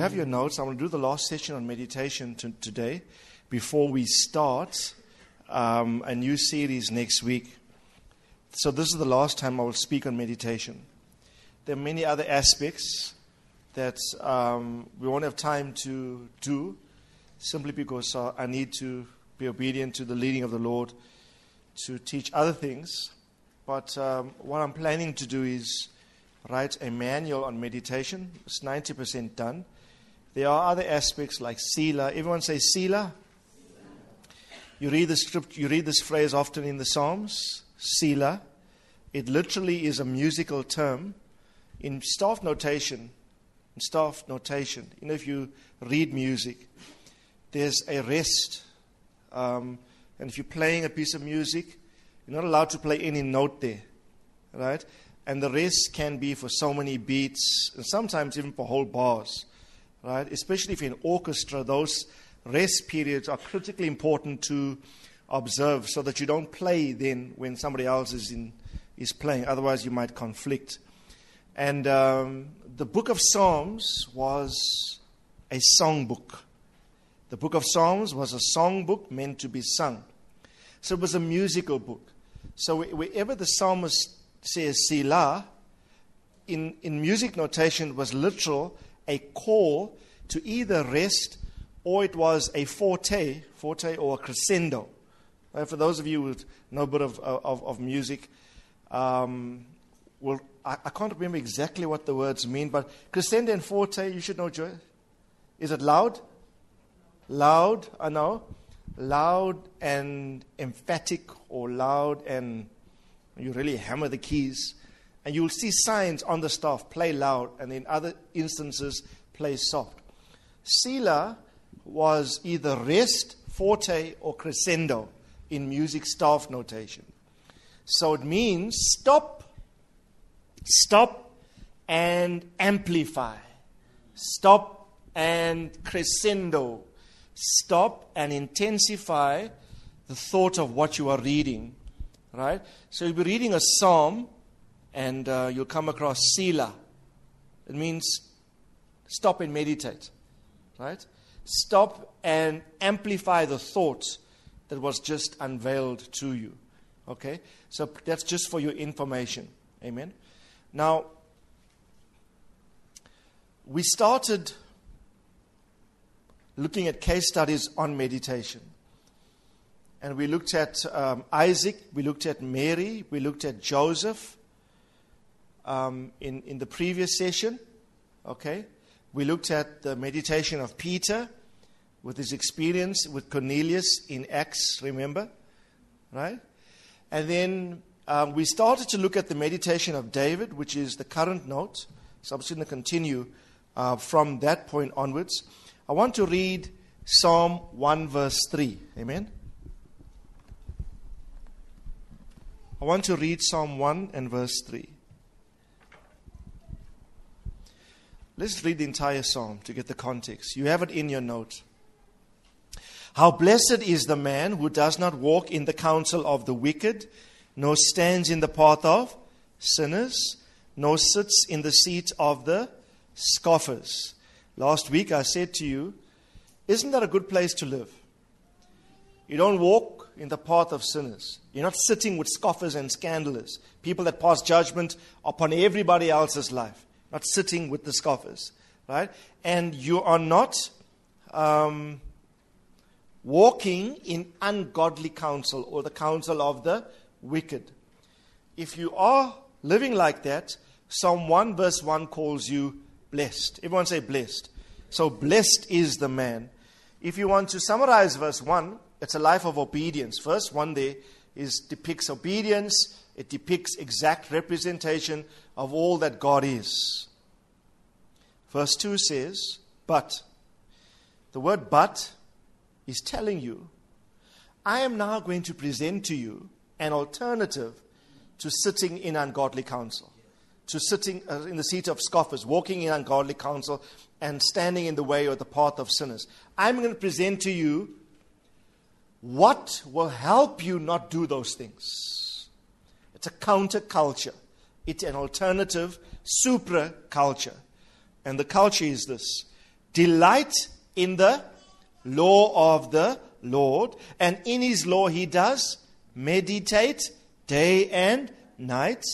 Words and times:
Have 0.00 0.14
your 0.14 0.24
notes. 0.24 0.58
I'm 0.58 0.64
going 0.64 0.78
to 0.78 0.84
do 0.84 0.88
the 0.88 0.98
last 0.98 1.26
session 1.26 1.56
on 1.56 1.66
meditation 1.66 2.34
t- 2.34 2.54
today 2.62 3.02
before 3.50 3.90
we 3.90 4.06
start 4.06 4.94
um, 5.50 6.02
a 6.06 6.14
new 6.14 6.38
series 6.38 6.90
next 6.90 7.22
week. 7.22 7.54
So, 8.52 8.70
this 8.70 8.86
is 8.86 8.98
the 8.98 9.04
last 9.04 9.36
time 9.36 9.60
I 9.60 9.64
will 9.64 9.74
speak 9.74 10.06
on 10.06 10.16
meditation. 10.16 10.86
There 11.66 11.74
are 11.74 11.78
many 11.78 12.06
other 12.06 12.24
aspects 12.26 13.12
that 13.74 13.98
um, 14.22 14.88
we 14.98 15.06
won't 15.06 15.22
have 15.22 15.36
time 15.36 15.74
to 15.82 16.26
do 16.40 16.78
simply 17.36 17.72
because 17.72 18.16
uh, 18.16 18.32
I 18.38 18.46
need 18.46 18.72
to 18.78 19.06
be 19.36 19.48
obedient 19.48 19.96
to 19.96 20.06
the 20.06 20.14
leading 20.14 20.44
of 20.44 20.50
the 20.50 20.58
Lord 20.58 20.94
to 21.84 21.98
teach 21.98 22.30
other 22.32 22.54
things. 22.54 23.10
But 23.66 23.98
um, 23.98 24.30
what 24.38 24.62
I'm 24.62 24.72
planning 24.72 25.12
to 25.12 25.26
do 25.26 25.42
is 25.42 25.88
write 26.48 26.78
a 26.80 26.90
manual 26.90 27.44
on 27.44 27.60
meditation. 27.60 28.30
It's 28.46 28.60
90% 28.60 29.36
done. 29.36 29.66
There 30.34 30.48
are 30.48 30.70
other 30.70 30.84
aspects 30.86 31.40
like 31.40 31.58
Selah. 31.58 32.12
Everyone 32.12 32.40
say 32.40 32.58
Selah. 32.58 33.12
You 34.78 34.90
read 34.90 35.08
the 35.08 35.16
script. 35.16 35.56
You 35.56 35.68
read 35.68 35.86
this 35.86 36.00
phrase 36.00 36.32
often 36.32 36.64
in 36.64 36.78
the 36.78 36.84
Psalms. 36.84 37.62
Selah. 37.76 38.40
It 39.12 39.28
literally 39.28 39.86
is 39.86 39.98
a 39.98 40.04
musical 40.04 40.62
term. 40.62 41.14
In 41.80 42.00
staff 42.02 42.42
notation, 42.42 43.10
in 43.74 43.80
staff 43.80 44.22
notation, 44.28 44.90
you 45.00 45.08
know, 45.08 45.14
if 45.14 45.26
you 45.26 45.48
read 45.80 46.12
music, 46.12 46.68
there's 47.52 47.82
a 47.88 48.02
rest. 48.02 48.62
Um, 49.32 49.78
and 50.18 50.28
if 50.28 50.36
you're 50.36 50.44
playing 50.44 50.84
a 50.84 50.90
piece 50.90 51.14
of 51.14 51.22
music, 51.22 51.78
you're 52.26 52.36
not 52.36 52.44
allowed 52.46 52.70
to 52.70 52.78
play 52.78 52.98
any 52.98 53.22
note 53.22 53.60
there, 53.60 53.80
right? 54.52 54.84
And 55.26 55.42
the 55.42 55.50
rest 55.50 55.90
can 55.94 56.18
be 56.18 56.34
for 56.34 56.48
so 56.48 56.74
many 56.74 56.98
beats, 56.98 57.72
and 57.74 57.84
sometimes 57.86 58.38
even 58.38 58.52
for 58.52 58.66
whole 58.66 58.84
bars, 58.84 59.46
right? 60.02 60.30
Especially 60.32 60.72
if 60.72 60.82
you're 60.82 60.92
in 60.92 60.98
orchestra, 61.02 61.64
those 61.64 62.06
rest 62.44 62.88
periods 62.88 63.28
are 63.28 63.36
critically 63.36 63.86
important 63.86 64.42
to 64.42 64.78
observe 65.28 65.88
so 65.88 66.02
that 66.02 66.20
you 66.20 66.26
don't 66.26 66.50
play 66.50 66.92
then 66.92 67.32
when 67.36 67.56
somebody 67.56 67.86
else 67.86 68.12
is, 68.12 68.30
in, 68.30 68.52
is 68.96 69.12
playing. 69.12 69.44
Otherwise, 69.46 69.84
you 69.84 69.90
might 69.90 70.14
conflict. 70.14 70.78
And 71.56 71.86
um, 71.86 72.48
the 72.76 72.86
book 72.86 73.08
of 73.08 73.18
Psalms 73.20 74.08
was 74.14 74.98
a 75.50 75.58
song 75.60 76.06
book. 76.06 76.42
The 77.30 77.36
book 77.36 77.54
of 77.54 77.64
Psalms 77.64 78.14
was 78.14 78.32
a 78.32 78.40
song 78.40 78.84
book 78.84 79.10
meant 79.10 79.38
to 79.40 79.48
be 79.48 79.62
sung. 79.62 80.02
So 80.80 80.94
it 80.94 81.00
was 81.00 81.14
a 81.14 81.20
musical 81.20 81.78
book. 81.78 82.10
So 82.54 82.82
wherever 82.82 83.34
the 83.34 83.44
psalmist 83.44 84.16
says 84.42 84.88
Selah, 84.88 85.44
in, 86.46 86.74
in 86.82 87.00
music 87.00 87.36
notation, 87.36 87.90
it 87.90 87.96
was 87.96 88.12
literal, 88.12 88.76
a 89.10 89.18
call 89.34 89.98
to 90.28 90.46
either 90.46 90.84
rest 90.84 91.36
or 91.82 92.04
it 92.04 92.14
was 92.14 92.50
a 92.54 92.64
forte, 92.64 93.42
forte 93.56 93.96
or 93.96 94.14
a 94.14 94.18
crescendo. 94.18 94.88
Right? 95.52 95.68
For 95.68 95.76
those 95.76 95.98
of 95.98 96.06
you 96.06 96.22
who 96.22 96.36
know 96.70 96.82
a 96.82 96.86
bit 96.86 97.00
of, 97.00 97.18
of, 97.18 97.64
of 97.64 97.80
music, 97.80 98.30
um, 98.90 99.66
well, 100.20 100.40
I, 100.64 100.76
I, 100.84 100.90
can't 100.90 101.12
remember 101.14 101.38
exactly 101.38 101.86
what 101.86 102.06
the 102.06 102.14
words 102.14 102.46
mean, 102.46 102.68
but 102.68 102.90
crescendo 103.10 103.52
and 103.52 103.64
forte, 103.64 104.12
you 104.12 104.20
should 104.20 104.38
know, 104.38 104.50
Joy. 104.50 104.70
Is 105.58 105.72
it 105.72 105.80
loud? 105.80 106.20
Loud, 107.28 107.88
I 107.98 108.08
know. 108.08 108.42
Loud 108.96 109.56
and 109.80 110.44
emphatic, 110.58 111.30
or 111.48 111.70
loud 111.70 112.26
and 112.26 112.68
you 113.36 113.52
really 113.52 113.76
hammer 113.76 114.08
the 114.08 114.18
keys. 114.18 114.74
And 115.24 115.34
you'll 115.34 115.48
see 115.48 115.70
signs 115.70 116.22
on 116.22 116.40
the 116.40 116.48
staff 116.48 116.88
play 116.90 117.12
loud, 117.12 117.50
and 117.58 117.72
in 117.72 117.86
other 117.86 118.14
instances, 118.34 119.02
play 119.34 119.56
soft. 119.56 119.98
Selah 120.62 121.36
was 121.84 122.40
either 122.44 122.76
rest, 122.76 123.36
forte, 123.50 124.14
or 124.20 124.34
crescendo 124.34 125.08
in 125.50 125.68
music 125.68 126.06
staff 126.06 126.48
notation. 126.48 127.04
So 127.84 128.14
it 128.14 128.22
means 128.22 128.76
stop, 128.78 129.52
stop, 130.64 131.30
and 131.88 132.44
amplify. 132.58 133.36
Stop 134.14 134.88
and 135.14 135.70
crescendo. 135.84 136.84
Stop 137.34 138.10
and 138.14 138.32
intensify 138.32 139.48
the 140.06 140.14
thought 140.14 140.58
of 140.58 140.74
what 140.74 140.98
you 140.98 141.08
are 141.08 141.18
reading. 141.18 141.74
Right? 142.32 142.62
So 142.90 143.06
you'll 143.06 143.14
be 143.14 143.24
reading 143.24 143.54
a 143.54 143.60
psalm 143.60 144.28
and 144.94 145.28
uh, 145.28 145.50
you'll 145.52 145.64
come 145.64 145.88
across 145.88 146.18
Selah. 146.34 146.72
It 147.68 147.74
means 147.74 148.20
stop 149.06 149.40
and 149.40 149.52
meditate. 149.52 150.10
Right? 150.78 151.04
stop 151.50 152.14
and 152.22 152.62
amplify 152.80 153.44
the 153.44 153.58
thought 153.58 154.18
that 154.68 154.80
was 154.80 155.00
just 155.00 155.36
unveiled 155.40 156.12
to 156.12 156.32
you. 156.32 156.52
Okay? 157.08 157.40
So 157.70 157.90
that's 158.04 158.22
just 158.22 158.50
for 158.50 158.60
your 158.60 158.72
information. 158.72 159.48
Amen. 159.82 160.12
Now, 160.72 161.06
we 163.66 163.82
started 163.82 164.52
looking 166.56 166.86
at 166.86 167.00
case 167.00 167.26
studies 167.28 167.68
on 167.76 167.96
meditation. 167.96 168.60
And 170.02 170.16
we 170.16 170.26
looked 170.26 170.54
at 170.54 170.84
um, 170.92 171.24
Isaac, 171.32 171.76
we 171.92 172.02
looked 172.02 172.26
at 172.26 172.40
Mary, 172.40 173.04
we 173.10 173.20
looked 173.20 173.44
at 173.44 173.60
Joseph 173.60 174.36
um, 175.70 176.10
in, 176.20 176.42
in 176.42 176.58
the 176.58 176.66
previous 176.66 177.16
session. 177.16 177.58
Okay? 178.26 178.64
We 179.12 179.24
looked 179.24 179.50
at 179.52 179.82
the 179.82 179.94
meditation 179.94 180.60
of 180.60 180.76
Peter 180.76 181.28
with 182.02 182.16
his 182.16 182.32
experience 182.32 183.06
with 183.06 183.30
Cornelius 183.30 184.06
in 184.08 184.26
Acts, 184.30 184.80
remember? 184.82 185.28
Right? 186.12 186.40
And 187.12 187.28
then 187.28 187.82
um, 188.08 188.34
we 188.34 188.44
started 188.44 188.88
to 188.88 188.98
look 188.98 189.16
at 189.16 189.28
the 189.28 189.34
meditation 189.36 189.94
of 189.94 190.10
David, 190.10 190.52
which 190.52 190.76
is 190.76 190.96
the 190.96 191.04
current 191.04 191.46
note. 191.46 191.86
So 192.22 192.34
I'm 192.34 192.40
just 192.40 192.50
going 192.50 192.64
to 192.64 192.68
continue 192.68 193.26
uh, 193.76 193.96
from 193.96 194.40
that 194.40 194.66
point 194.66 194.92
onwards. 194.96 195.44
I 195.88 195.92
want 195.92 196.14
to 196.16 196.26
read 196.26 196.68
Psalm 197.04 197.52
1, 197.72 198.08
verse 198.08 198.38
3. 198.50 198.76
Amen? 198.98 199.30
I 202.82 202.84
want 202.84 203.04
to 203.04 203.14
read 203.14 203.40
Psalm 203.40 203.78
1 203.78 204.10
and 204.14 204.30
verse 204.30 204.62
3. 204.66 204.88
Let's 208.40 208.64
read 208.64 208.78
the 208.78 208.84
entire 208.84 209.22
psalm 209.22 209.60
to 209.64 209.74
get 209.74 209.86
the 209.86 209.92
context. 209.92 210.56
You 210.56 210.64
have 210.68 210.80
it 210.80 210.90
in 210.90 211.10
your 211.10 211.20
note. 211.20 211.60
How 213.12 213.30
blessed 213.30 213.82
is 213.82 214.04
the 214.04 214.16
man 214.16 214.52
who 214.52 214.70
does 214.70 214.98
not 214.98 215.12
walk 215.12 215.50
in 215.50 215.66
the 215.66 215.74
counsel 215.74 216.26
of 216.26 216.46
the 216.46 216.54
wicked, 216.54 217.06
nor 217.54 217.76
stands 217.76 218.30
in 218.30 218.40
the 218.40 218.48
path 218.48 218.82
of 218.82 219.14
sinners, 219.58 220.38
nor 220.74 220.96
sits 220.96 221.44
in 221.50 221.60
the 221.60 221.70
seat 221.70 222.12
of 222.18 222.46
the 222.46 222.70
scoffers. 223.12 224.14
Last 224.56 224.88
week 224.88 225.12
I 225.12 225.20
said 225.20 225.52
to 225.56 225.66
you, 225.66 225.92
isn't 226.66 226.92
that 226.92 227.02
a 227.02 227.08
good 227.08 227.28
place 227.28 227.52
to 227.56 227.66
live? 227.66 227.92
You 229.28 229.36
don't 229.36 229.60
walk 229.60 230.08
in 230.16 230.28
the 230.28 230.38
path 230.38 230.72
of 230.72 230.82
sinners. 230.82 231.40
You're 231.52 231.64
not 231.64 231.76
sitting 231.76 232.16
with 232.16 232.28
scoffers 232.28 232.74
and 232.74 232.88
scandalers, 232.88 233.58
people 233.82 234.06
that 234.06 234.18
pass 234.18 234.40
judgment 234.40 234.96
upon 235.26 235.52
everybody 235.52 236.08
else's 236.08 236.50
life. 236.50 236.86
Not 237.12 237.24
sitting 237.26 237.70
with 237.70 237.84
the 237.84 237.92
scoffers, 237.92 238.52
right? 238.88 239.10
And 239.42 239.74
you 239.74 240.02
are 240.02 240.18
not 240.18 240.54
um, 241.32 242.00
walking 243.24 243.96
in 243.96 244.32
ungodly 244.40 245.08
counsel 245.08 245.66
or 245.68 245.82
the 245.82 245.90
counsel 245.90 246.40
of 246.40 246.64
the 246.64 246.84
wicked. 247.22 247.70
If 248.56 248.76
you 248.76 248.94
are 248.94 249.34
living 249.62 249.94
like 249.94 250.22
that, 250.24 250.56
Psalm 250.88 251.28
1 251.28 251.56
verse 251.56 251.82
1 251.82 252.06
calls 252.08 252.48
you 252.48 252.80
blessed. 253.10 253.60
Everyone 253.62 253.86
say 253.86 254.00
blessed. 254.00 254.50
So 254.90 255.08
blessed 255.08 255.66
is 255.70 255.96
the 255.96 256.08
man. 256.08 256.50
If 257.00 257.16
you 257.16 257.28
want 257.28 257.48
to 257.50 257.60
summarize 257.60 258.16
verse 258.16 258.42
1, 258.42 258.78
it's 259.00 259.14
a 259.14 259.18
life 259.18 259.46
of 259.46 259.58
obedience. 259.58 260.18
Verse 260.18 260.52
1 260.52 260.74
there 260.74 260.96
is 261.36 261.60
depicts 261.60 262.10
obedience. 262.10 262.99
It 263.16 263.28
depicts 263.28 263.76
exact 263.76 264.30
representation 264.30 265.24
of 265.56 265.72
all 265.72 265.98
that 265.98 266.20
God 266.20 266.44
is. 266.44 267.08
Verse 268.50 268.74
2 268.76 268.98
says, 268.98 269.58
but. 269.86 270.22
The 271.32 271.40
word 271.40 271.70
but 271.70 272.12
is 272.86 273.00
telling 273.00 273.40
you, 273.40 273.68
I 274.66 274.80
am 274.80 274.96
now 274.96 275.20
going 275.20 275.42
to 275.42 275.54
present 275.54 276.04
to 276.06 276.16
you 276.16 276.48
an 276.78 276.92
alternative 276.92 277.74
to 278.38 278.50
sitting 278.50 278.98
in 278.98 279.16
ungodly 279.16 279.62
counsel, 279.62 280.10
to 280.66 280.80
sitting 280.80 281.22
uh, 281.30 281.42
in 281.42 281.56
the 281.56 281.64
seat 281.64 281.88
of 281.88 282.00
scoffers, 282.00 282.44
walking 282.44 282.82
in 282.82 282.92
ungodly 282.92 283.34
counsel, 283.34 283.82
and 284.20 284.42
standing 284.42 284.86
in 284.86 284.94
the 284.96 285.04
way 285.04 285.28
or 285.28 285.34
the 285.34 285.44
path 285.44 285.78
of 285.78 285.90
sinners. 285.90 286.26
I'm 286.58 286.78
going 286.78 286.90
to 286.90 286.94
present 286.94 287.42
to 287.42 287.50
you 287.50 287.90
what 289.20 289.82
will 289.86 290.08
help 290.08 290.64
you 290.64 290.78
not 290.78 291.10
do 291.10 291.26
those 291.26 291.54
things. 291.54 291.84
It's 293.20 293.26
a 293.26 293.32
counterculture, 293.32 294.32
it's 294.86 295.02
an 295.02 295.14
alternative 295.14 295.98
supra 296.24 296.94
culture. 297.10 297.52
And 298.24 298.40
the 298.40 298.46
culture 298.46 298.86
is 298.86 299.04
this 299.04 299.44
delight 299.92 300.54
in 300.96 301.16
the 301.16 301.44
law 302.02 302.74
of 302.74 302.92
the 302.92 303.20
Lord, 303.42 303.94
and 304.18 304.38
in 304.46 304.62
his 304.62 304.86
law 304.86 305.08
he 305.08 305.26
does 305.26 305.76
meditate 306.14 307.10
day 307.46 307.90
and 307.90 308.32
night. 308.56 309.04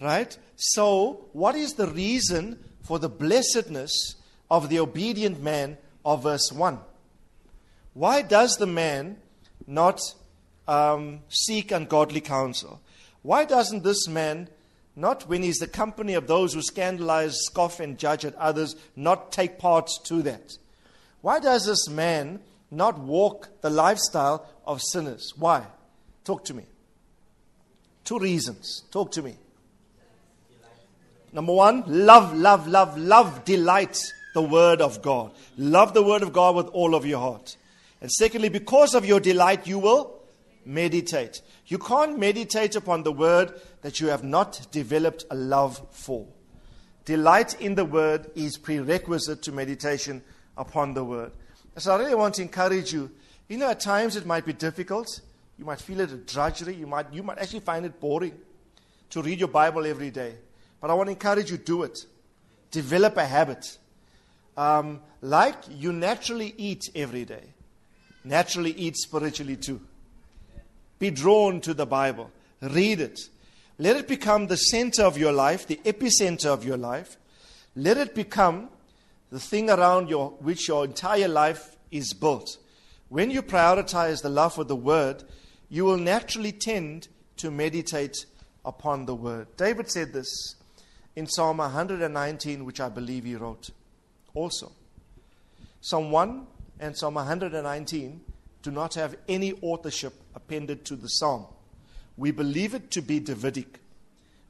Right? 0.00 0.36
So, 0.56 1.28
what 1.32 1.54
is 1.54 1.74
the 1.74 1.86
reason 1.86 2.58
for 2.82 2.98
the 2.98 3.08
blessedness 3.08 4.16
of 4.50 4.68
the 4.68 4.80
obedient 4.80 5.40
man 5.40 5.78
of 6.04 6.24
verse 6.24 6.50
1? 6.50 6.76
Why 7.94 8.22
does 8.22 8.56
the 8.56 8.66
man 8.66 9.18
not 9.64 10.00
um, 10.70 11.20
seek 11.28 11.72
ungodly 11.72 12.20
counsel? 12.20 12.80
Why 13.22 13.44
doesn't 13.44 13.82
this 13.82 14.06
man, 14.06 14.48
not 14.94 15.28
when 15.28 15.42
he's 15.42 15.58
the 15.58 15.66
company 15.66 16.14
of 16.14 16.28
those 16.28 16.54
who 16.54 16.62
scandalize, 16.62 17.36
scoff, 17.42 17.80
and 17.80 17.98
judge 17.98 18.24
at 18.24 18.36
others, 18.36 18.76
not 18.94 19.32
take 19.32 19.58
part 19.58 19.90
to 20.04 20.22
that? 20.22 20.56
Why 21.22 21.40
does 21.40 21.66
this 21.66 21.88
man 21.88 22.40
not 22.70 22.98
walk 22.98 23.48
the 23.60 23.68
lifestyle 23.68 24.46
of 24.64 24.80
sinners? 24.80 25.34
Why? 25.36 25.66
Talk 26.24 26.44
to 26.46 26.54
me. 26.54 26.62
Two 28.04 28.20
reasons. 28.20 28.84
Talk 28.92 29.10
to 29.12 29.22
me. 29.22 29.34
Number 31.32 31.52
one, 31.52 31.82
love, 31.86 32.34
love, 32.34 32.66
love, 32.68 32.96
love, 32.96 33.44
delight 33.44 34.00
the 34.34 34.42
Word 34.42 34.80
of 34.80 35.02
God. 35.02 35.32
Love 35.58 35.94
the 35.94 36.02
Word 36.02 36.22
of 36.22 36.32
God 36.32 36.54
with 36.54 36.68
all 36.68 36.94
of 36.94 37.04
your 37.04 37.18
heart. 37.18 37.56
And 38.00 38.10
secondly, 38.10 38.48
because 38.48 38.94
of 38.94 39.04
your 39.04 39.20
delight, 39.20 39.66
you 39.66 39.78
will 39.78 40.19
meditate. 40.70 41.42
You 41.66 41.78
can't 41.78 42.18
meditate 42.18 42.76
upon 42.76 43.02
the 43.02 43.12
Word 43.12 43.60
that 43.82 44.00
you 44.00 44.06
have 44.08 44.22
not 44.22 44.68
developed 44.70 45.24
a 45.30 45.34
love 45.34 45.84
for. 45.90 46.26
Delight 47.04 47.60
in 47.60 47.74
the 47.74 47.84
Word 47.84 48.30
is 48.34 48.56
prerequisite 48.56 49.42
to 49.42 49.52
meditation 49.52 50.22
upon 50.56 50.94
the 50.94 51.04
Word. 51.04 51.32
So 51.76 51.92
I 51.92 51.98
really 51.98 52.14
want 52.14 52.34
to 52.34 52.42
encourage 52.42 52.92
you. 52.92 53.10
You 53.48 53.58
know, 53.58 53.70
at 53.70 53.80
times 53.80 54.16
it 54.16 54.26
might 54.26 54.46
be 54.46 54.52
difficult. 54.52 55.20
You 55.58 55.64
might 55.64 55.80
feel 55.80 56.00
it 56.00 56.12
a 56.12 56.16
drudgery. 56.16 56.74
You 56.74 56.86
might, 56.86 57.12
you 57.12 57.22
might 57.22 57.38
actually 57.38 57.60
find 57.60 57.84
it 57.84 57.98
boring 58.00 58.34
to 59.10 59.22
read 59.22 59.40
your 59.40 59.48
Bible 59.48 59.86
every 59.86 60.10
day. 60.10 60.34
But 60.80 60.90
I 60.90 60.94
want 60.94 61.08
to 61.08 61.12
encourage 61.12 61.50
you 61.50 61.56
do 61.56 61.82
it. 61.82 61.98
Develop 62.70 63.16
a 63.16 63.26
habit. 63.26 63.76
Um, 64.56 65.00
like 65.20 65.56
you 65.68 65.92
naturally 65.92 66.54
eat 66.56 66.90
every 66.94 67.24
day, 67.24 67.54
naturally 68.24 68.72
eat 68.72 68.96
spiritually 68.96 69.56
too. 69.56 69.80
Be 71.00 71.10
drawn 71.10 71.60
to 71.62 71.74
the 71.74 71.86
Bible. 71.86 72.30
Read 72.60 73.00
it. 73.00 73.18
Let 73.78 73.96
it 73.96 74.06
become 74.06 74.46
the 74.46 74.56
center 74.56 75.02
of 75.02 75.18
your 75.18 75.32
life, 75.32 75.66
the 75.66 75.80
epicenter 75.84 76.46
of 76.46 76.64
your 76.64 76.76
life. 76.76 77.16
Let 77.74 77.96
it 77.96 78.14
become 78.14 78.68
the 79.30 79.40
thing 79.40 79.70
around 79.70 80.10
your, 80.10 80.30
which 80.40 80.68
your 80.68 80.84
entire 80.84 81.26
life 81.26 81.76
is 81.90 82.12
built. 82.12 82.58
When 83.08 83.30
you 83.30 83.42
prioritize 83.42 84.22
the 84.22 84.28
love 84.28 84.54
for 84.54 84.64
the 84.64 84.76
Word, 84.76 85.24
you 85.70 85.86
will 85.86 85.96
naturally 85.96 86.52
tend 86.52 87.08
to 87.38 87.50
meditate 87.50 88.26
upon 88.64 89.06
the 89.06 89.14
Word. 89.14 89.48
David 89.56 89.90
said 89.90 90.12
this 90.12 90.56
in 91.16 91.26
Psalm 91.26 91.56
119, 91.56 92.66
which 92.66 92.80
I 92.80 92.90
believe 92.90 93.24
he 93.24 93.36
wrote 93.36 93.70
also. 94.34 94.72
Psalm 95.80 96.10
1 96.10 96.46
and 96.78 96.94
Psalm 96.96 97.14
119 97.14 98.20
do 98.62 98.70
not 98.70 98.94
have 98.94 99.16
any 99.28 99.54
authorship 99.62 100.14
appended 100.34 100.84
to 100.86 100.96
the 100.96 101.08
psalm. 101.08 101.46
We 102.16 102.30
believe 102.30 102.74
it 102.74 102.90
to 102.92 103.00
be 103.00 103.18
Davidic. 103.18 103.80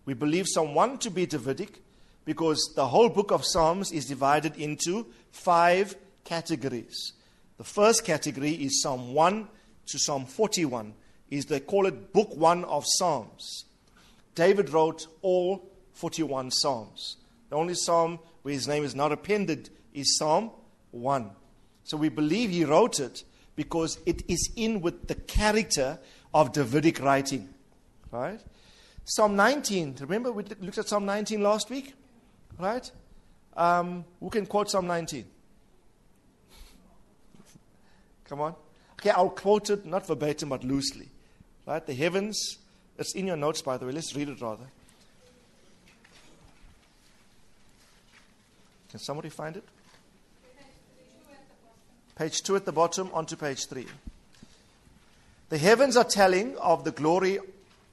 We 0.05 0.15
believe 0.15 0.47
Psalm 0.49 0.75
1 0.75 0.99
to 0.99 1.11
be 1.11 1.27
Davidic 1.27 1.81
because 2.25 2.73
the 2.75 2.89
whole 2.89 3.09
book 3.09 3.31
of 3.31 3.45
Psalms 3.45 3.93
is 3.93 4.07
divided 4.07 4.57
into 4.57 5.07
five 5.31 5.95
categories. 6.25 7.13
The 7.59 7.65
first 7.65 8.05
category 8.05 8.53
is 8.53 8.83
Psalm 8.83 9.15
1 9.15 9.47
to 9.87 9.99
Psalm 9.99 10.27
41. 10.27 10.95
Is 11.31 11.47
they 11.47 11.61
call 11.61 11.87
it 11.87 12.13
book 12.13 12.35
1 12.35 12.65
of 12.65 12.85
Psalms. 12.87 13.67
David 14.35 14.71
wrote 14.71 15.07
all 15.23 15.71
41 15.93 16.51
Psalms. 16.51 17.19
The 17.51 17.57
only 17.57 17.75
psalm 17.75 18.19
where 18.43 18.55
his 18.55 18.67
name 18.67 18.85
is 18.85 18.95
not 18.95 19.13
appended 19.13 19.71
is 19.93 20.17
Psalm 20.19 20.51
1. 20.91 21.31
So 21.85 21.97
we 21.97 22.09
believe 22.09 22.51
he 22.51 22.65
wrote 22.65 22.99
it 22.99 23.23
because 23.57 23.99
it 24.07 24.23
is 24.29 24.51
in 24.57 24.81
with 24.81 25.09
the 25.09 25.15
character 25.15 25.99
of 26.33 26.53
Davidic 26.53 27.01
writing. 27.01 27.49
Right? 28.11 28.41
Psalm 29.05 29.37
19. 29.37 29.97
Remember 30.01 30.33
we 30.33 30.45
looked 30.61 30.79
at 30.79 30.89
Psalm 30.89 31.05
19 31.05 31.43
last 31.43 31.71
week? 31.71 31.95
Right? 32.59 32.91
Um, 33.57 34.05
who 34.21 34.31
can 34.31 34.47
quote 34.47 34.71
Psalm 34.71 34.87
19? 34.87 35.25
Come 38.29 38.41
on. 38.41 38.55
Okay, 38.93 39.11
I'll 39.11 39.31
quote 39.31 39.71
it, 39.71 39.85
not 39.85 40.07
verbatim, 40.07 40.51
but 40.51 40.63
loosely. 40.63 41.09
Right? 41.67 41.85
The 41.85 41.95
heavens, 41.95 42.59
it's 42.99 43.15
in 43.15 43.27
your 43.27 43.37
notes, 43.37 43.63
by 43.63 43.77
the 43.77 43.87
way. 43.87 43.93
Let's 43.93 44.15
read 44.15 44.29
it 44.29 44.41
rather. 44.41 44.67
Can 48.91 49.01
somebody 49.01 49.29
find 49.29 49.57
it? 49.57 49.65
Page 52.21 52.43
2 52.43 52.57
at 52.57 52.67
the 52.67 52.73
bottom, 52.73 53.09
onto 53.15 53.35
page 53.35 53.65
3. 53.65 53.87
The 55.49 55.57
heavens 55.57 55.97
are 55.97 56.05
telling 56.05 56.55
of 56.59 56.85
the 56.85 56.91
glory 56.91 57.39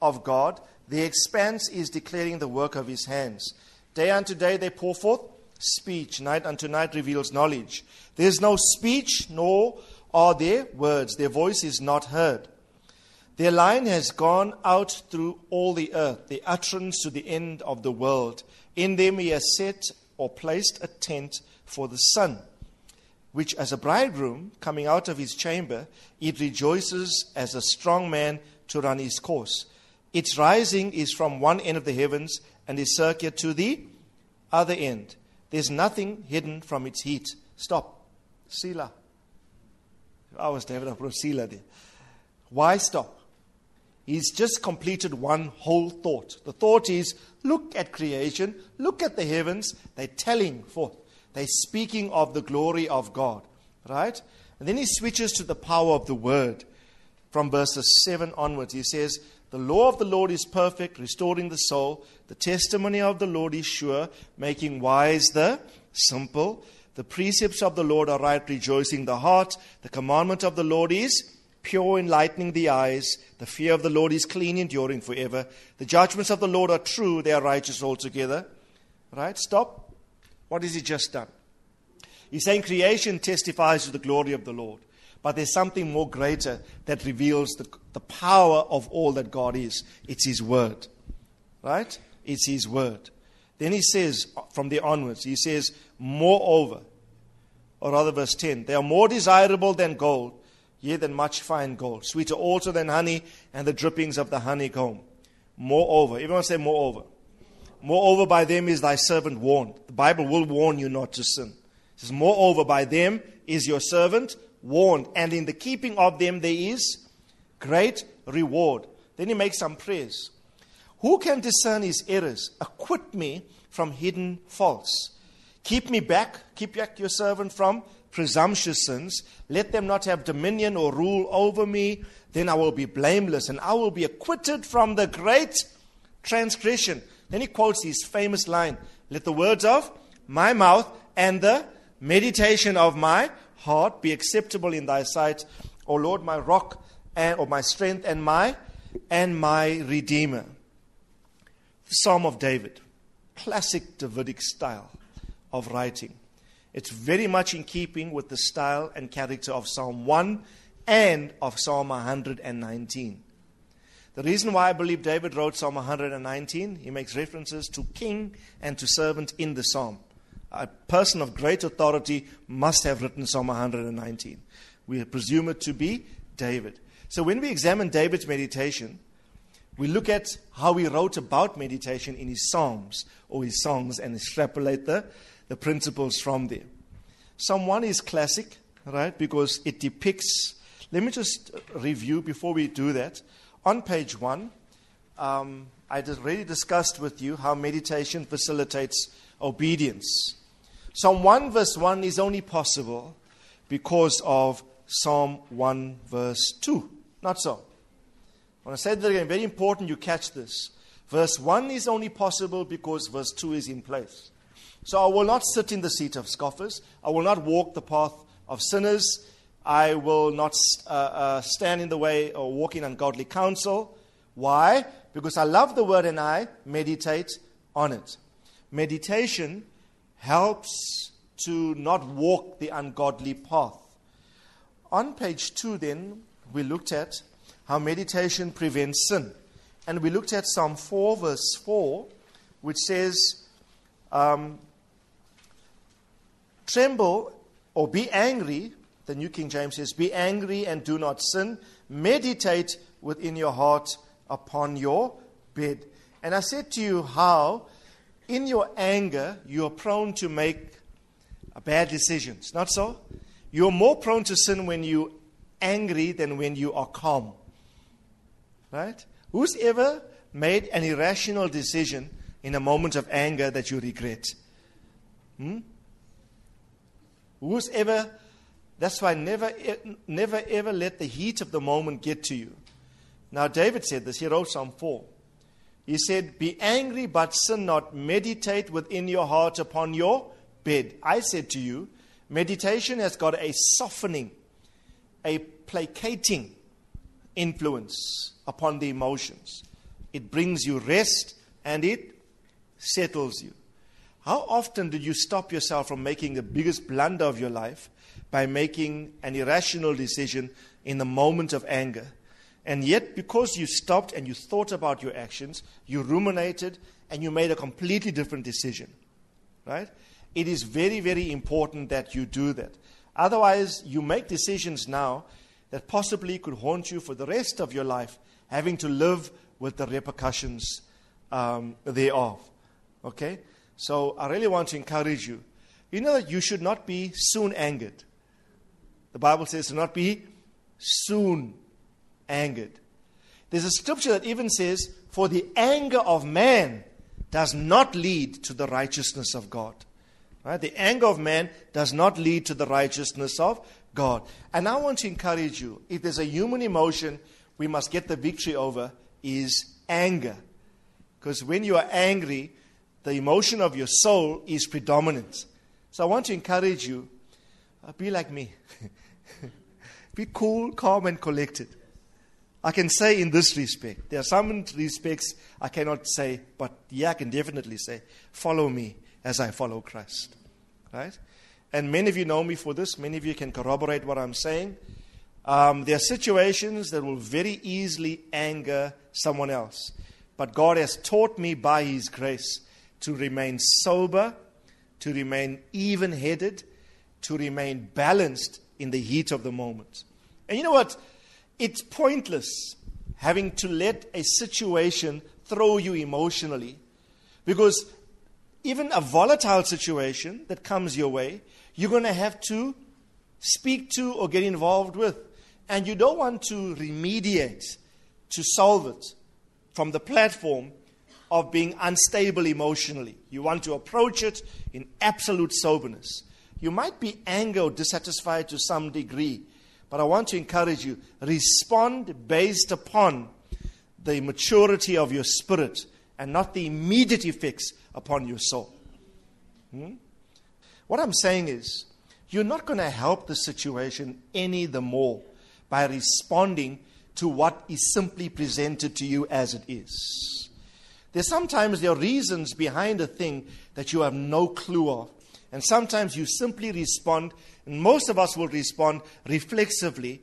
of 0.01 0.25
God, 0.25 0.59
the 0.89 1.01
expanse 1.01 1.69
is 1.69 1.89
declaring 1.89 2.39
the 2.39 2.47
work 2.49 2.75
of 2.75 2.87
his 2.87 3.05
hands. 3.05 3.53
Day 3.93 4.11
unto 4.11 4.35
day 4.35 4.57
they 4.57 4.69
pour 4.69 4.93
forth 4.93 5.21
speech, 5.59 6.19
night 6.19 6.45
unto 6.45 6.67
night 6.67 6.93
reveals 6.93 7.31
knowledge. 7.31 7.85
There 8.17 8.27
is 8.27 8.41
no 8.41 8.57
speech, 8.57 9.29
nor 9.29 9.79
are 10.13 10.33
there 10.35 10.67
words. 10.73 11.15
Their 11.15 11.29
voice 11.29 11.63
is 11.63 11.79
not 11.79 12.03
heard. 12.03 12.49
Their 13.37 13.51
line 13.51 13.85
has 13.85 14.11
gone 14.11 14.55
out 14.65 15.03
through 15.09 15.39
all 15.49 15.73
the 15.73 15.93
earth, 15.93 16.27
the 16.27 16.43
utterance 16.45 17.01
to 17.03 17.09
the 17.09 17.29
end 17.29 17.61
of 17.61 17.81
the 17.81 17.93
world. 17.93 18.43
In 18.75 18.97
them 18.97 19.19
he 19.19 19.29
has 19.29 19.55
set 19.55 19.85
or 20.17 20.29
placed 20.29 20.79
a 20.83 20.87
tent 20.87 21.39
for 21.65 21.87
the 21.87 21.95
sun, 21.95 22.39
which 23.31 23.53
as 23.55 23.71
a 23.71 23.77
bridegroom 23.77 24.51
coming 24.59 24.87
out 24.87 25.07
of 25.07 25.17
his 25.17 25.35
chamber, 25.35 25.87
it 26.19 26.39
rejoices 26.39 27.31
as 27.35 27.53
a 27.55 27.61
strong 27.61 28.09
man 28.09 28.39
to 28.69 28.81
run 28.81 28.99
his 28.99 29.19
course. 29.19 29.65
Its 30.13 30.37
rising 30.37 30.93
is 30.93 31.13
from 31.13 31.39
one 31.39 31.59
end 31.59 31.77
of 31.77 31.85
the 31.85 31.93
heavens 31.93 32.39
and 32.67 32.79
its 32.79 32.95
circuit 32.95 33.37
to 33.37 33.53
the 33.53 33.81
other 34.51 34.73
end. 34.73 35.15
There's 35.49 35.69
nothing 35.69 36.23
hidden 36.27 36.61
from 36.61 36.87
its 36.87 37.03
heat. 37.03 37.27
Stop. 37.55 38.01
Selah. 38.47 38.91
I 40.37 40.49
was 40.49 40.69
I 40.69 40.77
brought 40.79 41.13
Selah 41.13 41.47
there. 41.47 41.59
Why 42.49 42.77
stop? 42.77 43.19
He's 44.05 44.31
just 44.31 44.63
completed 44.63 45.13
one 45.13 45.51
whole 45.57 45.89
thought. 45.89 46.37
The 46.45 46.53
thought 46.53 46.89
is 46.89 47.15
look 47.43 47.75
at 47.75 47.91
creation, 47.91 48.55
look 48.77 49.03
at 49.03 49.17
the 49.17 49.25
heavens. 49.25 49.75
They're 49.95 50.07
telling 50.07 50.63
forth, 50.63 50.95
they're 51.33 51.45
speaking 51.47 52.11
of 52.11 52.33
the 52.33 52.41
glory 52.41 52.87
of 52.87 53.13
God. 53.13 53.41
Right? 53.87 54.21
And 54.59 54.67
then 54.67 54.77
he 54.77 54.85
switches 54.85 55.31
to 55.33 55.43
the 55.43 55.55
power 55.55 55.93
of 55.93 56.07
the 56.07 56.15
word 56.15 56.63
from 57.31 57.51
verses 57.51 58.03
7 58.05 58.33
onwards. 58.37 58.73
He 58.73 58.83
says, 58.83 59.19
The 59.51 59.57
law 59.57 59.89
of 59.89 59.99
the 59.99 60.05
Lord 60.05 60.31
is 60.31 60.45
perfect, 60.45 60.99
restoring 60.99 61.49
the 61.49 61.57
soul. 61.57 62.05
The 62.27 62.35
testimony 62.35 63.01
of 63.01 63.19
the 63.19 63.27
Lord 63.27 63.53
is 63.53 63.65
sure, 63.65 64.09
making 64.37 64.79
wise 64.79 65.27
the 65.33 65.59
simple. 65.93 66.65
The 66.95 67.03
precepts 67.03 67.61
of 67.61 67.75
the 67.75 67.83
Lord 67.83 68.09
are 68.09 68.19
right, 68.19 68.47
rejoicing 68.49 69.05
the 69.05 69.19
heart. 69.19 69.55
The 69.83 69.89
commandment 69.89 70.43
of 70.43 70.55
the 70.55 70.63
Lord 70.63 70.91
is 70.91 71.31
pure, 71.61 71.99
enlightening 71.99 72.53
the 72.53 72.69
eyes. 72.69 73.17
The 73.37 73.45
fear 73.45 73.73
of 73.73 73.83
the 73.83 73.89
Lord 73.89 74.13
is 74.13 74.25
clean, 74.25 74.57
enduring 74.57 75.01
forever. 75.01 75.45
The 75.77 75.85
judgments 75.85 76.31
of 76.31 76.39
the 76.39 76.47
Lord 76.47 76.71
are 76.71 76.79
true, 76.79 77.21
they 77.21 77.33
are 77.33 77.41
righteous 77.41 77.83
altogether. 77.83 78.47
Right? 79.11 79.37
Stop. 79.37 79.86
What 80.47 80.63
has 80.63 80.75
he 80.75 80.81
just 80.81 81.13
done? 81.13 81.27
He's 82.29 82.45
saying 82.45 82.63
creation 82.63 83.19
testifies 83.19 83.85
to 83.85 83.91
the 83.91 83.99
glory 83.99 84.33
of 84.33 84.45
the 84.45 84.53
Lord. 84.53 84.81
But 85.21 85.35
there's 85.35 85.53
something 85.53 85.91
more 85.91 86.09
greater 86.09 86.61
that 86.85 87.05
reveals 87.05 87.49
the, 87.51 87.67
the 87.93 87.99
power 87.99 88.59
of 88.69 88.87
all 88.89 89.11
that 89.13 89.31
God 89.31 89.55
is. 89.55 89.83
It's 90.07 90.25
His 90.25 90.41
Word. 90.41 90.87
Right? 91.61 91.97
It's 92.25 92.47
His 92.47 92.67
Word. 92.67 93.09
Then 93.57 93.71
he 93.71 93.81
says, 93.81 94.27
from 94.53 94.69
there 94.69 94.85
onwards, 94.85 95.23
he 95.23 95.35
says, 95.35 95.71
Moreover, 95.97 96.81
or 97.79 97.91
rather, 97.91 98.11
verse 98.11 98.35
10 98.35 98.65
they 98.65 98.75
are 98.75 98.83
more 98.83 99.07
desirable 99.07 99.73
than 99.73 99.95
gold, 99.95 100.39
yea, 100.79 100.95
than 100.95 101.13
much 101.13 101.41
fine 101.41 101.75
gold, 101.75 102.05
sweeter 102.05 102.35
also 102.35 102.71
than 102.71 102.87
honey 102.87 103.23
and 103.53 103.65
the 103.65 103.73
drippings 103.73 104.17
of 104.17 104.29
the 104.29 104.39
honeycomb. 104.39 104.99
Moreover, 105.57 106.19
everyone 106.19 106.43
say, 106.43 106.57
moreover. 106.57 107.03
Moreover, 107.87 108.25
by 108.27 108.43
them 108.43 108.67
is 108.67 108.81
thy 108.81 108.95
servant 108.95 109.39
warned. 109.39 109.75
The 109.87 109.93
Bible 109.93 110.27
will 110.27 110.43
warn 110.43 110.77
you 110.77 110.89
not 110.89 111.13
to 111.13 111.23
sin. 111.23 111.53
It 111.95 112.01
says, 112.01 112.11
Moreover, 112.11 112.65
by 112.65 112.83
them 112.83 113.21
is 113.47 113.65
your 113.65 113.79
servant 113.79 114.35
warned, 114.61 115.07
and 115.15 115.31
in 115.31 115.45
the 115.45 115.53
keeping 115.53 115.97
of 115.97 116.19
them 116.19 116.41
there 116.41 116.51
is 116.53 117.07
great 117.59 118.03
reward. 118.25 118.87
Then 119.15 119.29
he 119.29 119.33
makes 119.33 119.59
some 119.59 119.77
prayers. 119.77 120.31
Who 120.99 121.17
can 121.17 121.39
discern 121.39 121.81
his 121.81 122.03
errors? 122.09 122.51
Acquit 122.59 123.13
me 123.13 123.45
from 123.69 123.93
hidden 123.93 124.39
faults. 124.49 125.11
Keep 125.63 125.89
me 125.89 126.01
back, 126.01 126.39
keep 126.55 126.75
back 126.75 126.99
your 126.99 127.07
servant 127.07 127.53
from 127.53 127.83
presumptuous 128.11 128.85
sins. 128.85 129.23
Let 129.47 129.71
them 129.71 129.87
not 129.87 130.03
have 130.03 130.25
dominion 130.25 130.75
or 130.75 130.93
rule 130.93 131.29
over 131.31 131.65
me. 131.65 132.03
Then 132.33 132.49
I 132.49 132.53
will 132.55 132.73
be 132.73 132.83
blameless 132.83 133.47
and 133.47 133.61
I 133.61 133.71
will 133.75 133.91
be 133.91 134.03
acquitted 134.03 134.65
from 134.65 134.95
the 134.95 135.07
great 135.07 135.55
transgression. 136.21 137.01
Then 137.29 137.41
he 137.41 137.47
quotes 137.47 137.83
his 137.83 138.03
famous 138.03 138.47
line 138.47 138.77
Let 139.09 139.25
the 139.25 139.33
words 139.33 139.65
of 139.65 139.91
my 140.27 140.53
mouth 140.53 140.89
and 141.15 141.41
the 141.41 141.65
meditation 141.99 142.77
of 142.77 142.95
my 142.95 143.31
heart 143.57 144.01
be 144.01 144.11
acceptable 144.11 144.73
in 144.73 144.85
thy 144.85 145.03
sight, 145.03 145.45
O 145.87 145.95
Lord, 145.95 146.23
my 146.23 146.37
rock 146.37 146.83
and 147.15 147.39
or 147.39 147.47
my 147.47 147.61
strength 147.61 148.05
and 148.05 148.23
my 148.23 148.55
and 149.09 149.39
my 149.39 149.79
redeemer. 149.79 150.45
The 151.89 151.95
Psalm 151.95 152.25
of 152.25 152.39
David, 152.39 152.81
classic 153.35 153.97
Davidic 153.97 154.41
style 154.41 154.91
of 155.51 155.71
writing. 155.71 156.13
It's 156.73 156.91
very 156.91 157.27
much 157.27 157.53
in 157.53 157.63
keeping 157.63 158.11
with 158.11 158.29
the 158.29 158.37
style 158.37 158.91
and 158.95 159.09
character 159.09 159.51
of 159.51 159.67
Psalm 159.67 160.05
1 160.05 160.43
and 160.85 161.33
of 161.41 161.59
Psalm 161.59 161.89
119. 161.89 163.23
The 164.17 164.23
reason 164.23 164.51
why 164.51 164.69
I 164.69 164.73
believe 164.73 165.03
David 165.03 165.35
wrote 165.35 165.55
Psalm 165.55 165.75
119, 165.75 166.77
he 166.77 166.89
makes 166.89 167.15
references 167.15 167.67
to 167.67 167.83
king 167.93 168.35
and 168.59 168.75
to 168.79 168.87
servant 168.87 169.35
in 169.37 169.53
the 169.53 169.61
psalm. 169.61 169.99
A 170.51 170.65
person 170.65 171.21
of 171.21 171.35
great 171.35 171.63
authority 171.63 172.25
must 172.47 172.83
have 172.83 173.03
written 173.03 173.27
Psalm 173.27 173.45
119. 173.45 174.41
We 174.87 175.05
presume 175.05 175.49
it 175.49 175.61
to 175.61 175.73
be 175.73 176.07
David. 176.35 176.79
So 177.09 177.21
when 177.21 177.41
we 177.41 177.51
examine 177.51 177.89
David's 177.89 178.25
meditation, 178.25 178.97
we 179.77 179.85
look 179.85 180.09
at 180.09 180.35
how 180.53 180.73
he 180.73 180.87
wrote 180.87 181.17
about 181.17 181.55
meditation 181.55 182.15
in 182.15 182.27
his 182.27 182.49
psalms 182.49 183.05
or 183.29 183.43
his 183.43 183.61
songs 183.61 183.99
and 183.99 184.15
extrapolate 184.15 184.87
the, 184.87 185.05
the 185.47 185.55
principles 185.55 186.17
from 186.17 186.47
there. 186.47 186.65
Psalm 187.37 187.67
1 187.67 187.83
is 187.83 188.01
classic, 188.01 188.57
right, 188.83 189.15
because 189.15 189.59
it 189.63 189.79
depicts. 189.79 190.55
Let 190.91 191.03
me 191.03 191.11
just 191.11 191.51
review 191.75 192.23
before 192.23 192.55
we 192.55 192.67
do 192.67 192.93
that. 192.93 193.21
On 193.65 193.81
page 193.81 194.19
1, 194.19 194.49
um, 195.17 195.67
I 195.89 196.01
already 196.01 196.43
discussed 196.43 196.99
with 196.99 197.21
you 197.21 197.35
how 197.35 197.55
meditation 197.55 198.25
facilitates 198.25 199.09
obedience. 199.41 200.35
Psalm 200.93 201.23
1, 201.23 201.51
verse 201.51 201.77
1 201.77 202.03
is 202.03 202.19
only 202.19 202.41
possible 202.41 203.15
because 203.69 204.21
of 204.25 204.63
Psalm 204.87 205.39
1, 205.49 205.99
verse 206.07 206.53
2. 206.61 206.89
Not 207.21 207.39
so. 207.39 207.61
When 208.63 208.73
I 208.73 208.77
say 208.77 208.95
that 208.95 209.07
again, 209.07 209.27
very 209.27 209.43
important 209.43 209.89
you 209.89 209.97
catch 209.97 210.31
this. 210.31 210.71
Verse 211.09 211.39
1 211.39 211.71
is 211.71 211.87
only 211.87 212.09
possible 212.09 212.65
because 212.65 213.07
verse 213.07 213.31
2 213.31 213.53
is 213.53 213.67
in 213.67 213.81
place. 213.81 214.31
So 214.83 215.03
I 215.03 215.07
will 215.07 215.23
not 215.23 215.43
sit 215.45 215.71
in 215.71 215.81
the 215.81 215.89
seat 215.89 216.15
of 216.15 216.27
scoffers. 216.27 216.81
I 217.03 217.09
will 217.09 217.21
not 217.21 217.43
walk 217.43 217.73
the 217.73 217.81
path 217.81 218.13
of 218.47 218.61
sinners. 218.61 219.25
I 219.67 219.95
will 219.95 220.31
not 220.31 220.53
uh, 220.87 220.89
uh, 220.89 221.41
stand 221.41 221.81
in 221.81 221.89
the 221.89 221.97
way 221.97 222.31
or 222.31 222.53
walk 222.53 222.77
in 222.77 222.85
ungodly 222.85 223.25
counsel. 223.25 223.97
Why? 224.33 224.85
Because 225.13 225.35
I 225.35 225.43
love 225.43 225.75
the 225.75 225.83
word 225.83 226.05
and 226.05 226.21
I 226.21 226.47
meditate 226.65 227.29
on 227.75 227.91
it. 227.91 228.15
Meditation 228.71 229.65
helps 230.19 231.11
to 231.45 231.75
not 231.75 232.05
walk 232.07 232.59
the 232.59 232.69
ungodly 232.69 233.33
path. 233.33 233.77
On 234.89 235.13
page 235.13 235.53
2, 235.55 235.77
then, 235.79 236.21
we 236.53 236.63
looked 236.63 236.93
at 236.93 237.21
how 237.65 237.77
meditation 237.77 238.51
prevents 238.51 239.09
sin. 239.09 239.33
And 239.85 239.99
we 239.99 240.09
looked 240.09 240.31
at 240.31 240.45
Psalm 240.47 240.77
4, 240.77 241.17
verse 241.17 241.55
4, 241.65 242.05
which 242.61 242.77
says, 242.77 243.17
um, 244.13 244.59
Tremble 246.65 247.33
or 247.73 247.89
be 247.89 248.09
angry. 248.11 248.71
The 249.07 249.15
New 249.15 249.29
King 249.29 249.49
James 249.49 249.77
says, 249.77 249.93
Be 249.93 250.13
angry 250.13 250.67
and 250.67 250.83
do 250.83 250.99
not 250.99 251.21
sin. 251.21 251.57
Meditate 251.89 252.77
within 253.01 253.35
your 253.35 253.53
heart 253.53 253.89
upon 254.29 254.75
your 254.75 255.15
bed. 255.53 255.85
And 256.21 256.35
I 256.35 256.41
said 256.41 256.71
to 256.73 256.81
you 256.81 257.03
how, 257.03 257.67
in 258.27 258.47
your 258.47 258.69
anger, 258.75 259.37
you 259.47 259.65
are 259.65 259.69
prone 259.69 260.13
to 260.15 260.27
make 260.27 260.73
bad 261.63 261.87
decisions. 261.87 262.53
Not 262.53 262.69
so? 262.69 262.99
You're 263.51 263.71
more 263.71 263.95
prone 263.95 264.25
to 264.25 264.35
sin 264.35 264.65
when 264.65 264.83
you're 264.83 265.11
angry 265.61 266.11
than 266.11 266.37
when 266.37 266.55
you 266.55 266.73
are 266.73 266.85
calm. 266.85 267.31
Right? 268.71 269.03
Who's 269.31 269.55
ever 269.61 270.01
made 270.33 270.67
an 270.67 270.83
irrational 270.83 271.47
decision 271.47 272.09
in 272.43 272.55
a 272.55 272.59
moment 272.59 272.95
of 272.95 273.07
anger 273.09 273.49
that 273.49 273.71
you 273.71 273.79
regret? 273.79 274.25
Hmm? 275.37 275.59
Who's 277.39 277.69
ever, 277.69 278.09
that's 278.79 279.01
why 279.01 279.13
never, 279.13 279.51
never 280.07 280.41
ever 280.47 280.71
let 280.71 280.99
the 280.99 281.05
heat 281.05 281.41
of 281.41 281.51
the 281.51 281.61
moment 281.61 282.01
get 282.01 282.23
to 282.25 282.35
you. 282.35 282.55
Now, 283.31 283.47
David 283.47 283.85
said 283.85 284.05
this, 284.05 284.19
he 284.19 284.27
wrote 284.27 284.49
Psalm 284.49 284.71
4. 284.77 285.03
He 285.85 285.97
said, 285.97 286.37
Be 286.37 286.59
angry, 286.61 287.05
but 287.05 287.33
sin 287.33 287.65
not. 287.65 287.95
Meditate 287.95 288.69
within 288.69 289.07
your 289.07 289.25
heart 289.25 289.57
upon 289.57 289.93
your 289.93 290.29
bed. 290.63 290.95
I 291.01 291.21
said 291.21 291.49
to 291.51 291.59
you, 291.59 291.87
meditation 292.29 292.99
has 292.99 293.15
got 293.15 293.35
a 293.35 293.53
softening, 293.53 294.31
a 295.25 295.39
placating 295.39 296.55
influence 297.35 298.33
upon 298.47 298.79
the 298.79 298.89
emotions. 298.89 299.63
It 300.13 300.29
brings 300.29 300.65
you 300.65 300.79
rest 300.79 301.35
and 301.63 301.83
it 301.83 302.15
settles 302.77 303.41
you. 303.41 303.53
How 304.21 304.45
often 304.49 304.89
did 304.89 305.03
you 305.05 305.13
stop 305.13 305.53
yourself 305.53 305.87
from 305.87 306.03
making 306.03 306.33
the 306.33 306.43
biggest 306.43 306.87
blunder 306.87 307.25
of 307.25 307.39
your 307.39 307.49
life 307.49 307.89
by 308.31 308.45
making 308.45 309.13
an 309.23 309.35
irrational 309.35 309.95
decision 309.95 310.49
in 310.85 310.97
the 310.97 311.05
moment 311.05 311.53
of 311.53 311.65
anger? 311.67 312.07
And 312.65 312.83
yet, 312.83 313.15
because 313.15 313.55
you 313.55 313.65
stopped 313.65 314.11
and 314.11 314.27
you 314.27 314.33
thought 314.33 314.71
about 314.71 315.01
your 315.01 315.15
actions, 315.15 315.63
you 315.85 316.01
ruminated, 316.01 316.77
and 317.09 317.23
you 317.23 317.31
made 317.31 317.51
a 317.51 317.55
completely 317.55 318.11
different 318.11 318.43
decision. 318.43 318.91
Right? 319.65 319.89
It 320.35 320.47
is 320.47 320.63
very, 320.63 320.99
very 320.99 321.31
important 321.31 321.89
that 321.89 322.13
you 322.13 322.25
do 322.25 322.53
that. 322.53 322.75
Otherwise, 323.15 323.81
you 323.85 324.01
make 324.01 324.27
decisions 324.27 324.87
now 324.87 325.25
that 325.71 325.87
possibly 325.87 326.37
could 326.37 326.55
haunt 326.55 326.91
you 326.91 326.99
for 326.99 327.15
the 327.15 327.25
rest 327.25 327.59
of 327.59 327.73
your 327.73 327.83
life, 327.83 328.19
having 328.47 328.77
to 328.77 328.87
live 328.87 329.31
with 329.59 329.77
the 329.77 329.87
repercussions 329.87 330.81
um, 331.31 331.75
thereof. 331.83 332.39
Okay? 333.03 333.39
So 333.75 334.15
I 334.17 334.27
really 334.27 334.47
want 334.47 334.69
to 334.69 334.77
encourage 334.77 335.27
you. 335.27 335.43
You 335.91 336.01
know 336.01 336.13
that 336.13 336.29
you 336.29 336.41
should 336.41 336.61
not 336.61 336.85
be 336.85 337.11
soon 337.15 337.53
angered. 337.53 338.03
The 339.13 339.19
Bible 339.19 339.45
says 339.45 339.67
to 339.67 339.75
not 339.75 339.93
be 339.93 340.23
soon 340.77 341.53
angered. 342.29 342.79
There's 343.49 343.65
a 343.65 343.71
scripture 343.71 344.11
that 344.11 344.25
even 344.25 344.49
says, 344.49 344.89
For 345.11 345.27
the 345.27 345.45
anger 345.55 345.99
of 345.99 346.25
man 346.25 346.83
does 347.31 347.53
not 347.53 347.95
lead 347.95 348.43
to 348.45 348.53
the 348.53 348.67
righteousness 348.67 349.33
of 349.35 349.49
God. 349.49 349.75
Right? 350.43 350.59
The 350.59 350.77
anger 350.79 351.07
of 351.07 351.19
man 351.19 351.49
does 351.73 351.93
not 351.93 352.17
lead 352.17 352.45
to 352.47 352.53
the 352.53 352.65
righteousness 352.65 353.39
of 353.39 353.59
God. 353.93 354.23
And 354.53 354.67
I 354.67 354.77
want 354.77 354.99
to 354.99 355.07
encourage 355.07 355.61
you 355.61 355.81
if 355.89 356.01
there's 356.01 356.19
a 356.19 356.25
human 356.25 356.61
emotion 356.61 357.19
we 357.57 357.67
must 357.67 357.91
get 357.91 358.07
the 358.07 358.15
victory 358.15 358.55
over, 358.55 358.91
is 359.23 359.65
anger. 359.89 360.37
Because 361.19 361.43
when 361.43 361.63
you 361.63 361.75
are 361.75 361.87
angry, 361.91 362.51
the 363.03 363.11
emotion 363.11 363.61
of 363.61 363.75
your 363.75 363.87
soul 363.87 364.43
is 364.45 364.67
predominant. 364.67 365.45
So 365.91 366.03
I 366.03 366.07
want 366.07 366.27
to 366.27 366.33
encourage 366.33 366.87
you 366.87 367.09
uh, 367.85 367.93
be 367.93 368.11
like 368.11 368.31
me. 368.31 368.51
be 370.17 370.25
cool, 370.33 370.71
calm, 370.71 371.05
and 371.05 371.21
collected. 371.21 371.67
I 372.63 372.71
can 372.71 372.89
say 372.89 373.21
in 373.21 373.29
this 373.29 373.55
respect. 373.55 374.09
There 374.09 374.19
are 374.19 374.23
some 374.23 374.65
respects 374.75 375.35
I 375.61 375.69
cannot 375.69 376.07
say, 376.07 376.41
but 376.57 376.71
yeah, 376.89 377.11
I 377.11 377.13
can 377.13 377.29
definitely 377.29 377.77
say, 377.77 378.01
follow 378.31 378.67
me 378.67 378.95
as 379.23 379.39
I 379.39 379.51
follow 379.51 379.79
Christ. 379.79 380.35
Right? 380.91 381.17
And 381.71 381.91
many 381.91 382.09
of 382.09 382.17
you 382.17 382.25
know 382.25 382.43
me 382.43 382.55
for 382.55 382.73
this. 382.73 382.97
Many 382.97 383.17
of 383.17 383.27
you 383.27 383.35
can 383.35 383.51
corroborate 383.51 384.05
what 384.05 384.17
I'm 384.17 384.33
saying. 384.33 384.77
Um, 385.45 385.83
there 385.83 385.97
are 385.97 385.99
situations 385.99 386.89
that 386.89 387.03
will 387.03 387.17
very 387.17 387.59
easily 387.61 388.21
anger 388.33 388.93
someone 389.11 389.51
else. 389.51 389.91
But 390.35 390.55
God 390.55 390.77
has 390.77 390.97
taught 390.97 391.37
me 391.37 391.53
by 391.53 391.83
His 391.83 392.09
grace 392.09 392.61
to 393.01 393.13
remain 393.13 393.59
sober, 393.59 394.33
to 395.01 395.13
remain 395.13 395.59
even 395.73 396.11
headed, 396.11 396.63
to 397.21 397.37
remain 397.37 397.89
balanced 397.93 398.61
in 398.79 398.89
the 398.89 398.99
heat 398.99 399.31
of 399.31 399.43
the 399.43 399.51
moment. 399.51 400.03
And 400.47 400.57
you 400.57 400.63
know 400.63 400.71
what? 400.71 400.95
It's 401.59 401.81
pointless 401.81 402.75
having 403.17 403.51
to 403.51 403.67
let 403.67 404.05
a 404.13 404.23
situation 404.23 405.21
throw 405.45 405.77
you 405.77 405.93
emotionally 405.93 406.77
because 407.45 407.85
even 408.63 408.91
a 408.93 409.01
volatile 409.01 409.63
situation 409.63 410.45
that 410.49 410.63
comes 410.63 410.97
your 410.97 411.09
way, 411.09 411.41
you're 411.75 411.89
going 411.89 412.03
to 412.03 412.13
have 412.13 412.39
to 412.41 412.75
speak 413.39 413.89
to 413.91 414.13
or 414.13 414.27
get 414.27 414.43
involved 414.43 414.95
with. 414.95 415.17
And 415.69 415.87
you 415.87 415.95
don't 415.95 416.17
want 416.17 416.43
to 416.43 416.75
remediate 416.75 417.77
to 418.29 418.43
solve 418.43 418.87
it 418.87 419.05
from 419.73 419.91
the 419.91 419.99
platform 419.99 420.71
of 421.29 421.51
being 421.51 421.75
unstable 421.81 422.45
emotionally. 422.45 423.17
You 423.29 423.41
want 423.41 423.63
to 423.63 423.73
approach 423.73 424.23
it 424.23 424.41
in 424.73 424.87
absolute 425.01 425.53
soberness. 425.53 426.23
You 426.59 426.71
might 426.71 426.99
be 426.99 427.19
angry 427.27 427.61
or 427.61 427.71
dissatisfied 427.71 428.49
to 428.49 428.59
some 428.59 428.91
degree, 428.91 429.43
but 429.89 429.99
I 429.99 430.03
want 430.03 430.27
to 430.29 430.37
encourage 430.37 430.85
you 430.85 430.97
respond 431.21 432.27
based 432.27 432.71
upon 432.71 433.29
the 434.03 434.21
maturity 434.21 434.97
of 434.97 435.11
your 435.11 435.23
spirit 435.23 435.79
and 436.17 436.33
not 436.33 436.53
the 436.53 436.65
immediate 436.65 437.25
effects 437.25 437.73
upon 437.93 438.27
your 438.27 438.39
soul. 438.39 438.73
Hmm? 439.71 439.93
What 440.87 440.99
I'm 440.99 441.13
saying 441.13 441.49
is, 441.49 441.85
you're 442.29 442.43
not 442.43 442.65
going 442.65 442.79
to 442.79 442.89
help 442.89 443.27
the 443.27 443.35
situation 443.35 444.21
any 444.33 444.65
the 444.65 444.81
more 444.81 445.21
by 445.69 445.85
responding 445.85 446.79
to 447.15 447.27
what 447.27 447.63
is 447.67 447.93
simply 447.93 448.29
presented 448.29 448.95
to 448.97 449.05
you 449.05 449.27
as 449.29 449.53
it 449.53 449.63
is. 449.67 450.49
There's 451.13 451.27
sometimes 451.27 451.81
there 451.81 451.91
are 451.91 451.95
reasons 451.95 452.53
behind 452.53 453.01
a 453.01 453.07
thing 453.07 453.47
that 453.73 453.91
you 453.91 454.01
have 454.01 454.13
no 454.13 454.47
clue 454.47 454.89
of. 454.89 455.09
And 455.51 455.63
sometimes 455.63 456.15
you 456.15 456.25
simply 456.25 456.71
respond, 456.71 457.33
most 457.67 458.09
of 458.09 458.17
us 458.17 458.35
will 458.37 458.47
respond 458.47 459.01
reflexively, 459.27 460.21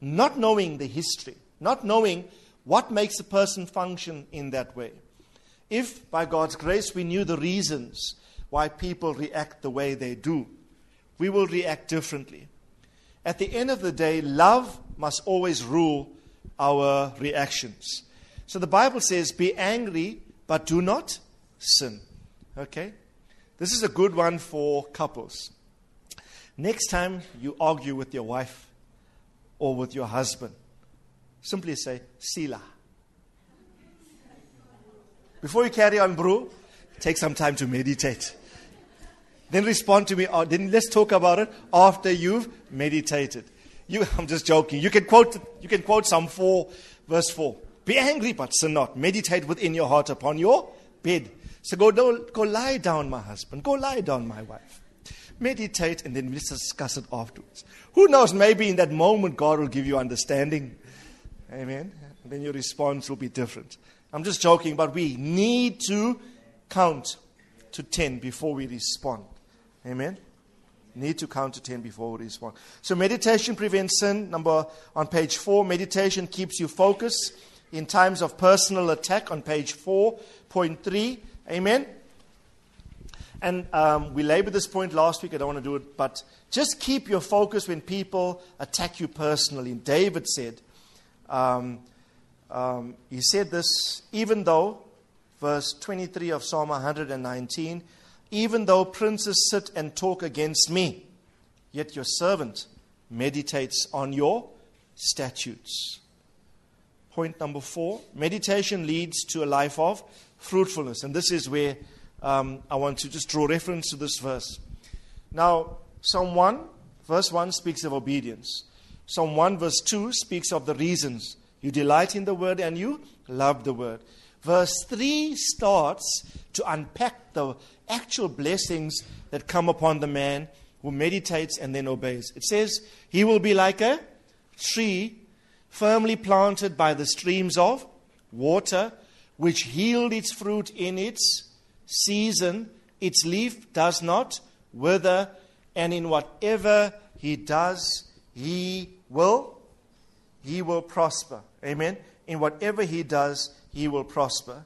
not 0.00 0.38
knowing 0.38 0.78
the 0.78 0.86
history, 0.86 1.36
not 1.60 1.84
knowing 1.84 2.24
what 2.64 2.90
makes 2.90 3.20
a 3.20 3.24
person 3.24 3.66
function 3.66 4.26
in 4.32 4.50
that 4.50 4.76
way. 4.76 4.92
If, 5.70 6.10
by 6.10 6.24
God's 6.26 6.56
grace, 6.56 6.94
we 6.94 7.04
knew 7.04 7.24
the 7.24 7.36
reasons 7.36 8.14
why 8.50 8.68
people 8.68 9.14
react 9.14 9.62
the 9.62 9.70
way 9.70 9.94
they 9.94 10.14
do, 10.14 10.46
we 11.18 11.28
will 11.28 11.46
react 11.46 11.88
differently. 11.88 12.48
At 13.24 13.38
the 13.38 13.52
end 13.52 13.70
of 13.70 13.80
the 13.80 13.92
day, 13.92 14.20
love 14.20 14.78
must 14.96 15.22
always 15.24 15.64
rule 15.64 16.12
our 16.58 17.12
reactions. 17.18 18.04
So 18.46 18.58
the 18.58 18.66
Bible 18.66 19.00
says, 19.00 19.32
Be 19.32 19.54
angry, 19.56 20.20
but 20.46 20.66
do 20.66 20.80
not 20.80 21.18
sin. 21.58 22.00
Okay? 22.56 22.92
This 23.58 23.72
is 23.72 23.82
a 23.82 23.88
good 23.88 24.14
one 24.14 24.38
for 24.38 24.84
couples. 24.86 25.50
Next 26.58 26.86
time 26.86 27.22
you 27.40 27.54
argue 27.60 27.94
with 27.94 28.14
your 28.14 28.22
wife 28.22 28.66
or 29.58 29.74
with 29.74 29.94
your 29.94 30.06
husband, 30.06 30.54
simply 31.42 31.76
say, 31.76 32.00
Selah. 32.18 32.62
Before 35.42 35.64
you 35.64 35.70
carry 35.70 35.98
on, 35.98 36.14
bro, 36.14 36.48
take 36.98 37.18
some 37.18 37.34
time 37.34 37.56
to 37.56 37.66
meditate. 37.66 38.34
Then 39.50 39.64
respond 39.64 40.08
to 40.08 40.16
me, 40.16 40.26
or 40.26 40.44
then 40.44 40.70
let's 40.70 40.88
talk 40.88 41.12
about 41.12 41.38
it 41.38 41.52
after 41.72 42.10
you've 42.10 42.48
meditated. 42.70 43.44
You, 43.86 44.06
I'm 44.18 44.26
just 44.26 44.46
joking. 44.46 44.80
You 44.80 44.90
can 44.90 45.04
quote, 45.04 45.38
you 45.60 45.68
can 45.68 45.82
quote 45.82 46.06
Psalm 46.06 46.26
4, 46.26 46.68
verse 47.06 47.30
4. 47.30 47.54
Be 47.84 47.98
angry, 47.98 48.32
but 48.32 48.50
sin 48.50 48.72
not. 48.72 48.96
Meditate 48.96 49.46
within 49.46 49.74
your 49.74 49.88
heart 49.88 50.10
upon 50.10 50.38
your 50.38 50.68
bed. 51.02 51.30
So 51.62 51.76
go, 51.76 51.92
go 51.92 52.42
lie 52.42 52.78
down, 52.78 53.10
my 53.10 53.20
husband. 53.20 53.62
Go 53.62 53.72
lie 53.72 54.00
down, 54.00 54.26
my 54.26 54.42
wife. 54.42 54.80
Meditate, 55.38 56.04
and 56.04 56.16
then 56.16 56.32
let's 56.32 56.48
discuss 56.48 56.96
it 56.96 57.04
afterwards. 57.12 57.64
Who 57.94 58.08
knows, 58.08 58.32
maybe 58.32 58.68
in 58.68 58.76
that 58.76 58.90
moment, 58.90 59.36
God 59.36 59.58
will 59.58 59.68
give 59.68 59.86
you 59.86 59.98
understanding. 59.98 60.76
Amen. 61.52 61.92
And 62.22 62.32
then 62.32 62.42
your 62.42 62.52
response 62.52 63.08
will 63.08 63.16
be 63.16 63.28
different. 63.28 63.76
I'm 64.12 64.24
just 64.24 64.40
joking, 64.40 64.76
but 64.76 64.94
we 64.94 65.16
need 65.16 65.80
to 65.88 66.18
count 66.70 67.16
to 67.72 67.82
10 67.82 68.18
before 68.18 68.54
we 68.54 68.66
respond. 68.66 69.24
Amen. 69.86 70.18
Need 70.94 71.18
to 71.18 71.26
count 71.26 71.54
to 71.54 71.62
10 71.62 71.82
before 71.82 72.12
we 72.12 72.24
respond. 72.24 72.54
So 72.80 72.94
meditation 72.94 73.54
prevents 73.54 74.00
sin. 74.00 74.30
Number 74.30 74.66
on 74.94 75.06
page 75.08 75.36
4, 75.36 75.64
meditation 75.64 76.26
keeps 76.26 76.58
you 76.58 76.68
focused 76.68 77.34
in 77.72 77.84
times 77.84 78.22
of 78.22 78.38
personal 78.38 78.90
attack 78.90 79.30
on 79.30 79.42
page 79.42 79.74
4.3. 79.76 81.18
Amen. 81.50 81.86
And 83.42 83.66
um, 83.72 84.14
we 84.14 84.22
labored 84.22 84.52
this 84.52 84.66
point 84.66 84.92
last 84.92 85.22
week. 85.22 85.34
I 85.34 85.38
don't 85.38 85.48
want 85.48 85.58
to 85.58 85.64
do 85.64 85.76
it, 85.76 85.96
but 85.96 86.22
just 86.50 86.80
keep 86.80 87.08
your 87.08 87.20
focus 87.20 87.68
when 87.68 87.80
people 87.80 88.42
attack 88.58 88.98
you 88.98 89.08
personally. 89.08 89.74
David 89.74 90.26
said, 90.26 90.60
um, 91.28 91.80
um, 92.50 92.94
he 93.10 93.20
said 93.20 93.50
this, 93.50 94.02
even 94.12 94.44
though, 94.44 94.78
verse 95.40 95.74
23 95.80 96.30
of 96.30 96.44
Psalm 96.44 96.70
119, 96.70 97.82
even 98.30 98.64
though 98.64 98.84
princes 98.84 99.48
sit 99.50 99.70
and 99.76 99.94
talk 99.94 100.22
against 100.22 100.70
me, 100.70 101.04
yet 101.72 101.94
your 101.94 102.04
servant 102.04 102.66
meditates 103.10 103.86
on 103.92 104.12
your 104.12 104.48
statutes. 104.94 106.00
Point 107.12 107.38
number 107.40 107.60
four 107.60 108.00
meditation 108.14 108.86
leads 108.86 109.24
to 109.24 109.44
a 109.44 109.46
life 109.46 109.78
of 109.78 110.02
fruitfulness. 110.38 111.02
And 111.02 111.14
this 111.14 111.30
is 111.30 111.48
where 111.48 111.76
um, 112.22 112.62
I 112.70 112.76
want 112.76 112.98
to 112.98 113.08
just 113.08 113.28
draw 113.28 113.46
reference 113.46 113.90
to 113.90 113.96
this 113.96 114.18
verse. 114.18 114.58
Now, 115.32 115.78
Psalm 116.00 116.34
1, 116.34 116.60
verse 117.06 117.30
1 117.30 117.52
speaks 117.52 117.84
of 117.84 117.92
obedience. 117.92 118.64
Psalm 119.06 119.36
1, 119.36 119.58
verse 119.58 119.80
2 119.84 120.12
speaks 120.12 120.52
of 120.52 120.66
the 120.66 120.74
reasons. 120.74 121.36
You 121.60 121.70
delight 121.70 122.16
in 122.16 122.24
the 122.24 122.34
word 122.34 122.60
and 122.60 122.76
you 122.76 123.00
love 123.28 123.64
the 123.64 123.72
word. 123.72 124.00
Verse 124.42 124.84
3 124.88 125.34
starts 125.34 126.24
to 126.52 126.70
unpack 126.70 127.32
the 127.32 127.54
actual 127.88 128.28
blessings 128.28 129.02
that 129.30 129.46
come 129.46 129.68
upon 129.68 130.00
the 130.00 130.06
man 130.06 130.48
who 130.82 130.90
meditates 130.90 131.58
and 131.58 131.74
then 131.74 131.88
obeys. 131.88 132.32
It 132.36 132.44
says, 132.44 132.80
He 133.08 133.24
will 133.24 133.40
be 133.40 133.54
like 133.54 133.80
a 133.80 134.00
tree 134.56 135.16
firmly 135.68 136.16
planted 136.16 136.76
by 136.76 136.94
the 136.94 137.06
streams 137.06 137.56
of 137.56 137.86
water, 138.32 138.92
which 139.36 139.66
yield 139.66 140.12
its 140.12 140.32
fruit 140.32 140.70
in 140.70 140.98
its 140.98 141.44
season. 141.86 142.70
Its 143.00 143.24
leaf 143.24 143.72
does 143.72 144.02
not 144.02 144.40
wither, 144.72 145.28
and 145.74 145.94
in 145.94 146.08
whatever 146.08 146.92
he 147.18 147.36
does, 147.36 148.04
he 148.34 148.90
will 149.08 149.58
he 150.42 150.62
will 150.62 150.82
prosper. 150.82 151.40
Amen. 151.64 151.96
In 152.28 152.38
whatever 152.38 152.84
he 152.84 153.02
does, 153.02 153.50
he 153.72 153.88
will 153.88 154.04
prosper. 154.04 154.64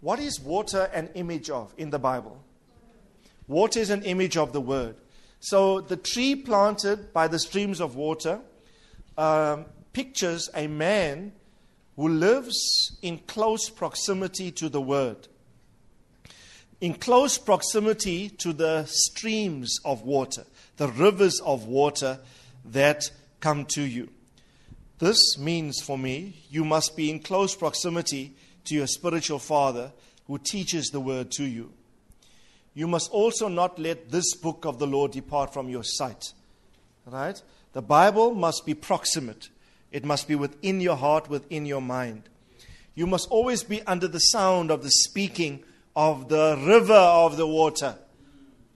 What 0.00 0.20
is 0.20 0.38
water 0.38 0.88
an 0.94 1.10
image 1.14 1.50
of 1.50 1.74
in 1.76 1.90
the 1.90 1.98
Bible? 1.98 2.40
Water 3.48 3.80
is 3.80 3.90
an 3.90 4.04
image 4.04 4.36
of 4.36 4.52
the 4.52 4.60
word. 4.60 4.94
So 5.40 5.80
the 5.80 5.96
tree 5.96 6.36
planted 6.36 7.12
by 7.12 7.26
the 7.26 7.38
streams 7.38 7.80
of 7.80 7.96
water 7.96 8.40
um, 9.16 9.66
pictures 9.92 10.48
a 10.54 10.68
man 10.68 11.32
who 11.96 12.08
lives 12.08 12.96
in 13.02 13.18
close 13.18 13.68
proximity 13.68 14.52
to 14.52 14.68
the 14.68 14.80
Word, 14.80 15.26
in 16.80 16.94
close 16.94 17.38
proximity 17.38 18.28
to 18.28 18.52
the 18.52 18.84
streams 18.86 19.78
of 19.84 20.02
water, 20.02 20.44
the 20.76 20.88
rivers 20.88 21.40
of 21.40 21.66
water 21.66 22.18
that 22.64 23.10
come 23.40 23.64
to 23.64 23.82
you. 23.82 24.08
This 24.98 25.38
means 25.38 25.80
for 25.80 25.98
me, 25.98 26.42
you 26.50 26.64
must 26.64 26.96
be 26.96 27.10
in 27.10 27.20
close 27.20 27.54
proximity 27.54 28.34
to 28.64 28.74
your 28.74 28.86
spiritual 28.86 29.38
father 29.38 29.92
who 30.26 30.38
teaches 30.38 30.88
the 30.88 31.00
word 31.00 31.30
to 31.32 31.44
you. 31.44 31.72
You 32.74 32.86
must 32.86 33.10
also 33.10 33.48
not 33.48 33.78
let 33.78 34.10
this 34.10 34.34
book 34.34 34.64
of 34.64 34.78
the 34.78 34.86
Lord 34.86 35.12
depart 35.12 35.52
from 35.52 35.68
your 35.68 35.84
sight. 35.84 36.32
Right? 37.06 37.40
The 37.72 37.82
Bible 37.82 38.34
must 38.34 38.66
be 38.66 38.74
proximate. 38.74 39.48
It 39.90 40.04
must 40.04 40.28
be 40.28 40.34
within 40.34 40.80
your 40.80 40.96
heart, 40.96 41.30
within 41.30 41.64
your 41.64 41.80
mind. 41.80 42.28
You 42.94 43.06
must 43.06 43.28
always 43.30 43.62
be 43.62 43.82
under 43.82 44.06
the 44.06 44.18
sound 44.18 44.70
of 44.70 44.82
the 44.82 44.90
speaking 44.90 45.64
of 45.98 46.28
the 46.28 46.56
river 46.64 46.94
of 46.94 47.36
the 47.36 47.46
water. 47.46 47.92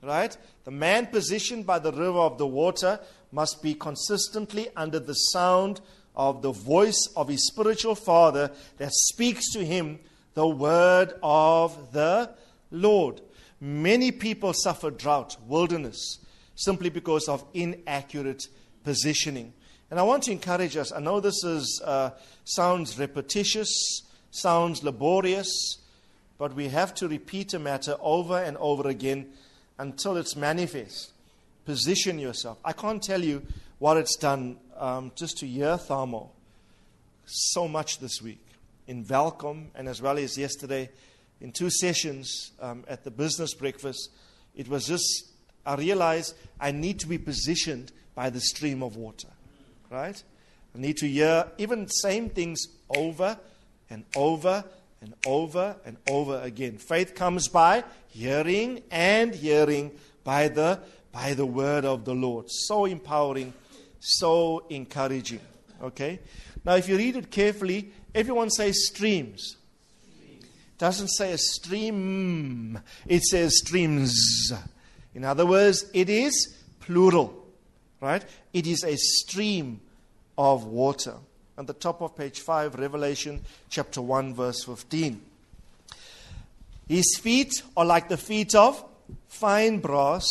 Right? 0.03 0.37
The 0.65 0.73
man 0.73 1.07
positioned 1.07 1.65
by 1.65 1.79
the 1.79 1.93
river 1.93 2.19
of 2.19 2.37
the 2.37 2.49
water 2.49 2.99
must 3.31 3.63
be 3.63 3.75
consistently 3.75 4.71
under 4.75 4.99
the 4.99 5.15
sound 5.15 5.81
of 6.17 6.43
the 6.43 6.51
voice 6.51 7.09
of 7.17 7.29
his 7.29 7.47
spiritual 7.47 7.95
father 7.95 8.51
that 8.79 8.91
speaks 8.93 9.53
to 9.53 9.65
him 9.65 10.01
the 10.35 10.49
word 10.49 11.15
of 11.23 11.93
the 11.93 12.29
Lord. 12.73 13.21
Many 13.61 14.11
people 14.11 14.53
suffer 14.53 14.91
drought, 14.91 15.37
wilderness, 15.47 16.19
simply 16.57 16.91
because 16.91 17.29
of 17.29 17.45
inaccurate 17.55 18.49
positioning. 18.83 19.53
And 19.93 20.01
I 20.01 20.03
want 20.03 20.25
to 20.25 20.33
encourage 20.33 20.77
us. 20.77 20.91
I 20.91 20.99
know 20.99 21.21
this 21.21 21.45
is, 21.45 21.81
uh, 21.85 22.11
sounds 22.43 22.99
repetitious, 22.99 24.03
sounds 24.33 24.83
laborious, 24.83 25.79
but 26.43 26.57
we 26.57 26.67
have 26.67 26.93
to 26.93 27.07
repeat 27.07 27.55
a 27.55 27.59
matter 27.61 27.95
over 28.01 28.37
and 28.37 28.57
over 28.57 28.89
again 28.89 29.31
until 29.79 30.17
it's 30.17 30.35
manifest. 30.35 31.13
position 31.65 32.19
yourself. 32.19 32.59
I 32.65 32.73
can't 32.73 33.01
tell 33.01 33.23
you 33.23 33.47
what 33.79 33.97
it's 33.97 34.17
done 34.17 34.57
um, 34.77 35.13
just 35.15 35.39
to 35.39 35.47
hear 35.47 35.77
Thamo 35.77 36.31
so 37.27 37.69
much 37.69 38.01
this 38.01 38.21
week 38.21 38.45
in 38.89 39.07
Welkom 39.07 39.71
and 39.77 39.87
as 39.89 40.03
well 40.03 40.19
as 40.19 40.37
yesterday 40.37 40.91
in 41.41 41.53
two 41.53 41.71
sessions 41.71 42.51
um, 42.59 42.83
at 42.89 43.05
the 43.05 43.13
business 43.13 43.55
breakfast. 43.55 44.11
It 44.57 44.67
was 44.67 44.87
just, 44.87 45.29
I 45.65 45.77
realized 45.77 46.35
I 46.59 46.73
need 46.73 46.99
to 46.99 47.07
be 47.07 47.19
positioned 47.19 47.93
by 48.17 48.31
the 48.31 48.41
stream 48.41 48.83
of 48.83 48.97
water, 48.97 49.29
right? 49.93 50.21
I 50.75 50.79
need 50.81 50.97
to 50.97 51.07
hear 51.07 51.47
even 51.59 51.87
same 51.87 52.31
things 52.31 52.67
over 52.91 53.39
and 53.89 54.05
over 54.17 54.65
and 55.03 55.15
over 55.27 55.77
and 55.85 55.97
over 56.09 56.41
again. 56.41 56.79
Faith 56.79 57.15
comes 57.15 57.49
by 57.49 57.85
hearing 58.09 58.83
and 58.91 59.35
hearing 59.35 59.91
by 60.25 60.49
the 60.49 60.81
by 61.11 61.35
the 61.35 61.45
word 61.45 61.85
of 61.85 62.05
the 62.05 62.15
Lord. 62.15 62.47
So 62.49 62.87
empowering, 62.87 63.53
so 64.01 64.65
encouraging. 64.71 65.41
Okay? 65.83 66.21
Now 66.65 66.77
if 66.77 66.89
you 66.89 66.97
read 66.97 67.17
it 67.17 67.31
carefully, 67.31 67.93
everyone 68.15 68.49
says 68.49 68.87
streams. 68.87 69.57
It 70.31 70.79
doesn't 70.79 71.09
say 71.09 71.33
a 71.33 71.39
stream. 71.39 72.81
It 73.07 73.25
says 73.25 73.59
streams. 73.59 74.53
In 75.15 75.25
other 75.25 75.45
words, 75.45 75.85
it 75.93 76.09
is 76.09 76.57
plural. 76.81 77.39
Right? 78.01 78.25
It 78.53 78.67
is 78.67 78.83
a 78.85 78.97
stream 78.97 79.81
of 80.39 80.65
water 80.65 81.15
on 81.59 81.67
the 81.67 81.75
top 81.75 82.01
of 82.01 82.17
page 82.17 82.41
5, 82.41 82.77
Revelation 82.77 83.43
chapter 83.69 84.01
1, 84.01 84.35
verse 84.35 84.65
15. 84.65 85.21
His 86.89 87.19
feet 87.21 87.63
are 87.77 87.85
like 87.85 88.09
the 88.09 88.17
feet 88.17 88.55
of 88.55 88.85
fine 89.29 89.79
brass, 89.79 90.25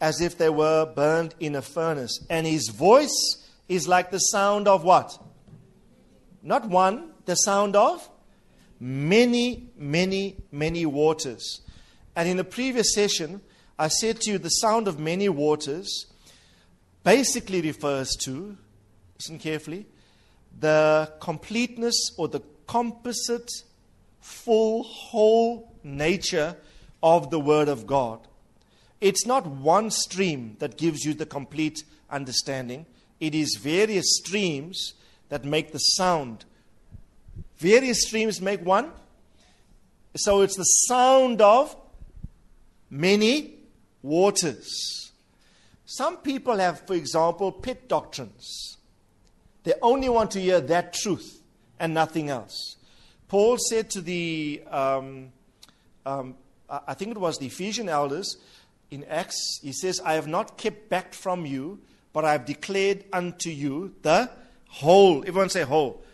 as 0.00 0.20
if 0.20 0.36
they 0.38 0.50
were 0.50 0.86
burned 0.86 1.34
in 1.40 1.54
a 1.54 1.62
furnace. 1.62 2.24
And 2.28 2.46
his 2.46 2.68
voice 2.68 3.46
is 3.68 3.88
like 3.88 4.10
the 4.10 4.18
sound 4.18 4.68
of 4.68 4.84
what? 4.84 5.18
Not 6.42 6.68
one, 6.68 7.10
the 7.24 7.34
sound 7.34 7.76
of 7.76 8.08
many, 8.78 9.68
many, 9.76 10.36
many 10.52 10.86
waters. 10.86 11.60
And 12.14 12.28
in 12.28 12.36
the 12.36 12.44
previous 12.44 12.94
session, 12.94 13.40
I 13.78 13.88
said 13.88 14.20
to 14.22 14.30
you 14.30 14.38
the 14.38 14.48
sound 14.48 14.88
of 14.88 14.98
many 14.98 15.28
waters 15.28 16.06
basically 17.04 17.60
refers 17.60 18.10
to, 18.24 18.56
listen 19.18 19.38
carefully, 19.38 19.86
the 20.60 21.12
completeness 21.20 22.10
or 22.16 22.28
the 22.28 22.40
composite, 22.66 23.50
full, 24.20 24.82
whole 24.82 25.72
nature 25.82 26.56
of 27.02 27.30
the 27.30 27.40
Word 27.40 27.68
of 27.68 27.86
God. 27.86 28.20
It's 29.00 29.26
not 29.26 29.46
one 29.46 29.90
stream 29.90 30.56
that 30.58 30.76
gives 30.76 31.04
you 31.04 31.14
the 31.14 31.26
complete 31.26 31.84
understanding, 32.10 32.86
it 33.20 33.34
is 33.34 33.56
various 33.56 34.18
streams 34.18 34.94
that 35.28 35.44
make 35.44 35.72
the 35.72 35.78
sound. 35.78 36.44
Various 37.58 38.02
streams 38.06 38.40
make 38.40 38.64
one. 38.64 38.90
So 40.16 40.42
it's 40.42 40.56
the 40.56 40.64
sound 40.64 41.40
of 41.40 41.74
many 42.90 43.54
waters. 44.02 45.12
Some 45.84 46.18
people 46.18 46.56
have, 46.56 46.86
for 46.86 46.94
example, 46.94 47.52
pit 47.52 47.88
doctrines. 47.88 48.75
They 49.66 49.74
only 49.82 50.08
want 50.08 50.30
to 50.30 50.40
hear 50.40 50.60
that 50.60 50.92
truth 50.92 51.42
and 51.80 51.92
nothing 51.92 52.30
else. 52.30 52.76
Paul 53.26 53.58
said 53.58 53.90
to 53.90 54.00
the, 54.00 54.62
um, 54.70 55.32
um, 56.06 56.36
I 56.70 56.94
think 56.94 57.10
it 57.10 57.18
was 57.18 57.38
the 57.38 57.46
Ephesian 57.46 57.88
elders 57.88 58.36
in 58.92 59.02
Acts, 59.10 59.58
he 59.64 59.72
says, 59.72 60.00
I 60.04 60.12
have 60.12 60.28
not 60.28 60.56
kept 60.56 60.88
back 60.88 61.14
from 61.14 61.44
you, 61.44 61.80
but 62.12 62.24
I 62.24 62.30
have 62.30 62.46
declared 62.46 63.06
unto 63.12 63.50
you 63.50 63.92
the 64.02 64.30
whole, 64.68 65.24
everyone 65.26 65.48
say 65.48 65.62
whole, 65.62 66.04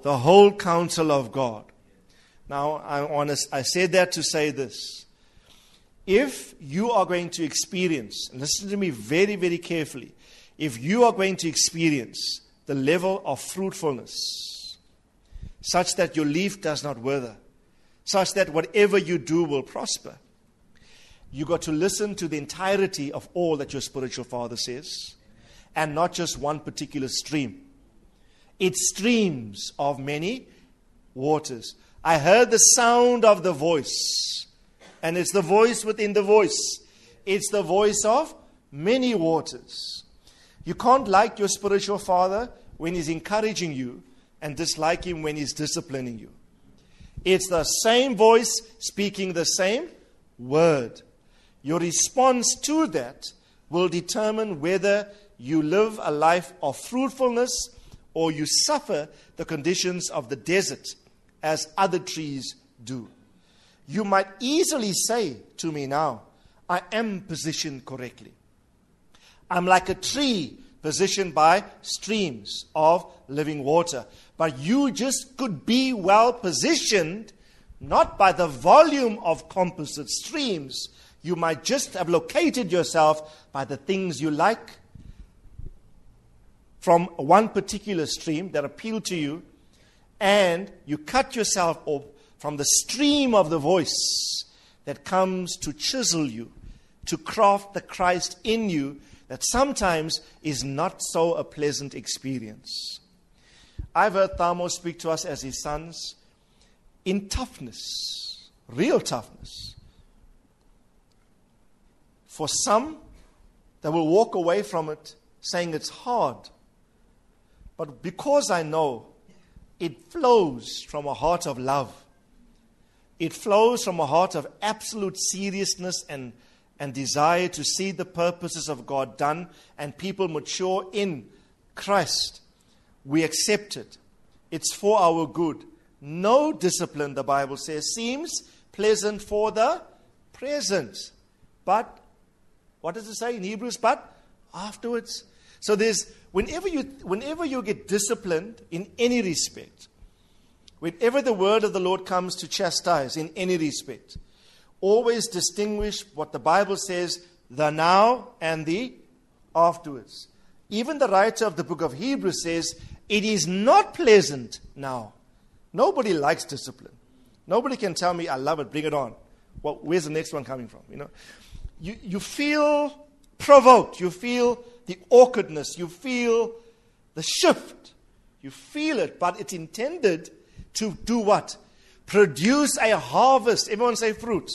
the 0.00 0.16
whole 0.16 0.50
counsel 0.50 1.12
of 1.12 1.32
God. 1.32 1.66
Now, 2.48 2.76
I, 2.76 3.26
to, 3.26 3.36
I 3.52 3.60
said 3.60 3.92
that 3.92 4.12
to 4.12 4.22
say 4.22 4.52
this. 4.52 5.04
If 6.06 6.54
you 6.62 6.92
are 6.92 7.04
going 7.04 7.28
to 7.28 7.44
experience, 7.44 8.30
listen 8.32 8.70
to 8.70 8.78
me 8.78 8.88
very, 8.88 9.36
very 9.36 9.58
carefully, 9.58 10.14
if 10.56 10.82
you 10.82 11.04
are 11.04 11.12
going 11.12 11.36
to 11.36 11.48
experience 11.48 12.40
the 12.72 12.78
level 12.78 13.20
of 13.26 13.38
fruitfulness, 13.38 14.78
such 15.60 15.94
that 15.96 16.16
your 16.16 16.24
leaf 16.24 16.62
does 16.62 16.82
not 16.82 16.96
wither, 16.96 17.36
such 18.04 18.32
that 18.32 18.48
whatever 18.48 18.96
you 18.96 19.18
do 19.18 19.44
will 19.44 19.62
prosper. 19.62 20.16
You 21.30 21.44
got 21.44 21.60
to 21.62 21.70
listen 21.70 22.14
to 22.14 22.28
the 22.28 22.38
entirety 22.38 23.12
of 23.12 23.28
all 23.34 23.58
that 23.58 23.74
your 23.74 23.82
spiritual 23.82 24.24
father 24.24 24.56
says, 24.56 25.16
and 25.76 25.94
not 25.94 26.14
just 26.14 26.38
one 26.38 26.60
particular 26.60 27.08
stream. 27.08 27.60
It 28.58 28.74
streams 28.74 29.74
of 29.78 29.98
many 29.98 30.48
waters. 31.12 31.74
I 32.02 32.16
heard 32.16 32.50
the 32.50 32.56
sound 32.56 33.26
of 33.26 33.42
the 33.42 33.52
voice, 33.52 34.46
and 35.02 35.18
it's 35.18 35.32
the 35.32 35.42
voice 35.42 35.84
within 35.84 36.14
the 36.14 36.22
voice. 36.22 36.80
It's 37.26 37.50
the 37.50 37.62
voice 37.62 38.02
of 38.06 38.34
many 38.70 39.14
waters. 39.14 40.04
You 40.64 40.74
can't 40.74 41.06
like 41.06 41.38
your 41.38 41.48
spiritual 41.48 41.98
father 41.98 42.48
when 42.82 42.96
he's 42.96 43.08
encouraging 43.08 43.72
you 43.72 44.02
and 44.40 44.56
dislike 44.56 45.04
him 45.04 45.22
when 45.22 45.36
he's 45.36 45.52
disciplining 45.52 46.18
you. 46.18 46.28
It's 47.24 47.48
the 47.48 47.62
same 47.62 48.16
voice 48.16 48.60
speaking 48.80 49.34
the 49.34 49.44
same 49.44 49.86
word. 50.36 51.00
Your 51.62 51.78
response 51.78 52.56
to 52.64 52.88
that 52.88 53.32
will 53.70 53.88
determine 53.88 54.60
whether 54.60 55.06
you 55.38 55.62
live 55.62 56.00
a 56.02 56.10
life 56.10 56.52
of 56.60 56.76
fruitfulness 56.76 57.52
or 58.14 58.32
you 58.32 58.46
suffer 58.46 59.08
the 59.36 59.44
conditions 59.44 60.10
of 60.10 60.28
the 60.28 60.34
desert 60.34 60.96
as 61.40 61.72
other 61.78 62.00
trees 62.00 62.56
do. 62.82 63.08
You 63.86 64.02
might 64.02 64.26
easily 64.40 64.92
say 64.92 65.36
to 65.58 65.70
me 65.70 65.86
now, 65.86 66.22
I 66.68 66.82
am 66.90 67.20
positioned 67.20 67.86
correctly. 67.86 68.32
I'm 69.48 69.66
like 69.66 69.88
a 69.88 69.94
tree 69.94 70.58
positioned 70.82 71.34
by 71.34 71.64
streams 71.80 72.66
of 72.74 73.06
living 73.28 73.64
water. 73.64 74.04
But 74.36 74.58
you 74.58 74.90
just 74.90 75.36
could 75.36 75.64
be 75.64 75.92
well 75.92 76.32
positioned 76.32 77.32
not 77.80 78.18
by 78.18 78.32
the 78.32 78.46
volume 78.46 79.18
of 79.24 79.48
composite 79.48 80.08
streams. 80.08 80.88
You 81.22 81.36
might 81.36 81.64
just 81.64 81.94
have 81.94 82.08
located 82.08 82.70
yourself 82.70 83.48
by 83.52 83.64
the 83.64 83.76
things 83.76 84.20
you 84.20 84.30
like 84.30 84.70
from 86.80 87.06
one 87.16 87.48
particular 87.48 88.06
stream 88.06 88.50
that 88.50 88.64
appeal 88.64 89.00
to 89.00 89.14
you, 89.14 89.42
and 90.18 90.70
you 90.84 90.98
cut 90.98 91.36
yourself 91.36 91.80
off 91.86 92.02
from 92.38 92.56
the 92.56 92.64
stream 92.64 93.36
of 93.36 93.50
the 93.50 93.58
voice 93.58 94.44
that 94.84 95.04
comes 95.04 95.56
to 95.58 95.72
chisel 95.72 96.26
you, 96.26 96.50
to 97.06 97.16
craft 97.16 97.74
the 97.74 97.80
Christ 97.80 98.36
in 98.42 98.68
you 98.68 99.00
that 99.28 99.42
sometimes 99.44 100.20
is 100.42 100.64
not 100.64 101.02
so 101.02 101.34
a 101.34 101.44
pleasant 101.44 101.94
experience. 101.94 103.00
I've 103.94 104.14
heard 104.14 104.36
Thamo 104.38 104.70
speak 104.70 104.98
to 105.00 105.10
us 105.10 105.24
as 105.24 105.42
his 105.42 105.62
sons 105.62 106.14
in 107.04 107.28
toughness, 107.28 108.50
real 108.68 109.00
toughness. 109.00 109.74
For 112.26 112.48
some, 112.48 112.96
they 113.82 113.88
will 113.88 114.08
walk 114.08 114.34
away 114.34 114.62
from 114.62 114.88
it 114.88 115.14
saying 115.40 115.74
it's 115.74 115.90
hard. 115.90 116.48
But 117.76 118.02
because 118.02 118.50
I 118.50 118.62
know 118.62 119.06
it 119.80 120.02
flows 120.04 120.82
from 120.88 121.06
a 121.06 121.14
heart 121.14 121.46
of 121.46 121.58
love, 121.58 121.92
it 123.18 123.32
flows 123.32 123.84
from 123.84 124.00
a 124.00 124.06
heart 124.06 124.34
of 124.34 124.46
absolute 124.62 125.16
seriousness 125.18 126.04
and 126.08 126.32
and 126.82 126.92
desire 126.92 127.46
to 127.46 127.62
see 127.62 127.92
the 127.92 128.04
purposes 128.04 128.68
of 128.68 128.86
God 128.86 129.16
done 129.16 129.48
and 129.78 129.96
people 129.96 130.26
mature 130.26 130.84
in 130.92 131.28
Christ, 131.76 132.40
we 133.04 133.22
accept 133.22 133.76
it. 133.76 133.98
It's 134.50 134.74
for 134.74 134.98
our 134.98 135.28
good. 135.28 135.62
No 136.00 136.52
discipline, 136.52 137.14
the 137.14 137.22
Bible 137.22 137.56
says, 137.56 137.94
seems 137.94 138.32
pleasant 138.72 139.22
for 139.22 139.52
the 139.52 139.80
present. 140.32 140.96
But, 141.64 142.00
what 142.80 142.96
does 142.96 143.06
it 143.06 143.14
say 143.14 143.36
in 143.36 143.44
Hebrews? 143.44 143.76
But 143.76 144.16
afterwards. 144.52 145.22
So 145.60 145.76
there's, 145.76 146.12
whenever 146.32 146.66
you, 146.66 146.82
whenever 147.04 147.44
you 147.44 147.62
get 147.62 147.86
disciplined 147.86 148.60
in 148.72 148.90
any 148.98 149.22
respect, 149.22 149.86
whenever 150.80 151.22
the 151.22 151.32
word 151.32 151.62
of 151.62 151.74
the 151.74 151.78
Lord 151.78 152.06
comes 152.06 152.34
to 152.36 152.48
chastise 152.48 153.16
in 153.16 153.30
any 153.36 153.56
respect, 153.56 154.16
always 154.82 155.28
distinguish 155.28 156.04
what 156.14 156.32
the 156.32 156.38
Bible 156.38 156.76
says 156.76 157.26
the 157.50 157.70
now 157.70 158.28
and 158.40 158.66
the 158.66 158.92
afterwards. 159.54 160.28
Even 160.68 160.98
the 160.98 161.08
writer 161.08 161.46
of 161.46 161.56
the 161.56 161.64
book 161.64 161.80
of 161.80 161.94
Hebrews 161.94 162.42
says 162.42 162.74
it 163.08 163.24
is 163.24 163.46
not 163.46 163.94
pleasant 163.94 164.60
now. 164.76 165.14
Nobody 165.72 166.12
likes 166.12 166.44
discipline. 166.44 166.92
Nobody 167.46 167.76
can 167.76 167.94
tell 167.94 168.12
me, 168.12 168.28
I 168.28 168.36
love 168.36 168.60
it, 168.60 168.70
bring 168.70 168.84
it 168.84 168.94
on. 168.94 169.14
Well, 169.62 169.78
where's 169.82 170.04
the 170.04 170.10
next 170.10 170.32
one 170.32 170.44
coming 170.44 170.68
from? 170.68 170.80
You 170.90 170.96
know, 170.96 171.10
you, 171.80 171.96
you 172.02 172.20
feel 172.20 173.06
provoked. 173.38 174.00
You 174.00 174.10
feel 174.10 174.64
the 174.86 174.98
awkwardness. 175.10 175.76
You 175.78 175.88
feel 175.88 176.52
the 177.14 177.22
shift. 177.22 177.92
You 178.40 178.50
feel 178.50 178.98
it, 178.98 179.18
but 179.18 179.38
it's 179.40 179.52
intended 179.52 180.30
to 180.74 180.92
do 181.04 181.18
what? 181.18 181.56
Produce 182.06 182.76
a 182.78 182.98
harvest. 182.98 183.68
Everyone 183.68 183.96
say 183.96 184.12
fruit. 184.12 184.50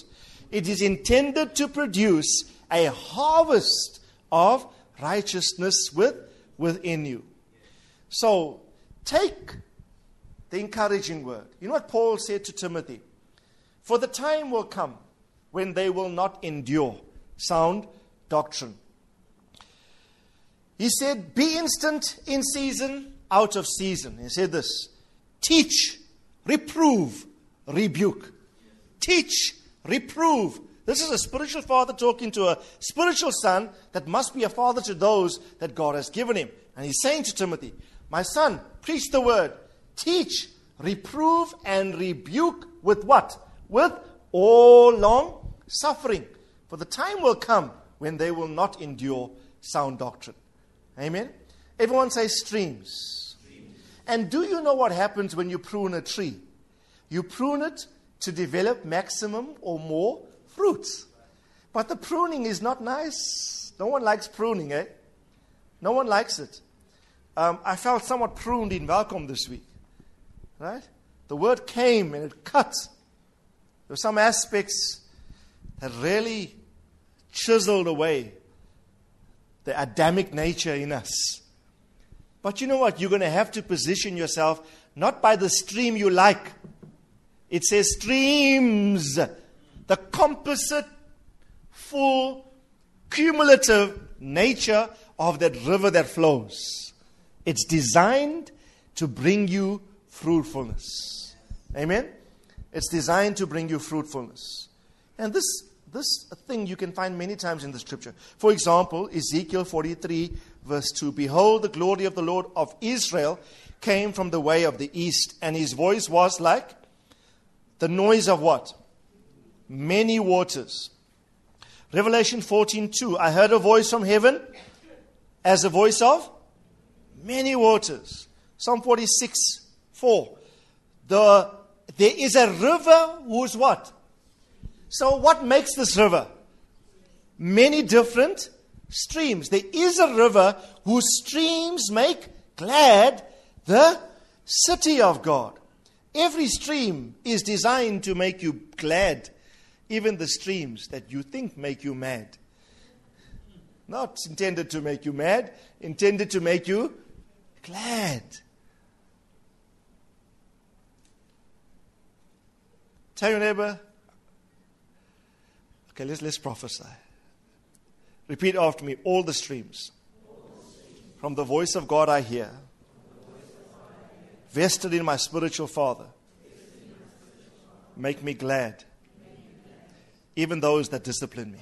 It 0.51 0.67
is 0.67 0.81
intended 0.81 1.55
to 1.55 1.67
produce 1.67 2.43
a 2.71 2.85
harvest 2.85 4.01
of 4.31 4.65
righteousness 5.01 5.91
with, 5.93 6.15
within 6.57 7.05
you. 7.05 7.23
So 8.09 8.61
take 9.05 9.55
the 10.49 10.59
encouraging 10.59 11.23
word. 11.23 11.47
You 11.59 11.67
know 11.67 11.73
what 11.73 11.87
Paul 11.87 12.17
said 12.17 12.45
to 12.45 12.51
Timothy? 12.51 13.01
For 13.83 13.97
the 13.97 14.07
time 14.07 14.51
will 14.51 14.63
come 14.63 14.97
when 15.51 15.73
they 15.73 15.89
will 15.89 16.09
not 16.09 16.43
endure 16.43 16.99
sound 17.37 17.87
doctrine. 18.29 18.77
He 20.77 20.89
said, 20.89 21.33
Be 21.33 21.57
instant 21.57 22.17
in 22.27 22.43
season, 22.43 23.13
out 23.31 23.55
of 23.55 23.67
season. 23.67 24.17
He 24.21 24.29
said 24.29 24.51
this 24.51 24.89
teach, 25.41 25.99
reprove, 26.45 27.25
rebuke. 27.65 28.33
Teach, 28.99 29.55
reprove. 29.87 30.59
This 30.85 31.01
is 31.01 31.11
a 31.11 31.17
spiritual 31.17 31.61
father 31.61 31.93
talking 31.93 32.31
to 32.31 32.47
a 32.47 32.59
spiritual 32.79 33.31
son 33.31 33.69
that 33.91 34.07
must 34.07 34.33
be 34.33 34.43
a 34.43 34.49
father 34.49 34.81
to 34.81 34.93
those 34.93 35.39
that 35.59 35.75
God 35.75 35.95
has 35.95 36.09
given 36.09 36.35
him. 36.35 36.49
And 36.75 36.85
he's 36.85 37.01
saying 37.01 37.23
to 37.23 37.35
Timothy, 37.35 37.73
My 38.09 38.21
son, 38.21 38.61
preach 38.81 39.09
the 39.11 39.19
word, 39.19 39.51
teach, 39.95 40.49
reprove, 40.79 41.53
and 41.65 41.99
rebuke 41.99 42.67
with 42.81 43.03
what? 43.03 43.37
With 43.67 43.91
all 44.31 44.95
long 44.95 45.55
suffering. 45.67 46.25
For 46.69 46.77
the 46.77 46.85
time 46.85 47.21
will 47.21 47.35
come 47.35 47.71
when 47.97 48.17
they 48.17 48.31
will 48.31 48.47
not 48.47 48.81
endure 48.81 49.31
sound 49.61 49.99
doctrine. 49.99 50.35
Amen? 50.99 51.29
Everyone 51.79 52.09
say 52.11 52.27
streams. 52.27 53.35
streams. 53.39 53.77
And 54.07 54.29
do 54.29 54.43
you 54.43 54.61
know 54.61 54.73
what 54.73 54.91
happens 54.91 55.35
when 55.35 55.49
you 55.49 55.59
prune 55.59 55.93
a 55.93 56.01
tree? 56.01 56.37
You 57.09 57.23
prune 57.23 57.61
it 57.61 57.87
to 58.21 58.31
develop 58.31 58.85
maximum 58.85 59.55
or 59.61 59.79
more 59.79 60.23
fruits. 60.47 61.05
But 61.73 61.89
the 61.89 61.95
pruning 61.95 62.45
is 62.45 62.61
not 62.61 62.81
nice. 62.81 63.73
No 63.79 63.87
one 63.87 64.03
likes 64.03 64.27
pruning, 64.27 64.73
eh? 64.73 64.85
No 65.81 65.91
one 65.91 66.07
likes 66.07 66.39
it. 66.39 66.59
Um, 67.35 67.59
I 67.63 67.75
felt 67.75 68.03
somewhat 68.03 68.35
pruned 68.35 68.73
in 68.73 68.87
Welkom 68.87 69.27
this 69.27 69.47
week. 69.47 69.63
Right? 70.57 70.81
The 71.27 71.35
word 71.35 71.67
came 71.67 72.13
and 72.15 72.23
it 72.23 72.43
cut. 72.43 72.73
There 73.87 73.93
were 73.93 73.95
some 73.95 74.17
aspects 74.17 75.01
that 75.79 75.91
really 75.99 76.55
chiseled 77.31 77.87
away 77.87 78.33
the 79.65 79.79
Adamic 79.79 80.33
nature 80.33 80.73
in 80.73 80.91
us. 80.91 81.41
But 82.41 82.61
you 82.61 82.67
know 82.67 82.77
what? 82.77 82.99
You're 82.99 83.09
going 83.09 83.21
to 83.21 83.29
have 83.29 83.51
to 83.51 83.61
position 83.61 84.17
yourself 84.17 84.65
not 84.95 85.21
by 85.21 85.35
the 85.35 85.49
stream 85.49 85.95
you 85.95 86.09
like. 86.09 86.53
It 87.49 87.63
says 87.63 87.93
streams, 87.93 89.15
the 89.15 89.97
composite, 90.11 90.85
full, 91.71 92.51
cumulative 93.09 93.99
nature 94.19 94.89
of 95.17 95.39
that 95.39 95.55
river 95.65 95.89
that 95.91 96.07
flows. 96.07 96.93
It's 97.45 97.63
designed 97.65 98.51
to 98.95 99.07
bring 99.07 99.47
you 99.47 99.81
fruitfulness. 100.09 101.35
Amen? 101.75 102.09
It's 102.73 102.89
designed 102.89 103.37
to 103.37 103.47
bring 103.47 103.69
you 103.69 103.79
fruitfulness. 103.79 104.67
And 105.17 105.33
this, 105.33 105.63
this 105.93 106.25
thing 106.47 106.67
you 106.67 106.75
can 106.75 106.91
find 106.91 107.17
many 107.17 107.35
times 107.35 107.63
in 107.63 107.71
the 107.71 107.79
scripture. 107.79 108.13
For 108.37 108.51
example, 108.51 109.09
Ezekiel 109.13 109.63
43, 109.63 110.31
verse 110.65 110.91
2 110.91 111.13
Behold, 111.13 111.61
the 111.61 111.69
glory 111.69 112.05
of 112.05 112.15
the 112.15 112.21
Lord 112.21 112.47
of 112.55 112.75
Israel 112.81 113.39
came 113.79 114.11
from 114.11 114.31
the 114.31 114.41
way 114.41 114.63
of 114.63 114.77
the 114.77 114.89
east, 114.93 115.35
and 115.41 115.55
his 115.55 115.73
voice 115.73 116.09
was 116.09 116.39
like 116.41 116.69
the 117.79 117.87
noise 117.87 118.27
of 118.27 118.41
what? 118.41 118.73
Many 119.69 120.19
waters. 120.19 120.89
Revelation 121.93 122.41
14, 122.41 122.91
2 122.91 123.17
I 123.17 123.31
heard 123.31 123.51
a 123.51 123.59
voice 123.59 123.89
from 123.89 124.03
heaven 124.03 124.41
as 125.43 125.63
a 125.63 125.69
voice 125.69 126.01
of 126.01 126.29
many 127.23 127.55
waters. 127.55 128.27
Psalm 128.57 128.81
46, 128.81 129.37
4. 129.93 130.37
The 131.07 131.51
there 131.95 132.13
is 132.15 132.35
a 132.35 132.51
river 132.51 133.19
who's 133.25 133.55
what? 133.55 133.91
So, 134.89 135.17
what 135.17 135.45
makes 135.45 135.75
this 135.75 135.97
river? 135.97 136.27
Many 137.37 137.81
different 137.81 138.49
streams. 138.89 139.49
There 139.49 139.61
is 139.73 139.99
a 139.99 140.13
river 140.13 140.55
whose 140.83 141.05
streams 141.19 141.91
make 141.91 142.27
glad 142.55 143.23
the 143.65 143.99
city 144.45 145.01
of 145.01 145.21
God. 145.21 145.59
Every 146.17 146.47
stream 146.47 147.13
is 147.23 147.43
designed 147.43 148.03
to 148.05 148.15
make 148.15 148.41
you 148.41 148.61
glad, 148.75 149.29
even 149.87 150.17
the 150.17 150.27
streams 150.27 150.87
that 150.87 151.11
you 151.11 151.21
think 151.21 151.55
make 151.55 151.83
you 151.83 151.93
mad. 151.93 152.37
Not 153.87 154.17
intended 154.27 154.71
to 154.71 154.81
make 154.81 155.05
you 155.05 155.13
mad, 155.13 155.53
intended 155.79 156.31
to 156.31 156.41
make 156.41 156.67
you 156.67 156.91
glad. 157.61 158.23
Tell 163.15 163.29
your 163.29 163.39
neighbor. 163.39 163.79
Okay, 165.91 166.03
let's, 166.03 166.23
let's 166.23 166.39
prophesy. 166.39 166.83
Repeat 168.27 168.55
after 168.55 168.83
me 168.83 168.95
all 169.03 169.21
the 169.21 169.33
streams. 169.33 169.91
From 171.19 171.35
the 171.35 171.43
voice 171.43 171.75
of 171.75 171.87
God 171.87 172.09
I 172.09 172.21
hear, 172.21 172.49
vested 174.57 174.91
in 174.91 175.05
my 175.05 175.17
spiritual 175.17 175.67
father, 175.67 176.07
make 177.95 178.23
me 178.23 178.33
glad, 178.33 178.83
even 180.35 180.59
those 180.59 180.89
that 180.89 181.03
discipline 181.03 181.51
me. 181.51 181.59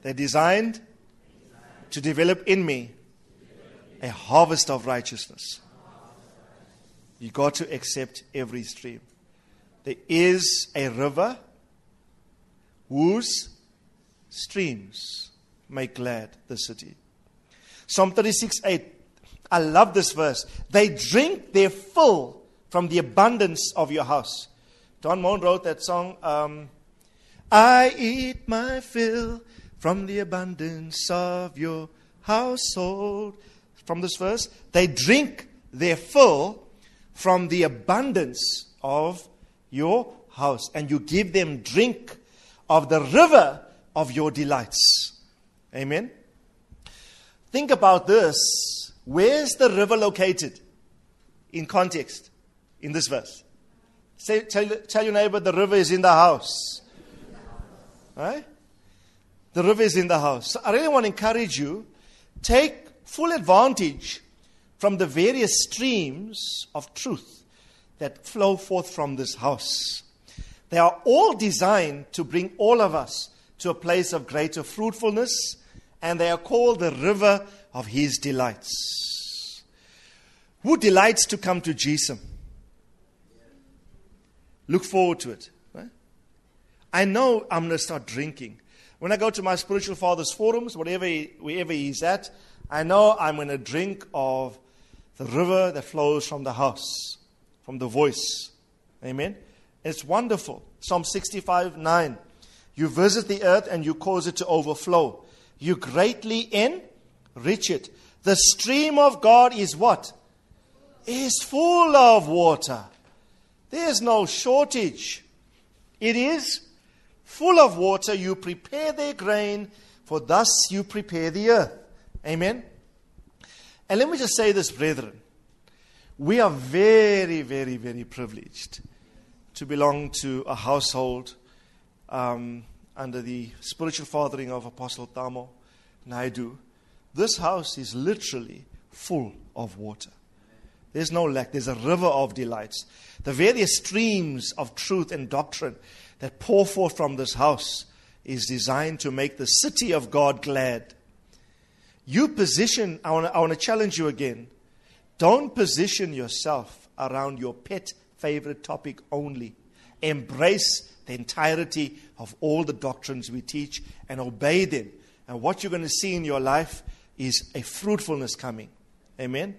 They're 0.00 0.14
designed 0.14 0.80
to 1.90 2.00
develop 2.00 2.44
in 2.46 2.64
me 2.64 2.92
a 4.00 4.08
harvest 4.08 4.70
of 4.70 4.86
righteousness. 4.86 5.60
You 7.18 7.30
got 7.30 7.52
to 7.56 7.70
accept 7.70 8.22
every 8.34 8.62
stream. 8.62 9.02
There 9.84 10.00
is 10.08 10.72
a 10.74 10.88
river 10.88 11.36
whose 12.88 13.50
streams 14.30 15.32
make 15.68 15.96
glad 15.96 16.30
the 16.48 16.56
city. 16.56 16.94
Psalm 17.86 18.12
36 18.12 18.60
8. 18.64 18.99
I 19.50 19.58
love 19.58 19.94
this 19.94 20.12
verse. 20.12 20.46
They 20.70 20.88
drink 20.88 21.52
their 21.52 21.70
fill 21.70 22.40
from 22.70 22.88
the 22.88 22.98
abundance 22.98 23.72
of 23.74 23.90
your 23.90 24.04
house. 24.04 24.48
Don 25.00 25.22
Moen 25.22 25.40
wrote 25.40 25.64
that 25.64 25.82
song. 25.82 26.16
Um, 26.22 26.68
I 27.50 27.92
eat 27.96 28.46
my 28.46 28.80
fill 28.80 29.42
from 29.78 30.06
the 30.06 30.20
abundance 30.20 31.10
of 31.10 31.58
your 31.58 31.88
household. 32.22 33.36
From 33.86 34.02
this 34.02 34.16
verse, 34.16 34.48
they 34.72 34.86
drink 34.86 35.48
their 35.72 35.96
fill 35.96 36.62
from 37.14 37.48
the 37.48 37.64
abundance 37.64 38.66
of 38.82 39.26
your 39.70 40.12
house, 40.30 40.70
and 40.74 40.90
you 40.90 41.00
give 41.00 41.32
them 41.32 41.58
drink 41.58 42.16
of 42.68 42.88
the 42.88 43.00
river 43.00 43.60
of 43.96 44.12
your 44.12 44.30
delights. 44.30 45.20
Amen. 45.74 46.10
Think 47.50 47.70
about 47.70 48.06
this. 48.06 48.36
Where's 49.04 49.52
the 49.52 49.70
river 49.70 49.96
located 49.96 50.60
in 51.52 51.66
context 51.66 52.30
in 52.80 52.92
this 52.92 53.08
verse? 53.08 53.44
Say, 54.16 54.40
tell, 54.40 54.66
tell 54.66 55.04
your 55.04 55.14
neighbor 55.14 55.40
the 55.40 55.52
river 55.52 55.76
is 55.76 55.90
in 55.90 56.02
the 56.02 56.12
house. 56.12 56.82
Right? 58.14 58.44
The 59.52 59.62
river 59.62 59.82
is 59.82 59.96
in 59.96 60.08
the 60.08 60.20
house. 60.20 60.52
So 60.52 60.60
I 60.64 60.72
really 60.72 60.88
want 60.88 61.04
to 61.04 61.08
encourage 61.10 61.58
you 61.58 61.86
take 62.42 62.74
full 63.04 63.32
advantage 63.32 64.20
from 64.78 64.96
the 64.96 65.06
various 65.06 65.64
streams 65.64 66.66
of 66.74 66.92
truth 66.94 67.44
that 67.98 68.26
flow 68.26 68.56
forth 68.56 68.90
from 68.90 69.16
this 69.16 69.34
house. 69.34 70.02
They 70.70 70.78
are 70.78 71.00
all 71.04 71.34
designed 71.34 72.12
to 72.12 72.24
bring 72.24 72.52
all 72.56 72.80
of 72.80 72.94
us 72.94 73.30
to 73.58 73.70
a 73.70 73.74
place 73.74 74.12
of 74.12 74.26
greater 74.26 74.62
fruitfulness, 74.62 75.56
and 76.00 76.18
they 76.18 76.30
are 76.30 76.38
called 76.38 76.80
the 76.80 76.92
river 76.92 77.46
of 77.72 77.86
his 77.86 78.18
delights. 78.18 79.62
Who 80.62 80.76
delights 80.76 81.26
to 81.26 81.38
come 81.38 81.60
to 81.62 81.74
Jesus? 81.74 82.18
Look 84.68 84.84
forward 84.84 85.20
to 85.20 85.30
it. 85.32 85.50
I 86.92 87.04
know 87.04 87.46
I'm 87.50 87.68
going 87.68 87.70
to 87.70 87.78
start 87.78 88.06
drinking. 88.06 88.60
When 88.98 89.12
I 89.12 89.16
go 89.16 89.30
to 89.30 89.42
my 89.42 89.54
spiritual 89.54 89.94
father's 89.94 90.32
forums, 90.32 90.76
whatever 90.76 91.04
he, 91.04 91.32
wherever 91.38 91.72
he's 91.72 92.02
at, 92.02 92.30
I 92.68 92.82
know 92.82 93.16
I'm 93.18 93.36
going 93.36 93.48
to 93.48 93.58
drink 93.58 94.06
of 94.12 94.58
the 95.16 95.24
river 95.24 95.70
that 95.72 95.84
flows 95.84 96.26
from 96.26 96.42
the 96.42 96.52
house 96.52 97.16
from 97.70 97.78
the 97.78 97.86
voice. 97.86 98.50
Amen. 99.04 99.36
It's 99.84 100.04
wonderful. 100.04 100.62
Psalm 100.80 101.04
65 101.04 101.76
9. 101.76 102.18
You 102.74 102.88
visit 102.88 103.28
the 103.28 103.44
earth 103.44 103.68
and 103.70 103.84
you 103.84 103.94
cause 103.94 104.26
it 104.26 104.36
to 104.36 104.46
overflow. 104.46 105.24
you 105.60 105.76
greatly 105.76 106.40
enrich 107.36 107.70
it. 107.70 107.90
The 108.22 108.36
stream 108.36 108.98
of 108.98 109.20
God 109.20 109.54
is 109.54 109.76
what? 109.76 110.12
Is 111.06 111.42
full 111.42 111.96
of 111.96 112.28
water. 112.28 112.84
There's 113.70 114.00
no 114.00 114.26
shortage. 114.26 115.24
It 116.00 116.16
is 116.16 116.60
full 117.24 117.58
of 117.58 117.76
water. 117.78 118.14
You 118.14 118.34
prepare 118.34 118.92
their 118.92 119.14
grain, 119.14 119.70
for 120.04 120.20
thus 120.20 120.48
you 120.70 120.84
prepare 120.84 121.30
the 121.30 121.50
earth. 121.50 121.72
Amen. 122.26 122.64
And 123.88 123.98
let 123.98 124.08
me 124.08 124.18
just 124.18 124.36
say 124.36 124.52
this, 124.52 124.70
brethren. 124.70 125.20
We 126.18 126.40
are 126.40 126.50
very, 126.50 127.42
very, 127.42 127.76
very 127.76 128.04
privileged 128.04 128.80
to 129.54 129.66
belong 129.66 130.10
to 130.20 130.42
a 130.46 130.54
household 130.54 131.34
um, 132.08 132.64
under 132.96 133.22
the 133.22 133.50
spiritual 133.60 134.06
fathering 134.06 134.50
of 134.52 134.66
Apostle 134.66 135.06
Thamo 135.06 135.48
Naidoo. 136.06 136.56
This 137.14 137.36
house 137.36 137.76
is 137.78 137.94
literally 137.94 138.64
full 138.90 139.32
of 139.56 139.76
water. 139.76 140.10
There's 140.92 141.12
no 141.12 141.24
lack. 141.24 141.52
There's 141.52 141.68
a 141.68 141.74
river 141.74 142.06
of 142.06 142.34
delights. 142.34 142.84
The 143.22 143.32
various 143.32 143.76
streams 143.76 144.52
of 144.52 144.74
truth 144.74 145.12
and 145.12 145.28
doctrine 145.28 145.76
that 146.18 146.40
pour 146.40 146.66
forth 146.66 146.96
from 146.96 147.16
this 147.16 147.34
house 147.34 147.86
is 148.24 148.46
designed 148.46 149.00
to 149.00 149.10
make 149.10 149.36
the 149.36 149.46
city 149.46 149.92
of 149.92 150.10
God 150.10 150.42
glad. 150.42 150.94
You 152.06 152.28
position, 152.28 152.98
I 153.04 153.12
want, 153.12 153.52
to, 153.52 153.56
challenge 153.56 153.98
you 153.98 154.08
again. 154.08 154.48
Don't 155.18 155.54
position 155.54 156.12
yourself 156.12 156.88
around 156.98 157.38
your 157.38 157.54
pet 157.54 157.92
favorite 158.16 158.62
topic 158.62 159.00
only. 159.12 159.54
Embrace 160.02 160.92
the 161.06 161.14
entirety 161.14 161.98
of 162.18 162.34
all 162.40 162.64
the 162.64 162.72
doctrines 162.72 163.30
we 163.30 163.40
teach 163.40 163.82
and 164.08 164.20
obey 164.20 164.64
them. 164.64 164.90
And 165.28 165.40
what 165.40 165.62
you're 165.62 165.70
going 165.70 165.82
to 165.82 165.88
see 165.88 166.14
in 166.14 166.24
your 166.24 166.40
life 166.40 166.82
is 167.20 167.50
a 167.54 167.60
fruitfulness 167.60 168.34
coming. 168.34 168.70
Amen? 169.20 169.54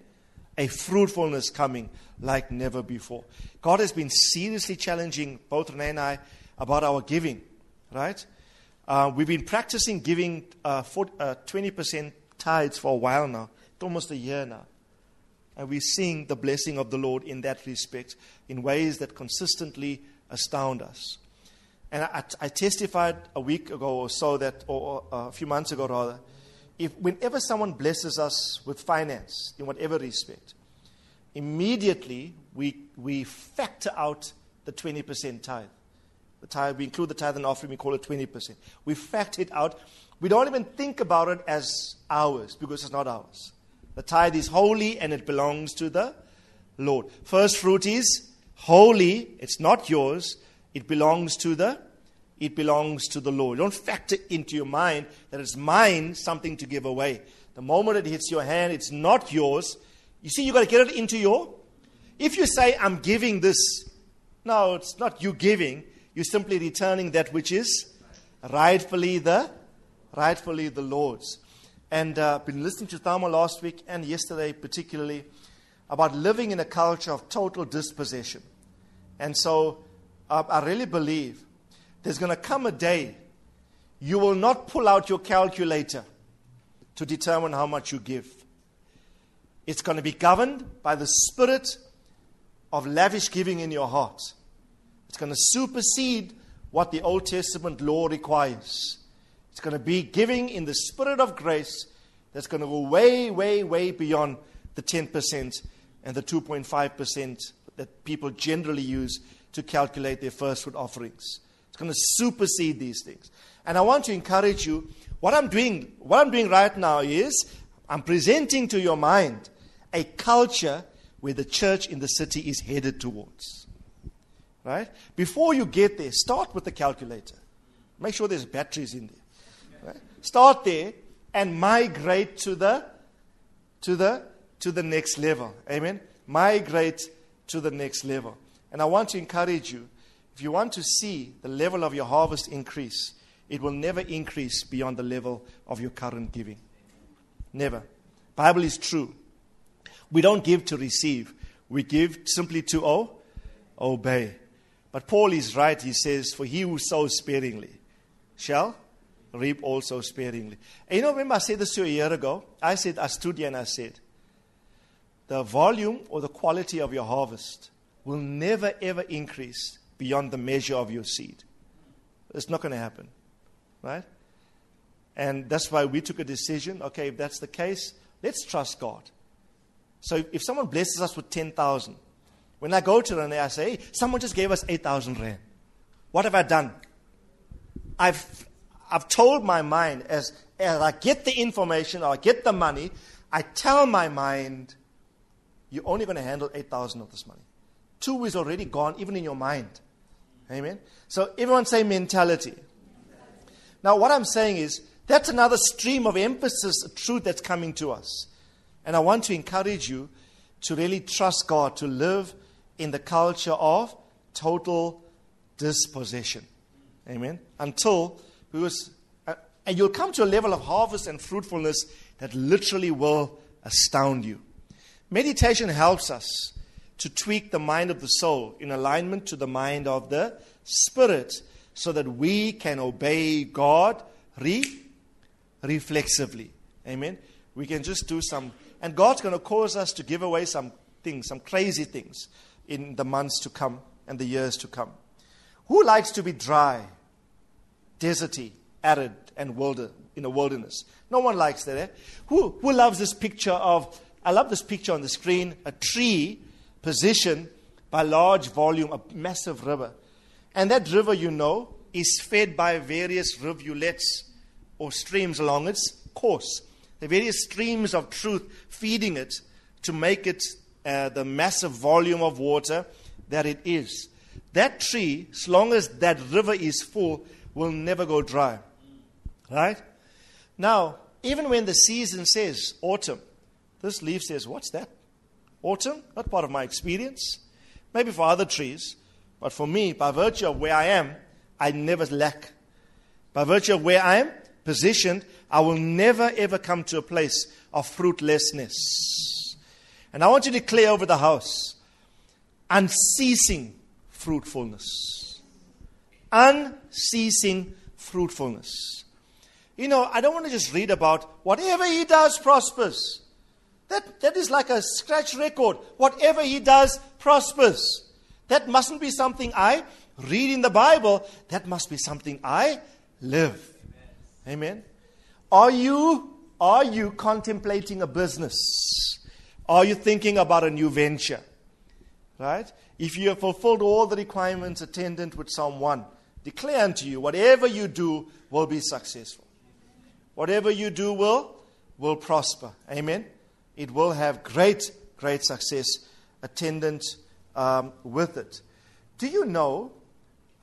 A 0.58 0.65
fruitfulness 0.65 1.52
coming 1.52 1.91
like 2.19 2.50
never 2.50 2.82
before. 2.82 3.24
God 3.62 3.80
has 3.82 3.91
been 3.91 4.10
seriously 4.10 4.76
challenging 4.76 5.38
both 5.47 5.69
Renee 5.69 5.91
and 5.91 6.00
I 6.00 6.19
about 6.58 6.84
our 6.84 7.02
giving, 7.02 7.39
right? 7.91 8.26
Uh, 8.88 9.12
we've 9.15 9.28
been 9.28 9.45
practicing 9.45 10.00
giving 10.00 10.47
uh, 10.65 10.82
uh, 11.19 11.36
20% 11.45 12.12
tithes 12.39 12.80
for 12.80 12.93
a 12.93 12.95
while 12.95 13.28
now, 13.28 13.52
it's 13.76 13.84
almost 13.84 14.10
a 14.10 14.17
year 14.17 14.43
now. 14.43 14.65
And 15.56 15.69
we're 15.69 15.82
seeing 15.82 16.26
the 16.26 16.36
blessing 16.36 16.80
of 16.80 16.89
the 16.89 16.97
Lord 16.97 17.24
in 17.24 17.41
that 17.41 17.67
respect 17.67 18.15
in 18.50 18.63
ways 18.63 18.97
that 18.97 19.13
consistently 19.13 20.02
astound 20.32 20.82
us. 20.82 21.19
And 21.91 22.06
I, 22.06 22.24
I 22.39 22.47
testified 22.47 23.17
a 23.36 23.39
week 23.39 23.69
ago 23.69 24.00
or 24.00 24.10
so 24.10 24.38
that, 24.38 24.63
or, 24.65 25.04
or 25.12 25.28
a 25.30 25.32
few 25.32 25.45
months 25.45 25.71
ago 25.71 25.88
rather, 25.88 26.19
if 26.83 26.97
whenever 26.97 27.39
someone 27.39 27.73
blesses 27.73 28.17
us 28.17 28.59
with 28.65 28.81
finance 28.81 29.53
in 29.59 29.65
whatever 29.65 29.97
respect, 29.97 30.53
immediately 31.35 32.33
we, 32.55 32.75
we 32.97 33.23
factor 33.23 33.91
out 33.95 34.31
the 34.65 34.71
20% 34.71 35.41
tithe. 35.41 35.65
The 36.41 36.47
tithe, 36.47 36.77
we 36.77 36.85
include 36.85 37.09
the 37.09 37.15
tithe 37.15 37.35
and 37.35 37.45
offering, 37.45 37.69
we 37.69 37.77
call 37.77 37.93
it 37.93 38.01
20%. 38.01 38.55
We 38.85 38.95
factor 38.95 39.41
it 39.41 39.51
out. 39.51 39.79
We 40.19 40.29
don't 40.29 40.47
even 40.47 40.63
think 40.63 40.99
about 40.99 41.27
it 41.27 41.39
as 41.47 41.95
ours 42.09 42.55
because 42.55 42.83
it's 42.83 42.91
not 42.91 43.07
ours. 43.07 43.51
The 43.95 44.01
tithe 44.01 44.35
is 44.35 44.47
holy 44.47 44.97
and 44.99 45.13
it 45.13 45.25
belongs 45.25 45.73
to 45.75 45.89
the 45.89 46.15
Lord. 46.77 47.07
First 47.23 47.57
fruit 47.57 47.85
is 47.85 48.29
holy, 48.55 49.35
it's 49.39 49.59
not 49.59 49.89
yours, 49.89 50.37
it 50.73 50.87
belongs 50.87 51.37
to 51.37 51.55
the 51.55 51.79
it 52.41 52.56
belongs 52.56 53.08
to 53.10 53.21
the 53.21 53.32
Lord. 53.32 53.60
Don't 53.60 53.73
factor 53.73 54.17
into 54.32 54.56
your 54.56 54.65
mind 54.65 55.06
that 55.30 55.39
it's 55.39 55.56
mine, 55.56 56.15
something 56.15 56.58
to 56.58 56.65
give 56.65 56.86
away. 56.86 57.21
The 57.54 57.62
moment 57.62 57.97
it 57.97 58.08
hits 58.08 58.32
your 58.32 58.43
hand, 58.43 58.73
it's 58.73 58.91
not 58.91 59.32
yours. 59.32 59.77
You 60.23 60.32
see, 60.32 60.43
you've 60.43 60.56
got 60.56 60.62
to 60.62 60.69
get 60.69 60.88
it 60.88 60.95
into 60.95 61.19
your. 61.19 61.54
If 62.17 62.38
you 62.38 62.47
say, 62.47 62.75
I'm 62.75 62.97
giving 62.97 63.41
this, 63.41 63.58
no, 64.43 64.73
it's 64.73 64.97
not 64.97 65.21
you 65.21 65.34
giving. 65.34 65.84
You're 66.15 66.25
simply 66.25 66.58
returning 66.58 67.12
that 67.12 67.32
which 67.32 67.51
is 67.51 67.86
rightfully 68.49 69.19
the 69.19 69.51
rightfully 70.15 70.69
the 70.69 70.82
Lord's. 70.82 71.38
And 71.91 72.17
uh, 72.17 72.39
been 72.39 72.63
listening 72.63 72.88
to 72.88 72.97
Thelma 72.97 73.27
last 73.27 73.62
week 73.62 73.84
and 73.88 74.04
yesterday 74.04 74.51
particularly 74.51 75.25
about 75.91 76.15
living 76.15 76.49
in 76.49 76.60
a 76.60 76.65
culture 76.65 77.12
of 77.12 77.30
total 77.30 77.65
dispossession. 77.65 78.41
And 79.19 79.38
so 79.38 79.84
uh, 80.27 80.43
I 80.49 80.65
really 80.65 80.86
believe 80.86 81.45
there's 82.03 82.17
going 82.17 82.29
to 82.29 82.35
come 82.35 82.65
a 82.65 82.71
day 82.71 83.15
you 84.01 84.17
will 84.17 84.35
not 84.35 84.67
pull 84.67 84.87
out 84.87 85.09
your 85.09 85.19
calculator 85.19 86.03
to 86.95 87.05
determine 87.05 87.53
how 87.53 87.67
much 87.67 87.91
you 87.91 87.99
give. 87.99 88.27
It's 89.67 89.83
going 89.83 89.97
to 89.97 90.01
be 90.01 90.11
governed 90.11 90.81
by 90.81 90.95
the 90.95 91.05
spirit 91.07 91.77
of 92.73 92.87
lavish 92.87 93.29
giving 93.29 93.59
in 93.59 93.71
your 93.71 93.87
heart. 93.87 94.19
It's 95.07 95.19
going 95.19 95.31
to 95.31 95.37
supersede 95.37 96.33
what 96.71 96.91
the 96.91 97.01
Old 97.01 97.27
Testament 97.27 97.79
law 97.79 98.07
requires. 98.07 98.97
It's 99.51 99.59
going 99.59 99.73
to 99.73 99.79
be 99.79 100.01
giving 100.01 100.49
in 100.49 100.65
the 100.65 100.73
spirit 100.73 101.19
of 101.19 101.35
grace 101.35 101.85
that's 102.33 102.47
going 102.47 102.61
to 102.61 102.67
go 102.67 102.79
way, 102.79 103.29
way, 103.29 103.63
way 103.63 103.91
beyond 103.91 104.37
the 104.73 104.81
10% 104.81 105.67
and 106.03 106.15
the 106.15 106.23
2.5% 106.23 107.37
that 107.75 108.03
people 108.03 108.31
generally 108.31 108.81
use 108.81 109.19
to 109.51 109.61
calculate 109.61 110.21
their 110.21 110.31
first 110.31 110.63
fruit 110.63 110.75
offerings. 110.75 111.41
It's 111.71 111.77
going 111.77 111.89
to 111.89 111.97
supersede 111.97 112.79
these 112.79 113.01
things. 113.03 113.31
And 113.65 113.77
I 113.77 113.81
want 113.81 114.03
to 114.05 114.13
encourage 114.13 114.67
you. 114.67 114.89
What 115.21 115.34
I'm 115.34 115.47
doing, 115.47 115.93
what 115.99 116.19
I'm 116.19 116.31
doing 116.31 116.49
right 116.49 116.75
now 116.75 116.99
is 116.99 117.45
I'm 117.88 118.01
presenting 118.01 118.67
to 118.69 118.79
your 118.79 118.97
mind 118.97 119.49
a 119.93 120.03
culture 120.03 120.84
where 121.21 121.34
the 121.34 121.45
church 121.45 121.88
in 121.88 121.99
the 121.99 122.07
city 122.07 122.41
is 122.41 122.60
headed 122.62 122.99
towards. 122.99 123.67
Right? 124.63 124.89
Before 125.15 125.53
you 125.53 125.65
get 125.65 125.97
there, 125.97 126.12
start 126.12 126.53
with 126.53 126.65
the 126.65 126.71
calculator. 126.71 127.36
Make 127.99 128.15
sure 128.15 128.27
there's 128.27 128.45
batteries 128.45 128.93
in 128.93 129.07
there. 129.07 129.93
Right? 129.93 130.01
Start 130.21 130.63
there 130.65 130.93
and 131.34 131.60
migrate 131.60 132.38
to 132.38 132.55
the 132.55 132.86
to 133.81 133.95
the 133.95 134.23
to 134.60 134.71
the 134.71 134.84
next 134.84 135.17
level. 135.17 135.55
Amen. 135.69 135.99
Migrate 136.27 137.10
to 137.47 137.62
the 137.62 137.71
next 137.71 138.03
level. 138.03 138.38
And 138.71 138.81
I 138.81 138.86
want 138.86 139.10
to 139.10 139.17
encourage 139.17 139.71
you 139.71 139.88
if 140.35 140.41
you 140.41 140.51
want 140.51 140.73
to 140.73 140.83
see 140.83 141.33
the 141.41 141.47
level 141.47 141.83
of 141.83 141.93
your 141.93 142.05
harvest 142.05 142.47
increase, 142.47 143.13
it 143.49 143.61
will 143.61 143.71
never 143.71 144.01
increase 144.01 144.63
beyond 144.63 144.97
the 144.97 145.03
level 145.03 145.43
of 145.67 145.81
your 145.81 145.89
current 145.89 146.31
giving. 146.31 146.57
Never. 147.53 147.83
Bible 148.35 148.63
is 148.63 148.77
true. 148.77 149.13
We 150.11 150.21
don't 150.21 150.43
give 150.43 150.65
to 150.65 150.77
receive. 150.77 151.33
We 151.69 151.83
give 151.83 152.19
simply 152.25 152.61
to 152.63 152.85
oh, 152.85 153.11
obey. 153.79 154.35
But 154.91 155.07
Paul 155.07 155.33
is 155.33 155.55
right. 155.55 155.81
He 155.81 155.93
says, 155.93 156.33
For 156.33 156.45
he 156.45 156.61
who 156.61 156.77
sows 156.77 157.17
sparingly 157.17 157.71
shall 158.35 158.75
reap 159.33 159.63
also 159.63 160.01
sparingly. 160.01 160.57
And 160.87 160.97
you 160.97 161.01
know, 161.01 161.11
remember 161.11 161.35
I 161.35 161.39
said 161.39 161.59
this 161.59 161.73
to 161.75 161.81
you 161.81 161.87
a 161.87 161.89
year 161.89 162.13
ago? 162.13 162.43
I 162.61 162.75
said, 162.75 162.97
I 162.97 163.07
stood 163.07 163.37
here 163.37 163.47
and 163.47 163.57
I 163.57 163.63
said, 163.63 163.99
the 165.27 165.43
volume 165.43 166.01
or 166.09 166.19
the 166.19 166.27
quality 166.27 166.81
of 166.81 166.93
your 166.93 167.05
harvest 167.05 167.71
will 168.03 168.17
never 168.17 168.73
ever 168.81 169.01
increase 169.01 169.79
beyond 170.01 170.31
the 170.31 170.37
measure 170.37 170.73
of 170.73 170.89
your 170.89 171.03
seed. 171.03 171.43
It's 172.33 172.49
not 172.49 172.59
going 172.59 172.71
to 172.71 172.77
happen. 172.77 173.07
Right? 173.83 174.03
And 175.15 175.47
that's 175.47 175.71
why 175.71 175.85
we 175.85 176.01
took 176.01 176.17
a 176.17 176.23
decision 176.23 176.81
okay, 176.81 177.09
if 177.09 177.17
that's 177.17 177.37
the 177.37 177.45
case, 177.45 177.93
let's 178.23 178.43
trust 178.43 178.79
God. 178.79 179.03
So 179.99 180.23
if 180.31 180.41
someone 180.41 180.65
blesses 180.65 180.99
us 181.01 181.15
with 181.15 181.29
10,000, 181.29 181.95
when 182.57 182.73
I 182.73 182.81
go 182.81 182.99
to 182.99 183.13
them, 183.13 183.25
and 183.25 183.33
I 183.35 183.47
say, 183.49 183.71
hey, 183.71 183.80
someone 183.91 184.19
just 184.19 184.34
gave 184.34 184.49
us 184.49 184.65
8,000 184.67 185.19
rand. 185.19 185.38
What 186.09 186.26
have 186.26 186.34
I 186.34 186.41
done? 186.41 186.73
I've, 187.99 188.47
I've 188.89 189.07
told 189.07 189.43
my 189.43 189.61
mind, 189.61 190.07
as, 190.09 190.34
as 190.57 190.82
I 190.82 190.93
get 190.93 191.26
the 191.26 191.34
information 191.34 192.01
or 192.01 192.13
I 192.13 192.17
get 192.17 192.43
the 192.43 192.53
money, 192.53 192.89
I 193.32 193.43
tell 193.43 193.86
my 193.86 194.09
mind, 194.09 194.73
you're 195.69 195.88
only 195.88 196.05
going 196.05 196.15
to 196.15 196.23
handle 196.23 196.49
8,000 196.55 197.01
of 197.01 197.11
this 197.11 197.28
money. 197.28 197.41
Two 197.99 198.26
is 198.26 198.36
already 198.36 198.65
gone, 198.65 198.95
even 198.97 199.15
in 199.15 199.23
your 199.23 199.36
mind. 199.36 199.80
Amen. 200.52 200.80
So 201.08 201.32
everyone 201.38 201.66
say 201.66 201.84
mentality. 201.84 202.54
Now, 203.84 203.95
what 203.95 204.12
I'm 204.12 204.26
saying 204.26 204.58
is 204.58 204.82
that's 205.08 205.30
another 205.30 205.58
stream 205.58 206.06
of 206.06 206.18
emphasis, 206.18 206.76
truth 206.95 207.24
that's 207.24 207.41
coming 207.41 207.74
to 207.74 207.91
us. 207.91 208.28
And 208.86 208.95
I 208.95 208.99
want 208.99 209.24
to 209.26 209.34
encourage 209.34 209.89
you 209.89 210.10
to 210.62 210.76
really 210.76 210.99
trust 210.99 211.45
God, 211.47 211.76
to 211.78 211.88
live 211.88 212.34
in 212.78 212.91
the 212.91 212.99
culture 212.99 213.52
of 213.52 213.95
total 214.34 215.04
dispossession. 215.58 216.45
Amen. 217.10 217.39
Until, 217.60 218.20
because, 218.52 218.91
uh, 219.28 219.36
and 219.66 219.78
you'll 219.78 219.89
come 219.89 220.12
to 220.14 220.24
a 220.24 220.26
level 220.26 220.54
of 220.54 220.62
harvest 220.62 221.08
and 221.08 221.22
fruitfulness 221.22 221.86
that 222.20 222.34
literally 222.34 222.91
will 222.91 223.39
astound 223.64 224.26
you. 224.26 224.41
Meditation 225.10 225.70
helps 225.70 226.10
us 226.10 226.54
to 227.02 227.10
tweak 227.10 227.49
the 227.49 227.58
mind 227.58 227.89
of 227.89 227.99
the 227.99 228.08
soul 228.08 228.56
in 228.60 228.70
alignment 228.70 229.26
to 229.26 229.36
the 229.36 229.47
mind 229.47 229.88
of 229.88 230.12
the 230.12 230.38
spirit 230.64 231.34
so 231.74 231.91
that 231.91 232.08
we 232.08 232.54
can 232.54 232.80
obey 232.80 233.43
God 233.43 234.02
re- 234.38 234.84
reflexively. 235.64 236.52
Amen. 236.88 237.18
We 237.56 237.66
can 237.66 237.82
just 237.82 238.08
do 238.08 238.22
some, 238.22 238.52
and 238.84 238.95
God's 238.95 239.22
going 239.22 239.34
to 239.34 239.39
cause 239.39 239.76
us 239.76 239.91
to 239.93 240.04
give 240.04 240.22
away 240.22 240.45
some 240.45 240.74
things, 241.02 241.28
some 241.28 241.39
crazy 241.39 241.86
things 241.86 242.28
in 242.68 242.95
the 242.95 243.04
months 243.04 243.39
to 243.41 243.49
come 243.49 243.80
and 244.08 244.20
the 244.20 244.26
years 244.26 244.56
to 244.58 244.68
come. 244.68 244.91
Who 245.70 245.84
likes 245.84 246.12
to 246.12 246.22
be 246.22 246.34
dry, 246.34 246.86
deserty, 247.99 248.52
arid, 248.84 249.16
and 249.36 249.56
wilder, 249.56 249.89
in 250.16 250.24
a 250.24 250.30
wilderness? 250.30 250.84
No 251.10 251.18
one 251.18 251.36
likes 251.36 251.64
that. 251.64 251.78
Eh? 251.78 251.88
Who, 252.28 252.52
who 252.62 252.72
loves 252.72 252.99
this 252.99 253.16
picture 253.16 253.54
of, 253.54 253.99
I 254.24 254.32
love 254.34 254.52
this 254.52 254.62
picture 254.62 254.93
on 254.93 255.02
the 255.02 255.10
screen, 255.10 255.56
a 255.66 255.72
tree 255.72 256.41
positioned 256.82 257.49
by 257.89 258.03
large 258.03 258.49
volume, 258.49 258.91
a 258.91 259.01
massive 259.13 259.65
river. 259.65 259.91
And 260.55 260.71
that 260.71 260.91
river, 260.91 261.13
you 261.13 261.32
know, 261.32 261.75
is 261.93 262.21
fed 262.21 262.55
by 262.55 262.79
various 262.79 263.39
rivulets 263.39 264.23
or 264.79 264.91
streams 264.91 265.39
along 265.39 265.67
its 265.67 265.97
course. 266.13 266.61
The 266.99 267.07
various 267.07 267.43
streams 267.43 267.93
of 267.93 268.09
truth 268.09 268.43
feeding 268.69 269.17
it 269.17 269.34
to 269.84 269.93
make 269.93 270.27
it 270.27 270.43
uh, 270.86 271.09
the 271.09 271.25
massive 271.25 271.71
volume 271.71 272.21
of 272.21 272.39
water 272.39 272.86
that 273.29 273.45
it 273.45 273.59
is. 273.65 274.09
That 274.53 274.79
tree, 274.79 275.27
as 275.32 275.47
long 275.47 275.73
as 275.73 275.88
that 275.99 276.19
river 276.32 276.53
is 276.53 276.82
full, 276.82 277.25
will 277.53 277.71
never 277.71 278.05
go 278.05 278.21
dry. 278.21 278.59
Right? 279.49 279.82
Now, 280.57 280.97
even 281.23 281.49
when 281.49 281.65
the 281.65 281.73
season 281.73 282.25
says 282.25 282.75
autumn, 282.82 283.19
this 283.82 284.01
leaf 284.01 284.23
says, 284.23 284.47
What's 284.47 284.71
that? 284.71 284.89
Autumn? 285.64 286.01
Not 286.16 286.30
part 286.30 286.45
of 286.45 286.51
my 286.51 286.64
experience. 286.64 287.39
Maybe 287.93 288.12
for 288.12 288.28
other 288.28 288.45
trees, 288.45 288.95
but 289.39 289.51
for 289.51 289.68
me, 289.68 289.93
by 289.93 290.12
virtue 290.12 290.47
of 290.47 290.59
where 290.59 290.76
I 290.76 290.86
am, 290.86 291.16
I 291.59 291.72
never 291.72 292.05
lack. 292.05 292.51
By 293.34 293.43
virtue 293.43 293.76
of 293.76 293.84
where 293.84 294.01
I 294.01 294.18
am 294.18 294.32
positioned, 294.64 295.26
I 295.49 295.59
will 295.59 295.78
never 295.78 296.32
ever 296.38 296.57
come 296.57 296.84
to 296.86 296.97
a 296.97 297.01
place 297.01 297.47
of 297.74 297.88
fruitlessness. 297.88 299.55
And 300.14 300.24
I 300.24 300.28
want 300.28 300.43
to 300.45 300.51
declare 300.51 300.89
over 300.89 301.05
the 301.05 301.18
house 301.18 301.76
unceasing 302.70 303.76
fruitfulness. 304.09 305.41
Unceasing 306.32 307.74
fruitfulness. 307.97 309.03
You 309.78 309.88
know, 309.88 310.09
I 310.12 310.22
don't 310.22 310.34
want 310.34 310.45
to 310.45 310.51
just 310.51 310.74
read 310.74 310.91
about 310.91 311.30
whatever 311.43 311.86
he 311.86 312.05
does 312.05 312.38
prospers. 312.38 313.22
That, 313.91 314.21
that 314.21 314.37
is 314.37 314.49
like 314.49 314.69
a 314.69 314.81
scratch 314.81 315.35
record. 315.35 315.75
Whatever 315.97 316.41
he 316.43 316.61
does 316.61 316.97
prospers. 317.19 318.09
That 318.47 318.69
mustn't 318.69 319.01
be 319.01 319.11
something 319.11 319.51
I 319.53 319.83
read 320.17 320.49
in 320.49 320.61
the 320.61 320.69
Bible. 320.69 321.27
That 321.49 321.67
must 321.67 321.89
be 321.89 321.97
something 321.97 322.39
I 322.41 322.79
live. 323.21 323.61
Amen. 324.47 324.83
Are 325.51 325.69
you 325.69 326.37
are 326.61 326.85
you 326.85 327.11
contemplating 327.11 328.01
a 328.01 328.07
business? 328.07 328.55
Are 329.67 329.83
you 329.83 329.95
thinking 329.95 330.37
about 330.37 330.63
a 330.63 330.69
new 330.69 330.89
venture? 330.89 331.41
Right? 332.37 332.71
If 332.97 333.17
you 333.17 333.29
have 333.29 333.39
fulfilled 333.39 333.81
all 333.81 334.05
the 334.05 334.15
requirements 334.15 334.81
attendant 334.81 335.35
with 335.35 335.49
1, 335.57 336.05
declare 336.45 336.85
unto 336.85 337.05
you, 337.07 337.19
whatever 337.19 337.67
you 337.67 337.89
do 337.89 338.27
will 338.49 338.67
be 338.67 338.79
successful. 338.79 339.45
Whatever 340.35 340.71
you 340.71 340.91
do 340.91 341.11
will, 341.11 341.55
will 341.97 342.15
prosper. 342.15 342.71
Amen. 342.89 343.25
It 343.76 343.91
will 343.91 344.11
have 344.11 344.43
great, 344.43 344.91
great 345.17 345.43
success 345.43 345.88
attendant 346.41 347.03
um, 347.55 347.93
with 348.03 348.38
it. 348.38 348.61
Do 349.17 349.28
you 349.28 349.45
know? 349.45 349.91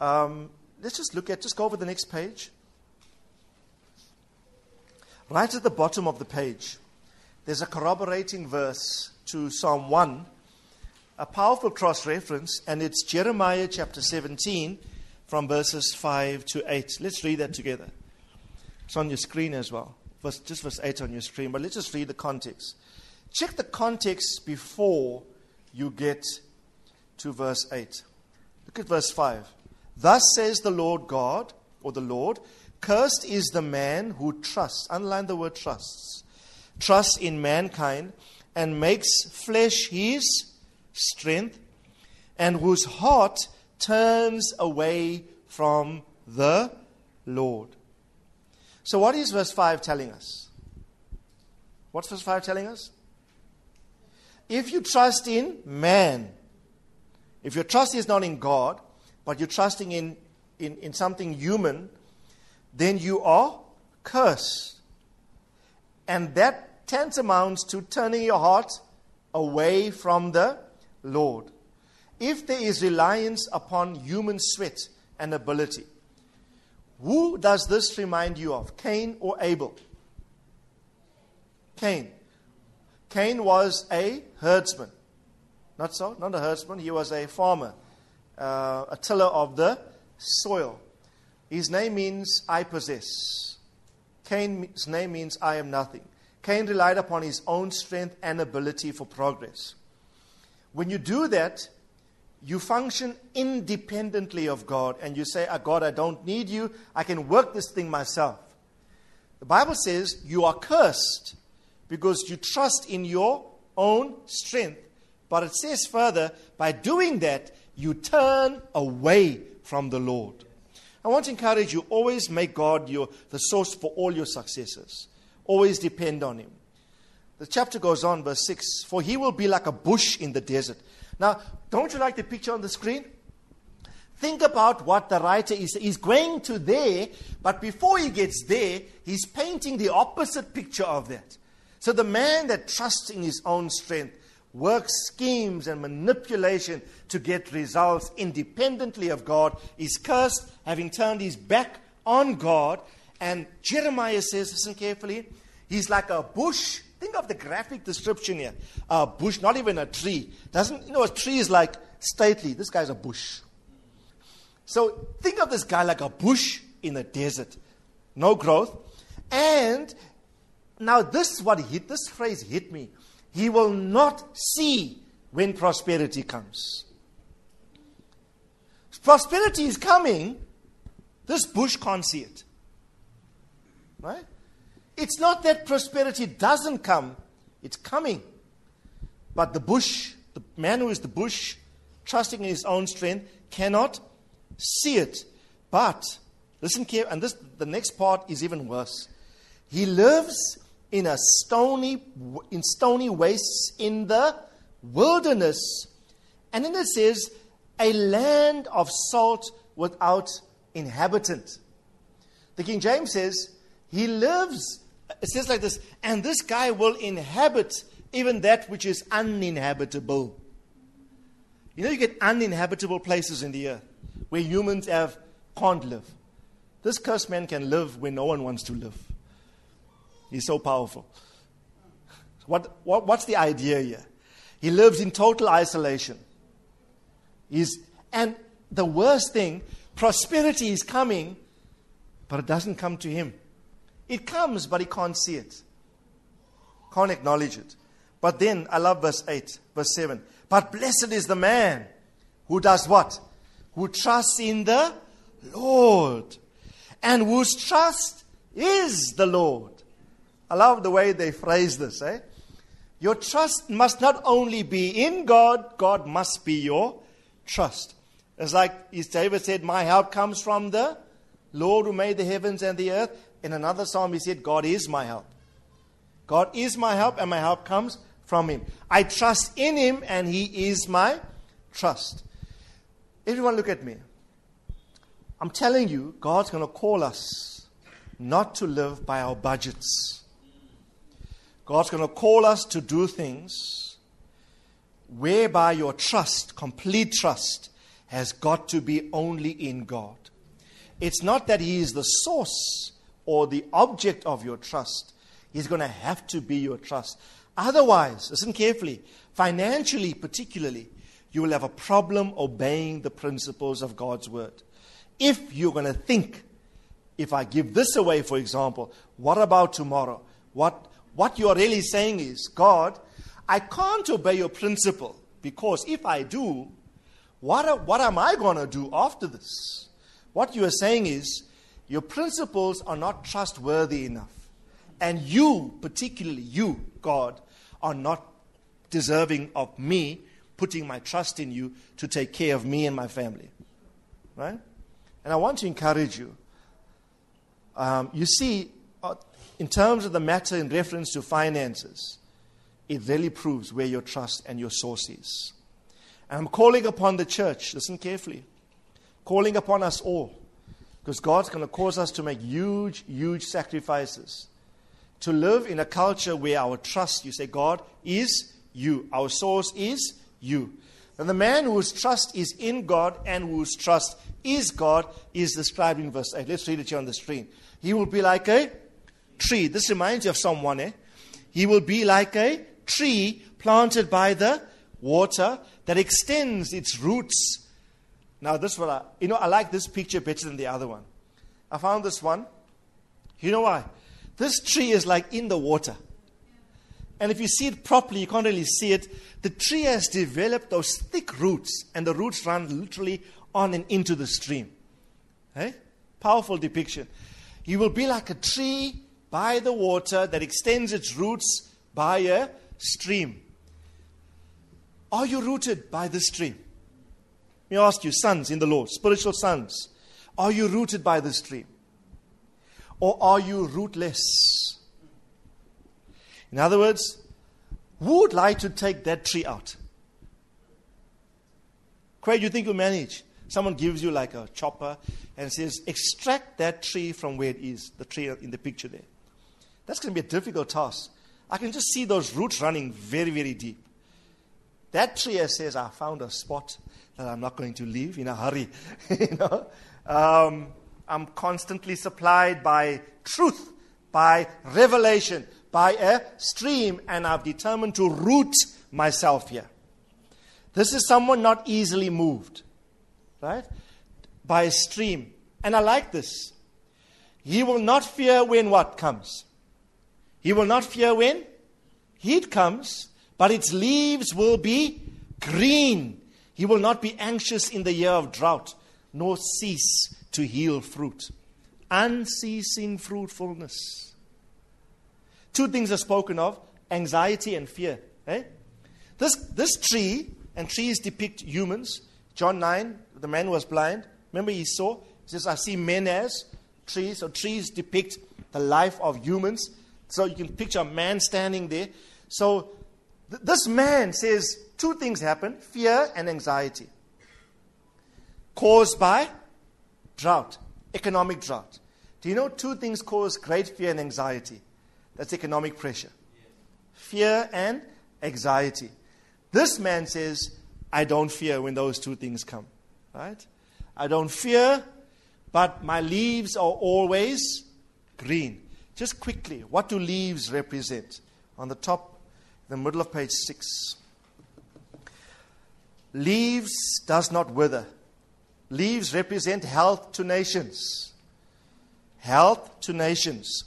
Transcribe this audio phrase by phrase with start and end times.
[0.00, 0.50] Um,
[0.82, 2.50] let's just look at, just go over the next page.
[5.30, 6.78] Right at the bottom of the page,
[7.44, 10.24] there's a corroborating verse to Psalm 1,
[11.18, 14.78] a powerful cross reference, and it's Jeremiah chapter 17
[15.26, 16.98] from verses 5 to 8.
[17.00, 17.88] Let's read that together.
[18.86, 19.94] It's on your screen as well.
[20.22, 22.76] Verse, just verse 8 on your screen, but let's just read the context.
[23.32, 25.22] Check the context before
[25.72, 26.24] you get
[27.18, 28.02] to verse 8.
[28.66, 29.46] Look at verse 5.
[29.96, 31.52] Thus says the Lord God,
[31.82, 32.38] or the Lord,
[32.80, 36.22] Cursed is the man who trusts, underline the word trusts,
[36.78, 38.12] trusts in mankind
[38.54, 40.52] and makes flesh his
[40.92, 41.58] strength,
[42.38, 43.38] and whose heart
[43.78, 46.72] turns away from the
[47.26, 47.68] Lord.
[48.84, 50.48] So, what is verse 5 telling us?
[51.92, 52.90] What's verse 5 telling us?
[54.49, 56.32] If you trust in man,
[57.42, 58.80] if your trust is not in God,
[59.24, 60.16] but you're trusting in,
[60.59, 61.90] in, in something human,
[62.74, 63.59] then you are
[64.03, 64.76] cursed.
[66.07, 68.72] And that tantamounts to turning your heart
[69.34, 70.59] away from the
[71.03, 71.46] Lord.
[72.18, 74.78] If there is reliance upon human sweat
[75.18, 75.84] and ability,
[77.03, 78.76] who does this remind you of?
[78.76, 79.76] Cain or Abel?
[81.76, 82.11] Cain.
[83.11, 84.91] Cain was a herdsman.
[85.78, 86.16] Not so?
[86.18, 86.78] Not a herdsman.
[86.78, 87.74] He was a farmer,
[88.36, 89.78] uh, a tiller of the
[90.18, 90.80] soil.
[91.51, 93.57] His name means I possess.
[94.24, 96.03] Cain's name means I am nothing.
[96.43, 99.74] Cain relied upon his own strength and ability for progress.
[100.72, 101.68] When you do that,
[102.45, 106.72] you function independently of God and you say, oh, God, I don't need you.
[106.95, 108.39] I can work this thing myself.
[109.41, 111.36] The Bible says you are cursed
[111.89, 113.45] because you trust in your
[113.78, 114.80] own strength.
[115.30, 120.44] But it says further, by doing that, you turn away from the Lord.
[121.04, 125.06] I want to encourage you always make God your, the source for all your successes.
[125.44, 126.50] Always depend on Him.
[127.38, 130.40] The chapter goes on, verse 6 For he will be like a bush in the
[130.40, 130.78] desert.
[131.20, 133.04] Now, don't you like the picture on the screen?
[134.16, 135.74] Think about what the writer is.
[135.74, 137.08] He's going to there,
[137.40, 141.38] but before he gets there, he's painting the opposite picture of that.
[141.80, 144.14] So the man that trusts in his own strength
[144.52, 151.36] works schemes and manipulation to get results independently of God is cursed, having turned his
[151.36, 152.80] back on God.
[153.20, 155.26] And Jeremiah says, listen carefully,
[155.68, 156.80] he's like a bush.
[157.00, 158.54] Think of the graphic description here.
[158.90, 160.30] A bush, not even a tree.
[160.50, 162.54] Doesn't you know a tree is like stately.
[162.54, 163.40] This guy's a bush.
[164.66, 167.56] So think of this guy like a bush in a desert.
[168.16, 168.76] No growth.
[169.30, 169.94] And
[170.78, 172.88] now this is what hit this phrase hit me.
[173.32, 176.84] He will not see when prosperity comes.
[179.02, 180.38] Prosperity is coming.
[181.26, 182.42] This bush can't see it.
[184.00, 184.24] Right?
[184.96, 187.16] It's not that prosperity doesn't come,
[187.62, 188.22] it's coming.
[189.34, 191.56] But the bush, the man who is the bush,
[192.04, 194.00] trusting in his own strength, cannot
[194.56, 195.24] see it.
[195.70, 196.02] But,
[196.60, 199.08] listen carefully, and this, the next part is even worse.
[199.70, 200.58] He lives
[200.91, 202.03] in a stony,
[202.51, 204.34] in stony wastes in the
[204.82, 205.86] wilderness.
[206.53, 207.30] And then it says,
[207.78, 210.28] a land of salt without
[210.74, 211.59] inhabitant.
[212.57, 213.55] The King James says,
[213.91, 214.80] he lives,
[215.22, 217.72] it says like this, and this guy will inhabit
[218.12, 220.39] even that which is uninhabitable.
[221.76, 223.84] You know, you get uninhabitable places in the earth
[224.30, 225.16] where humans have,
[225.57, 226.05] can't live.
[226.82, 228.97] This cursed man can live where no one wants to live.
[230.30, 231.06] He's so powerful.
[232.46, 234.04] What, what, what's the idea here?
[234.60, 236.18] He lives in total isolation.
[237.50, 237.78] He's,
[238.12, 238.36] and
[238.70, 239.62] the worst thing,
[239.96, 241.36] prosperity is coming,
[242.28, 243.34] but it doesn't come to him.
[244.08, 245.60] It comes, but he can't see it,
[246.92, 247.76] can't acknowledge it.
[248.20, 250.22] But then, I love verse 8, verse 7.
[250.48, 251.86] But blessed is the man
[252.46, 253.20] who does what?
[253.74, 254.92] Who trusts in the
[255.54, 256.36] Lord,
[257.02, 258.24] and whose trust
[258.56, 259.77] is the Lord.
[260.51, 262.20] I love the way they phrase this, eh?
[263.01, 267.01] Your trust must not only be in God, God must be your
[267.46, 267.94] trust.
[268.36, 270.96] It's like David said, My help comes from the
[271.53, 273.11] Lord who made the heavens and the earth.
[273.42, 275.26] In another psalm, he said, God is my help.
[276.26, 278.64] God is my help, and my help comes from Him.
[278.90, 281.18] I trust in Him, and He is my
[281.72, 282.22] trust.
[283.26, 283.96] Everyone, look at me.
[285.40, 287.66] I'm telling you, God's going to call us
[288.18, 290.24] not to live by our budgets.
[291.68, 293.98] God's going to call us to do things
[295.18, 297.70] whereby your trust, complete trust,
[298.06, 300.16] has got to be only in God.
[300.98, 302.92] It's not that He is the source
[303.26, 305.12] or the object of your trust,
[305.52, 307.18] He's going to have to be your trust.
[307.54, 309.02] Otherwise, listen carefully,
[309.34, 310.88] financially particularly,
[311.32, 314.62] you will have a problem obeying the principles of God's word.
[315.18, 316.44] If you're going to think,
[317.18, 320.22] if I give this away, for example, what about tomorrow?
[320.54, 320.88] What,
[321.18, 322.96] what you are really saying is, God,
[323.48, 326.68] I can't obey your principle because if I do,
[327.40, 329.88] what, what am I going to do after this?
[330.32, 331.42] What you are saying is,
[331.88, 334.30] your principles are not trustworthy enough.
[335.00, 337.40] And you, particularly you, God,
[337.82, 338.24] are not
[338.90, 340.20] deserving of me
[340.56, 343.48] putting my trust in you to take care of me and my family.
[344.36, 344.60] Right?
[345.24, 346.36] And I want to encourage you.
[347.74, 348.70] Um, you see,
[349.03, 349.14] Uh,
[349.59, 352.18] in terms of the matter in reference to finances,
[352.88, 355.53] it really proves where your trust and your source is.
[356.30, 358.44] And I'm calling upon the church, listen carefully,
[359.24, 360.34] calling upon us all,
[361.01, 364.49] because God's going to cause us to make huge, huge sacrifices.
[365.20, 369.72] To live in a culture where our trust, you say, God is you, our source
[369.74, 370.72] is you.
[371.18, 375.99] And the man whose trust is in God and whose trust is God is described
[375.99, 376.49] in verse 8.
[376.49, 377.49] Let's read it here on the screen.
[377.82, 378.70] He will be like a
[379.39, 379.66] tree.
[379.66, 380.91] This reminds you of someone, eh?
[381.51, 384.62] He will be like a tree planted by the
[385.01, 387.66] water that extends its roots.
[388.41, 391.03] Now, this one, you know, I like this picture better than the other one.
[391.70, 392.47] I found this one.
[393.41, 393.84] You know why?
[394.36, 395.97] This tree is like in the water.
[397.20, 399.09] And if you see it properly, you can't really see it.
[399.43, 403.22] The tree has developed those thick roots, and the roots run literally
[403.55, 404.70] on and into the stream.
[405.55, 405.74] Hey?
[406.20, 407.09] Powerful depiction.
[407.64, 412.48] You will be like a tree by the water that extends its roots by a
[412.78, 413.42] stream.
[415.10, 416.58] Are you rooted by the stream?
[417.70, 419.88] Let me ask you, sons in the Lord, spiritual sons,
[420.36, 421.66] are you rooted by the stream?
[423.00, 424.78] Or are you rootless?
[426.50, 427.18] In other words,
[428.00, 429.76] who would like to take that tree out?
[432.20, 433.22] Craig, you think you'll manage?
[433.48, 434.96] Someone gives you like a chopper
[435.36, 439.02] and says, extract that tree from where it is, the tree in the picture there.
[439.89, 441.11] That's going to be a difficult task.
[441.51, 443.82] I can just see those roots running very, very deep.
[444.93, 446.76] That tree says, I found a spot
[447.16, 448.68] that I'm not going to leave in a hurry.
[449.11, 449.66] you know?
[450.05, 450.68] Um,
[451.09, 453.72] I'm constantly supplied by truth,
[454.12, 458.55] by revelation, by a stream, and I've determined to root
[458.93, 459.70] myself here.
[460.74, 462.61] This is someone not easily moved,
[463.41, 463.64] right?
[464.45, 465.32] By a stream.
[465.64, 466.53] And I like this.
[467.43, 469.45] He will not fear when what comes.
[470.41, 471.45] He will not fear when
[472.18, 475.03] heat comes, but its leaves will be
[475.41, 476.20] green.
[476.55, 478.74] He will not be anxious in the year of drought,
[479.12, 481.30] nor cease to yield fruit.
[481.91, 484.14] Unceasing fruitfulness.
[485.53, 486.59] two things are spoken of
[486.91, 487.99] anxiety and fear.
[488.26, 488.43] Eh?
[489.18, 492.01] This, this tree, and trees depict humans.
[492.34, 494.05] John 9, the man was blind.
[494.32, 494.97] Remember, he saw?
[494.97, 496.45] He says, I see men as
[496.86, 497.18] trees.
[497.18, 498.18] So trees depict
[498.53, 499.70] the life of humans.
[500.09, 501.88] So you can picture a man standing there.
[502.28, 502.70] So
[503.30, 506.86] th- this man says two things happen fear and anxiety,
[508.54, 509.28] caused by
[510.16, 510.59] drought,
[510.94, 511.78] economic drought.
[512.20, 514.61] Do you know two things cause great fear and anxiety?
[515.16, 516.11] That's economic pressure.
[516.94, 517.82] Fear and
[518.22, 518.90] anxiety.
[519.52, 520.59] This man says,
[520.92, 522.66] I don't fear when those two things come.
[523.14, 523.44] Right?
[523.96, 524.82] I don't fear,
[525.52, 527.64] but my leaves are always
[528.16, 528.62] green.
[528.99, 531.20] Just quickly, what do leaves represent?
[531.57, 532.18] On the top,
[532.68, 533.94] the middle of page 6.
[536.14, 537.86] Leaves does not wither.
[538.70, 541.12] Leaves represent health to nations.
[542.18, 543.62] Health to nations.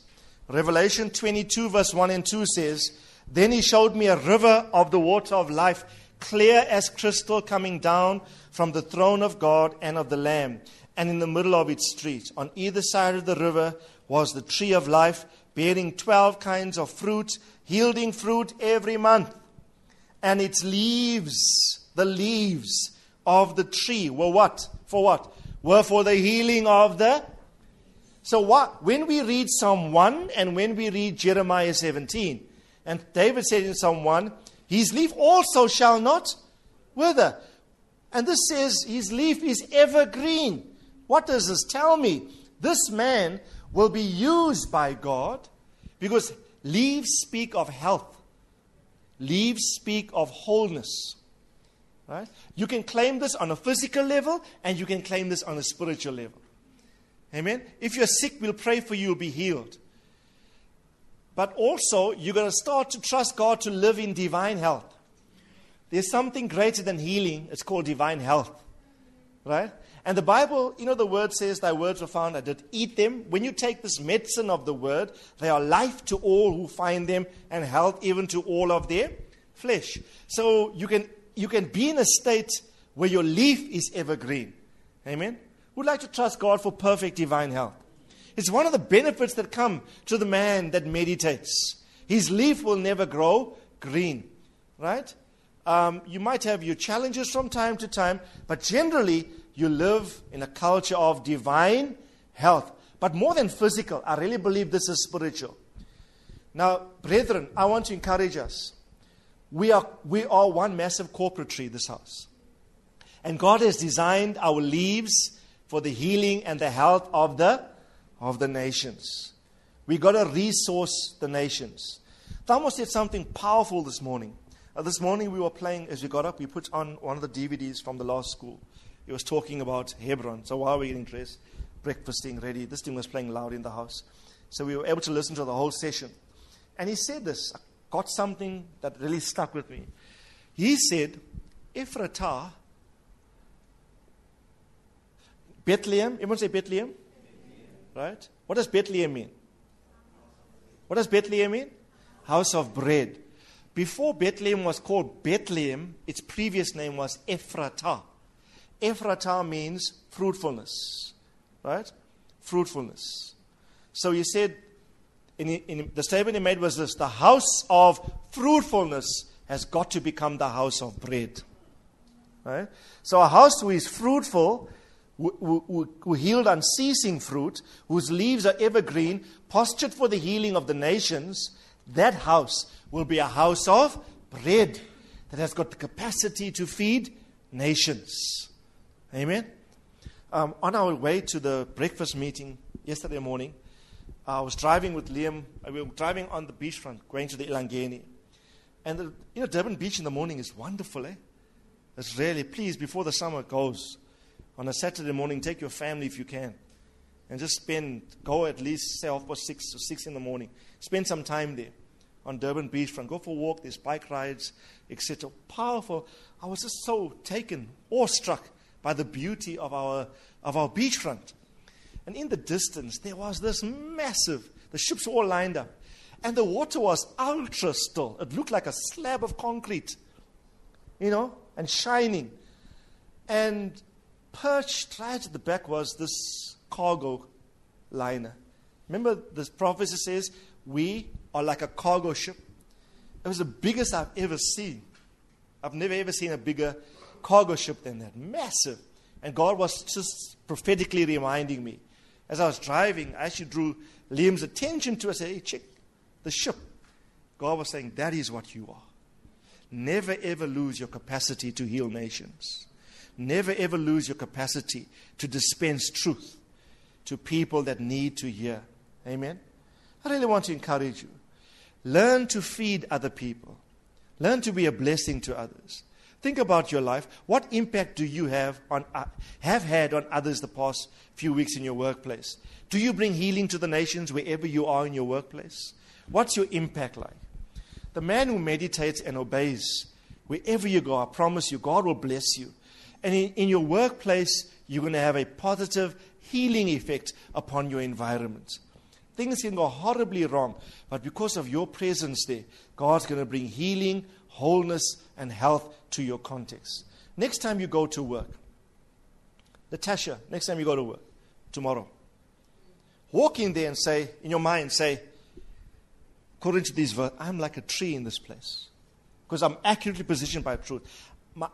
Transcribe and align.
Revelation 0.50 1.10
22, 1.10 1.70
verse 1.70 1.94
1 1.94 2.12
and 2.12 2.26
2 2.26 2.46
says, 2.54 2.92
Then 3.26 3.54
he 3.54 3.62
showed 3.62 3.96
me 3.96 4.08
a 4.08 4.18
river 4.18 4.68
of 4.74 4.92
the 4.92 5.00
water 5.00 5.36
of 5.36 5.50
life, 5.50 5.86
clear 6.20 6.66
as 6.68 6.90
crystal, 6.90 7.42
coming 7.42 7.80
down 7.80 8.20
from 8.52 8.74
the 8.74 8.82
throne 8.82 9.24
of 9.24 9.40
God 9.40 9.76
and 9.82 9.98
of 9.98 10.10
the 10.10 10.18
Lamb, 10.18 10.60
and 10.98 11.10
in 11.10 11.20
the 11.20 11.26
middle 11.26 11.56
of 11.56 11.70
its 11.70 11.90
street. 11.92 12.30
On 12.36 12.52
either 12.54 12.82
side 12.82 13.16
of 13.16 13.26
the 13.26 13.36
river 13.36 13.76
was 14.12 14.34
the 14.34 14.41
tree 14.41 14.74
of 14.74 14.89
life, 14.89 15.24
bearing 15.55 15.93
twelve 15.93 16.38
kinds 16.38 16.78
of 16.78 16.91
fruit, 16.91 17.32
yielding 17.66 18.12
fruit 18.12 18.53
every 18.59 18.97
month. 18.97 19.34
And 20.22 20.41
its 20.41 20.66
leaves, 20.66 21.88
the 21.95 22.03
leaves 22.03 22.91
of 23.26 23.55
the 23.55 23.64
tree, 23.64 24.09
were 24.09 24.30
what? 24.30 24.68
For 24.86 25.01
what? 25.01 25.34
Were 25.64 25.82
for 25.82 26.03
the 26.03 26.16
healing 26.16 26.68
of 26.68 26.97
the. 26.97 27.24
So, 28.24 28.41
what? 28.41 28.84
When 28.84 29.07
we 29.07 29.22
read 29.22 29.47
Psalm 29.49 29.93
1 29.93 30.32
and 30.36 30.57
when 30.57 30.76
we 30.76 30.89
read 30.89 31.16
Jeremiah 31.16 31.74
17, 31.74 32.45
and 32.86 33.05
David 33.14 33.45
said 33.45 33.64
in 33.64 33.74
Psalm 33.76 34.03
1, 34.03 34.30
His 34.68 34.91
leaf 34.91 35.14
also 35.16 35.68
shall 35.68 36.01
not 36.01 36.36
wither. 36.95 37.38
And 38.12 38.28
this 38.28 38.39
says, 38.49 38.84
His 38.86 39.14
leaf 39.14 39.41
is 39.41 39.66
evergreen. 39.72 40.76
What 41.07 41.28
does 41.28 41.47
this 41.47 41.64
tell 41.64 41.95
me? 41.95 42.28
This 42.59 42.91
man 42.91 43.39
will 43.74 43.90
be 43.90 44.02
used 44.02 44.72
by 44.72 44.94
God 44.94 45.40
because 46.00 46.34
leaves 46.64 47.10
speak 47.22 47.56
of 47.56 47.70
health, 47.70 48.22
leaves 49.20 49.62
speak 49.76 50.10
of 50.14 50.30
wholeness. 50.30 51.16
Right? 52.08 52.28
You 52.56 52.68
can 52.68 52.84
claim 52.84 53.20
this 53.20 53.36
on 53.36 53.52
a 53.52 53.56
physical 53.56 54.04
level 54.04 54.42
and 54.64 54.78
you 54.78 54.86
can 54.86 55.02
claim 55.02 55.30
this 55.30 55.44
on 55.44 55.58
a 55.58 55.64
spiritual 55.64 56.14
level. 56.14 56.42
Amen. 57.34 57.62
If 57.80 57.96
you're 57.96 58.08
sick, 58.08 58.34
we'll 58.42 58.54
pray 58.54 58.82
for 58.82 58.96
you, 58.96 59.08
you'll 59.08 59.16
be 59.16 59.30
healed. 59.30 59.78
But 61.36 61.54
also, 61.54 62.12
you're 62.12 62.34
going 62.34 62.50
to 62.50 62.56
start 62.56 62.90
to 62.92 63.00
trust 63.00 63.38
God 63.38 63.62
to 63.62 63.72
live 63.72 64.00
in 64.00 64.14
divine 64.14 64.58
health. 64.58 64.86
There's 65.90 66.12
something 66.12 66.48
greater 66.50 66.84
than 66.84 67.00
healing, 67.00 67.48
it's 67.52 67.64
called 67.64 67.86
divine 67.86 68.20
health. 68.20 68.52
Right? 69.46 69.72
And 70.06 70.18
the 70.18 70.24
Bible, 70.24 70.74
you 70.78 70.86
know, 70.86 70.95
the 70.95 71.06
word 71.06 71.32
says, 71.34 71.60
Thy 71.60 71.74
words 71.74 72.02
were 72.02 72.08
found, 72.08 72.36
I 72.36 72.41
did 72.41 72.64
eat 72.72 72.95
them. 72.95 73.26
When 73.30 73.43
you 73.43 73.52
take 73.52 73.82
this 73.82 73.99
medicine 73.99 74.49
of 74.49 74.66
the 74.66 74.74
word, 74.74 75.12
they 75.39 75.49
are 75.49 75.60
life 75.60 76.04
to 76.06 76.18
all 76.18 76.54
who 76.54 76.68
find 76.68 77.08
them 77.08 77.28
and 77.52 77.64
health 77.64 78.04
even 78.04 78.28
to 78.28 78.41
all 78.41 78.72
of 78.72 78.88
their 78.88 79.12
flesh. 79.54 79.99
So 80.28 80.74
you 80.74 80.88
can, 80.88 81.08
you 81.36 81.47
can 81.47 81.66
be 81.66 81.89
in 81.89 81.97
a 81.99 82.06
state 82.06 82.49
where 82.95 83.10
your 83.10 83.24
leaf 83.24 83.70
is 83.70 83.91
evergreen. 83.93 84.54
Amen? 85.08 85.38
Would 85.76 85.86
like 85.86 86.02
to 86.02 86.08
trust 86.08 86.39
God 86.39 86.62
for 86.62 86.72
perfect 86.72 87.16
divine 87.16 87.52
health. 87.52 87.74
It's 88.36 88.49
one 88.49 88.66
of 88.66 88.72
the 88.72 88.80
benefits 88.80 89.36
that 89.36 89.52
come 89.52 89.82
to 90.06 90.18
the 90.18 90.26
man 90.26 90.72
that 90.72 90.86
meditates. 90.86 91.76
His 92.08 92.32
leaf 92.32 92.64
will 92.64 92.78
never 92.78 93.06
grow 93.06 93.58
green, 93.80 94.30
right? 94.78 95.14
Um, 95.66 96.02
you 96.08 96.20
might 96.20 96.43
have 96.45 96.64
your 96.64 96.76
challenges 96.76 97.30
from 97.30 97.49
time 97.49 97.78
to 97.78 97.88
time, 97.88 98.20
but 98.47 98.62
generally, 98.62 99.28
you 99.56 99.70
live 99.70 100.22
in 100.32 100.41
a 100.43 100.47
culture 100.47 100.95
of 100.95 101.24
divine 101.24 101.95
health. 102.34 102.72
But 102.99 103.16
more 103.16 103.34
than 103.34 103.49
physical, 103.49 104.04
I 104.06 104.16
really 104.16 104.38
believe 104.38 104.72
this 104.72 104.88
is 104.88 105.04
spiritual. 105.04 105.58
Now, 106.54 106.88
brethren, 107.02 107.49
I 107.56 107.66
want 107.66 107.86
to 107.88 107.93
encourage 107.93 108.38
us. 108.38 108.74
We 109.52 109.72
are, 109.72 109.88
we 110.06 110.26
are 110.26 110.49
one 110.49 110.76
massive 110.76 111.12
corporate 111.12 111.49
tree, 111.49 111.68
this 111.68 111.88
house. 111.88 112.28
And 113.24 113.38
God 113.38 113.62
has 113.62 113.78
designed 113.78 114.38
our 114.38 114.62
leaves 114.62 115.39
for 115.68 115.82
the 115.82 115.89
healing 115.89 116.43
and 116.43 116.60
the 116.60 116.70
health 116.70 117.10
of 117.14 117.38
the, 117.38 117.64
of 118.20 118.39
the 118.39 118.47
nations. 118.47 119.34
we 119.88 119.97
got 119.97 120.14
to 120.14 120.26
resource 120.26 121.16
the 121.20 121.28
nations. 121.28 121.99
Thomas 122.45 122.76
said 122.76 122.89
something 122.89 123.26
powerful 123.26 123.84
this 123.84 124.02
morning. 124.02 124.36
Uh, 124.76 124.82
this 124.82 125.02
morning 125.02 125.32
we 125.32 125.39
were 125.39 125.49
playing, 125.49 125.88
as 125.89 126.02
we 126.02 126.10
got 126.10 126.26
up, 126.26 126.39
we 126.39 126.45
put 126.45 126.70
on 126.72 126.95
one 127.02 127.18
of 127.18 127.22
the 127.22 127.28
DVDs 127.28 127.84
from 127.84 127.97
the 127.97 128.04
last 128.04 128.32
school. 128.32 128.60
He 129.12 129.14
was 129.14 129.24
talking 129.24 129.59
about 129.59 129.91
Hebron. 129.99 130.45
So 130.45 130.55
while 130.55 130.80
we 130.80 130.86
were 130.86 130.93
getting 130.93 131.03
dressed, 131.03 131.39
breakfasting 131.84 132.39
ready, 132.39 132.64
this 132.64 132.80
thing 132.80 132.95
was 132.95 133.07
playing 133.07 133.28
loud 133.28 133.51
in 133.51 133.62
the 133.62 133.70
house. 133.70 134.03
So 134.49 134.64
we 134.64 134.78
were 134.78 134.88
able 134.88 135.01
to 135.01 135.12
listen 135.12 135.36
to 135.36 135.43
the 135.43 135.51
whole 135.51 135.72
session. 135.72 136.12
And 136.80 136.88
he 136.88 136.95
said 136.95 137.26
this, 137.26 137.51
I 137.53 137.59
got 137.89 138.09
something 138.09 138.66
that 138.80 138.95
really 139.01 139.20
stuck 139.20 139.53
with 139.53 139.70
me. 139.70 139.84
He 140.53 140.78
said, 140.78 141.20
Ephratah, 141.76 142.51
Bethlehem, 145.66 146.14
everyone 146.14 146.38
say 146.38 146.47
Bethlehem? 146.47 146.91
Right? 147.93 148.30
What 148.47 148.55
does 148.55 148.68
Bethlehem 148.68 149.12
mean? 149.12 149.30
What 150.88 150.95
does 150.95 151.07
Bethlehem 151.07 151.51
mean? 151.51 151.70
House 152.24 152.55
of 152.55 152.74
bread. 152.74 153.20
Before 153.76 154.14
Bethlehem 154.14 154.64
was 154.64 154.80
called 154.80 155.22
Bethlehem, 155.22 155.95
its 156.07 156.22
previous 156.22 156.74
name 156.76 156.95
was 156.95 157.20
Ephratah. 157.28 158.03
Ephratah 158.82 159.48
means 159.48 159.94
fruitfulness, 160.10 161.14
right? 161.64 161.92
Fruitfulness. 162.42 163.36
So 163.94 164.12
he 164.12 164.24
said, 164.24 164.56
in, 165.38 165.48
in, 165.48 165.92
the 165.96 166.04
statement 166.04 166.36
he 166.36 166.44
made 166.44 166.60
was 166.60 166.78
this 166.78 166.96
the 166.96 167.08
house 167.08 167.66
of 167.70 168.00
fruitfulness 168.32 169.26
has 169.48 169.66
got 169.66 169.92
to 169.92 170.02
become 170.02 170.38
the 170.38 170.50
house 170.50 170.82
of 170.82 171.00
bread. 171.00 171.42
Right? 172.44 172.68
So 173.04 173.22
a 173.22 173.28
house 173.28 173.62
who 173.62 173.70
is 173.70 173.88
fruitful, 173.88 174.70
who, 175.18 175.64
who, 175.68 175.94
who 176.02 176.16
yield 176.16 176.48
unceasing 176.48 177.20
fruit, 177.20 177.62
whose 177.88 178.12
leaves 178.12 178.46
are 178.46 178.56
evergreen, 178.60 179.26
postured 179.50 179.94
for 179.94 180.08
the 180.08 180.18
healing 180.18 180.56
of 180.56 180.68
the 180.68 180.74
nations, 180.74 181.58
that 181.88 182.14
house 182.14 182.72
will 182.90 183.06
be 183.06 183.20
a 183.20 183.28
house 183.28 183.68
of 183.68 184.04
bread 184.30 184.80
that 185.30 185.40
has 185.40 185.54
got 185.54 185.72
the 185.72 185.78
capacity 185.78 186.52
to 186.52 186.66
feed 186.66 187.14
nations. 187.52 188.50
Amen. 189.14 189.45
Um, 190.32 190.55
on 190.64 190.74
our 190.74 190.95
way 190.95 191.20
to 191.20 191.39
the 191.41 191.68
breakfast 191.76 192.16
meeting 192.16 192.57
yesterday 192.86 193.20
morning, 193.20 193.53
I 194.26 194.39
was 194.39 194.55
driving 194.55 194.93
with 194.93 195.14
Liam. 195.14 195.43
Uh, 195.68 195.72
we 195.74 195.82
were 195.82 195.89
driving 195.89 196.30
on 196.30 196.47
the 196.47 196.53
beachfront, 196.53 196.99
going 197.09 197.28
to 197.28 197.36
the 197.36 197.43
Elangeni. 197.43 198.03
And 198.86 198.97
the, 198.97 199.03
you 199.36 199.41
know, 199.41 199.47
Durban 199.47 199.76
Beach 199.76 199.97
in 199.97 200.05
the 200.05 200.12
morning 200.12 200.39
is 200.39 200.55
wonderful, 200.55 201.05
eh? 201.05 201.16
It's 201.97 202.18
really, 202.18 202.45
please, 202.45 202.78
before 202.78 203.03
the 203.03 203.12
summer 203.12 203.43
goes, 203.43 203.97
on 204.57 204.70
a 204.70 204.74
Saturday 204.74 205.12
morning, 205.12 205.41
take 205.41 205.59
your 205.59 205.70
family 205.70 206.05
if 206.05 206.18
you 206.18 206.24
can. 206.24 206.53
And 207.30 207.38
just 207.38 207.57
spend, 207.57 208.03
go 208.24 208.45
at 208.45 208.62
least, 208.62 209.01
say, 209.01 209.09
half 209.09 209.28
past 209.28 209.45
six 209.45 209.76
or 209.76 209.80
six 209.80 210.05
in 210.05 210.14
the 210.14 210.22
morning. 210.22 210.51
Spend 210.80 211.05
some 211.05 211.26
time 211.26 211.57
there 211.57 211.72
on 212.26 212.38
Durban 212.38 212.70
Beachfront. 212.70 213.07
Go 213.07 213.20
for 213.20 213.32
a 213.32 213.38
walk, 213.38 213.62
there's 213.62 213.76
bike 213.76 214.09
rides, 214.09 214.53
etc. 214.89 215.30
Powerful. 215.49 216.07
I 216.41 216.45
was 216.45 216.62
just 216.62 216.86
so 216.86 217.18
taken, 217.26 217.72
awestruck 217.89 218.47
by 218.82 218.94
the 218.94 219.06
beauty 219.06 219.58
of 219.58 219.74
our, 219.74 220.08
of 220.44 220.58
our 220.58 220.70
beachfront. 220.70 221.34
And 222.06 222.16
in 222.16 222.30
the 222.30 222.38
distance, 222.38 223.00
there 223.00 223.16
was 223.16 223.40
this 223.40 223.64
massive, 223.64 224.50
the 224.72 224.78
ships 224.78 225.08
were 225.08 225.14
all 225.14 225.26
lined 225.26 225.58
up. 225.58 225.70
And 226.24 226.36
the 226.36 226.44
water 226.44 226.80
was 226.80 227.06
ultra 227.18 227.74
still. 227.74 228.18
It 228.20 228.34
looked 228.34 228.52
like 228.52 228.68
a 228.68 228.74
slab 228.74 229.24
of 229.24 229.38
concrete, 229.38 229.96
you 231.00 231.10
know, 231.10 231.34
and 231.58 231.70
shining. 231.70 232.32
And 233.28 233.82
perched 234.32 235.00
right 235.00 235.24
at 235.24 235.34
the 235.34 235.40
back 235.40 235.68
was 235.68 235.96
this 235.98 236.56
cargo 236.70 237.26
liner. 237.92 238.36
Remember, 238.88 239.16
the 239.16 239.50
prophecy 239.58 239.96
says, 239.96 240.32
We 240.66 241.08
are 241.34 241.44
like 241.44 241.62
a 241.62 241.68
cargo 241.68 242.14
ship. 242.14 242.38
It 243.24 243.28
was 243.28 243.38
the 243.38 243.46
biggest 243.46 243.94
I've 243.94 244.10
ever 244.18 244.38
seen. 244.38 244.82
I've 245.64 245.74
never 245.74 245.94
ever 245.94 246.12
seen 246.12 246.32
a 246.32 246.38
bigger 246.38 246.76
cargo 247.22 247.56
ship 247.56 247.84
than 247.84 248.00
that. 248.00 248.16
Massive. 248.16 248.80
And 249.24 249.36
God 249.36 249.58
was 249.58 249.84
just 249.84 250.38
prophetically 250.48 251.06
reminding 251.06 251.64
me. 251.64 251.80
As 252.30 252.40
I 252.40 252.48
was 252.48 252.60
driving, 252.60 253.14
I 253.16 253.26
actually 253.26 253.46
drew 253.48 253.76
Liam's 254.12 254.44
attention 254.44 254.96
to 254.98 255.08
it. 255.08 255.12
I 255.12 255.14
said, 255.14 255.28
hey, 255.28 255.40
check 255.40 255.62
the 256.24 256.32
ship. 256.32 256.56
God 257.38 257.58
was 257.58 257.70
saying, 257.70 257.94
that 257.96 258.14
is 258.14 258.32
what 258.32 258.56
you 258.56 258.68
are. 258.70 258.84
Never 259.72 260.16
ever 260.22 260.48
lose 260.48 260.80
your 260.80 260.88
capacity 260.88 261.52
to 261.54 261.66
heal 261.66 261.90
nations. 261.90 262.68
Never 263.18 263.54
ever 263.58 263.78
lose 263.78 264.08
your 264.08 264.16
capacity 264.16 264.88
to 265.18 265.28
dispense 265.28 265.90
truth 265.90 266.38
to 267.06 267.18
people 267.18 267.64
that 267.64 267.80
need 267.80 268.18
to 268.18 268.30
hear. 268.30 268.62
Amen. 269.08 269.40
I 270.04 270.10
really 270.10 270.26
want 270.26 270.46
to 270.46 270.54
encourage 270.54 271.04
you. 271.04 271.10
Learn 271.84 272.28
to 272.28 272.42
feed 272.42 272.86
other 272.92 273.10
people. 273.10 273.58
Learn 274.20 274.42
to 274.42 274.52
be 274.52 274.66
a 274.66 274.72
blessing 274.72 275.22
to 275.22 275.38
others. 275.38 275.84
Think 276.22 276.38
about 276.38 276.72
your 276.72 276.82
life. 276.82 277.08
What 277.26 277.48
impact 277.52 277.96
do 277.96 278.06
you 278.06 278.28
have 278.28 278.60
on 278.70 278.86
uh, 278.94 279.06
have 279.40 279.64
had 279.64 279.94
on 279.94 280.06
others 280.12 280.40
the 280.40 280.48
past 280.48 280.88
few 281.16 281.34
weeks 281.34 281.58
in 281.58 281.64
your 281.64 281.74
workplace? 281.74 282.38
Do 282.70 282.78
you 282.78 282.94
bring 282.94 283.14
healing 283.14 283.48
to 283.50 283.58
the 283.58 283.68
nations 283.68 284.14
wherever 284.14 284.46
you 284.46 284.68
are 284.68 284.86
in 284.86 284.94
your 284.94 285.04
workplace? 285.04 285.74
What's 286.10 286.38
your 286.38 286.46
impact 286.52 286.98
like? 286.98 287.16
The 287.94 288.02
man 288.02 288.28
who 288.28 288.40
meditates 288.40 289.02
and 289.02 289.18
obeys, 289.18 289.88
wherever 290.28 290.68
you 290.68 290.80
go, 290.82 290.98
I 290.98 291.06
promise 291.06 291.52
you, 291.52 291.58
God 291.58 291.86
will 291.86 291.96
bless 291.96 292.38
you. 292.38 292.54
And 293.04 293.14
in, 293.14 293.34
in 293.34 293.50
your 293.50 293.66
workplace, 293.66 294.52
you're 294.68 294.82
going 294.82 294.94
to 294.94 295.00
have 295.00 295.18
a 295.18 295.26
positive 295.26 295.96
healing 296.20 296.70
effect 296.70 297.14
upon 297.34 297.70
your 297.70 297.82
environment. 297.82 298.60
Things 299.18 299.42
can 299.42 299.56
go 299.56 299.68
horribly 299.68 300.26
wrong, 300.26 300.56
but 300.90 301.04
because 301.04 301.36
of 301.36 301.50
your 301.50 301.68
presence 301.68 302.26
there, 302.26 302.44
God's 302.76 303.06
going 303.06 303.20
to 303.20 303.26
bring 303.26 303.48
healing, 303.48 304.06
wholeness, 304.32 304.98
and 305.18 305.32
health 305.32 305.74
to 305.92 306.02
your 306.04 306.18
context. 306.18 306.86
Next 307.18 307.40
time 307.40 307.60
you 307.60 307.68
go 307.68 307.86
to 307.88 308.02
work, 308.02 308.30
Natasha, 309.72 310.20
next 310.30 310.48
time 310.48 310.60
you 310.60 310.66
go 310.66 310.76
to 310.76 310.84
work, 310.84 311.02
tomorrow, 311.52 311.88
walk 313.12 313.40
in 313.40 313.54
there 313.54 313.68
and 313.68 313.78
say, 313.78 314.10
in 314.24 314.32
your 314.32 314.40
mind, 314.40 314.72
say, 314.72 315.00
according 316.40 316.64
to 316.64 316.74
these 316.74 316.92
verses, 316.94 317.16
I'm 317.20 317.40
like 317.40 317.58
a 317.58 317.62
tree 317.62 317.96
in 317.96 318.04
this 318.04 318.20
place. 318.20 318.68
Because 319.28 319.44
I'm 319.44 319.58
accurately 319.64 320.04
positioned 320.04 320.44
by 320.44 320.58
truth. 320.58 320.82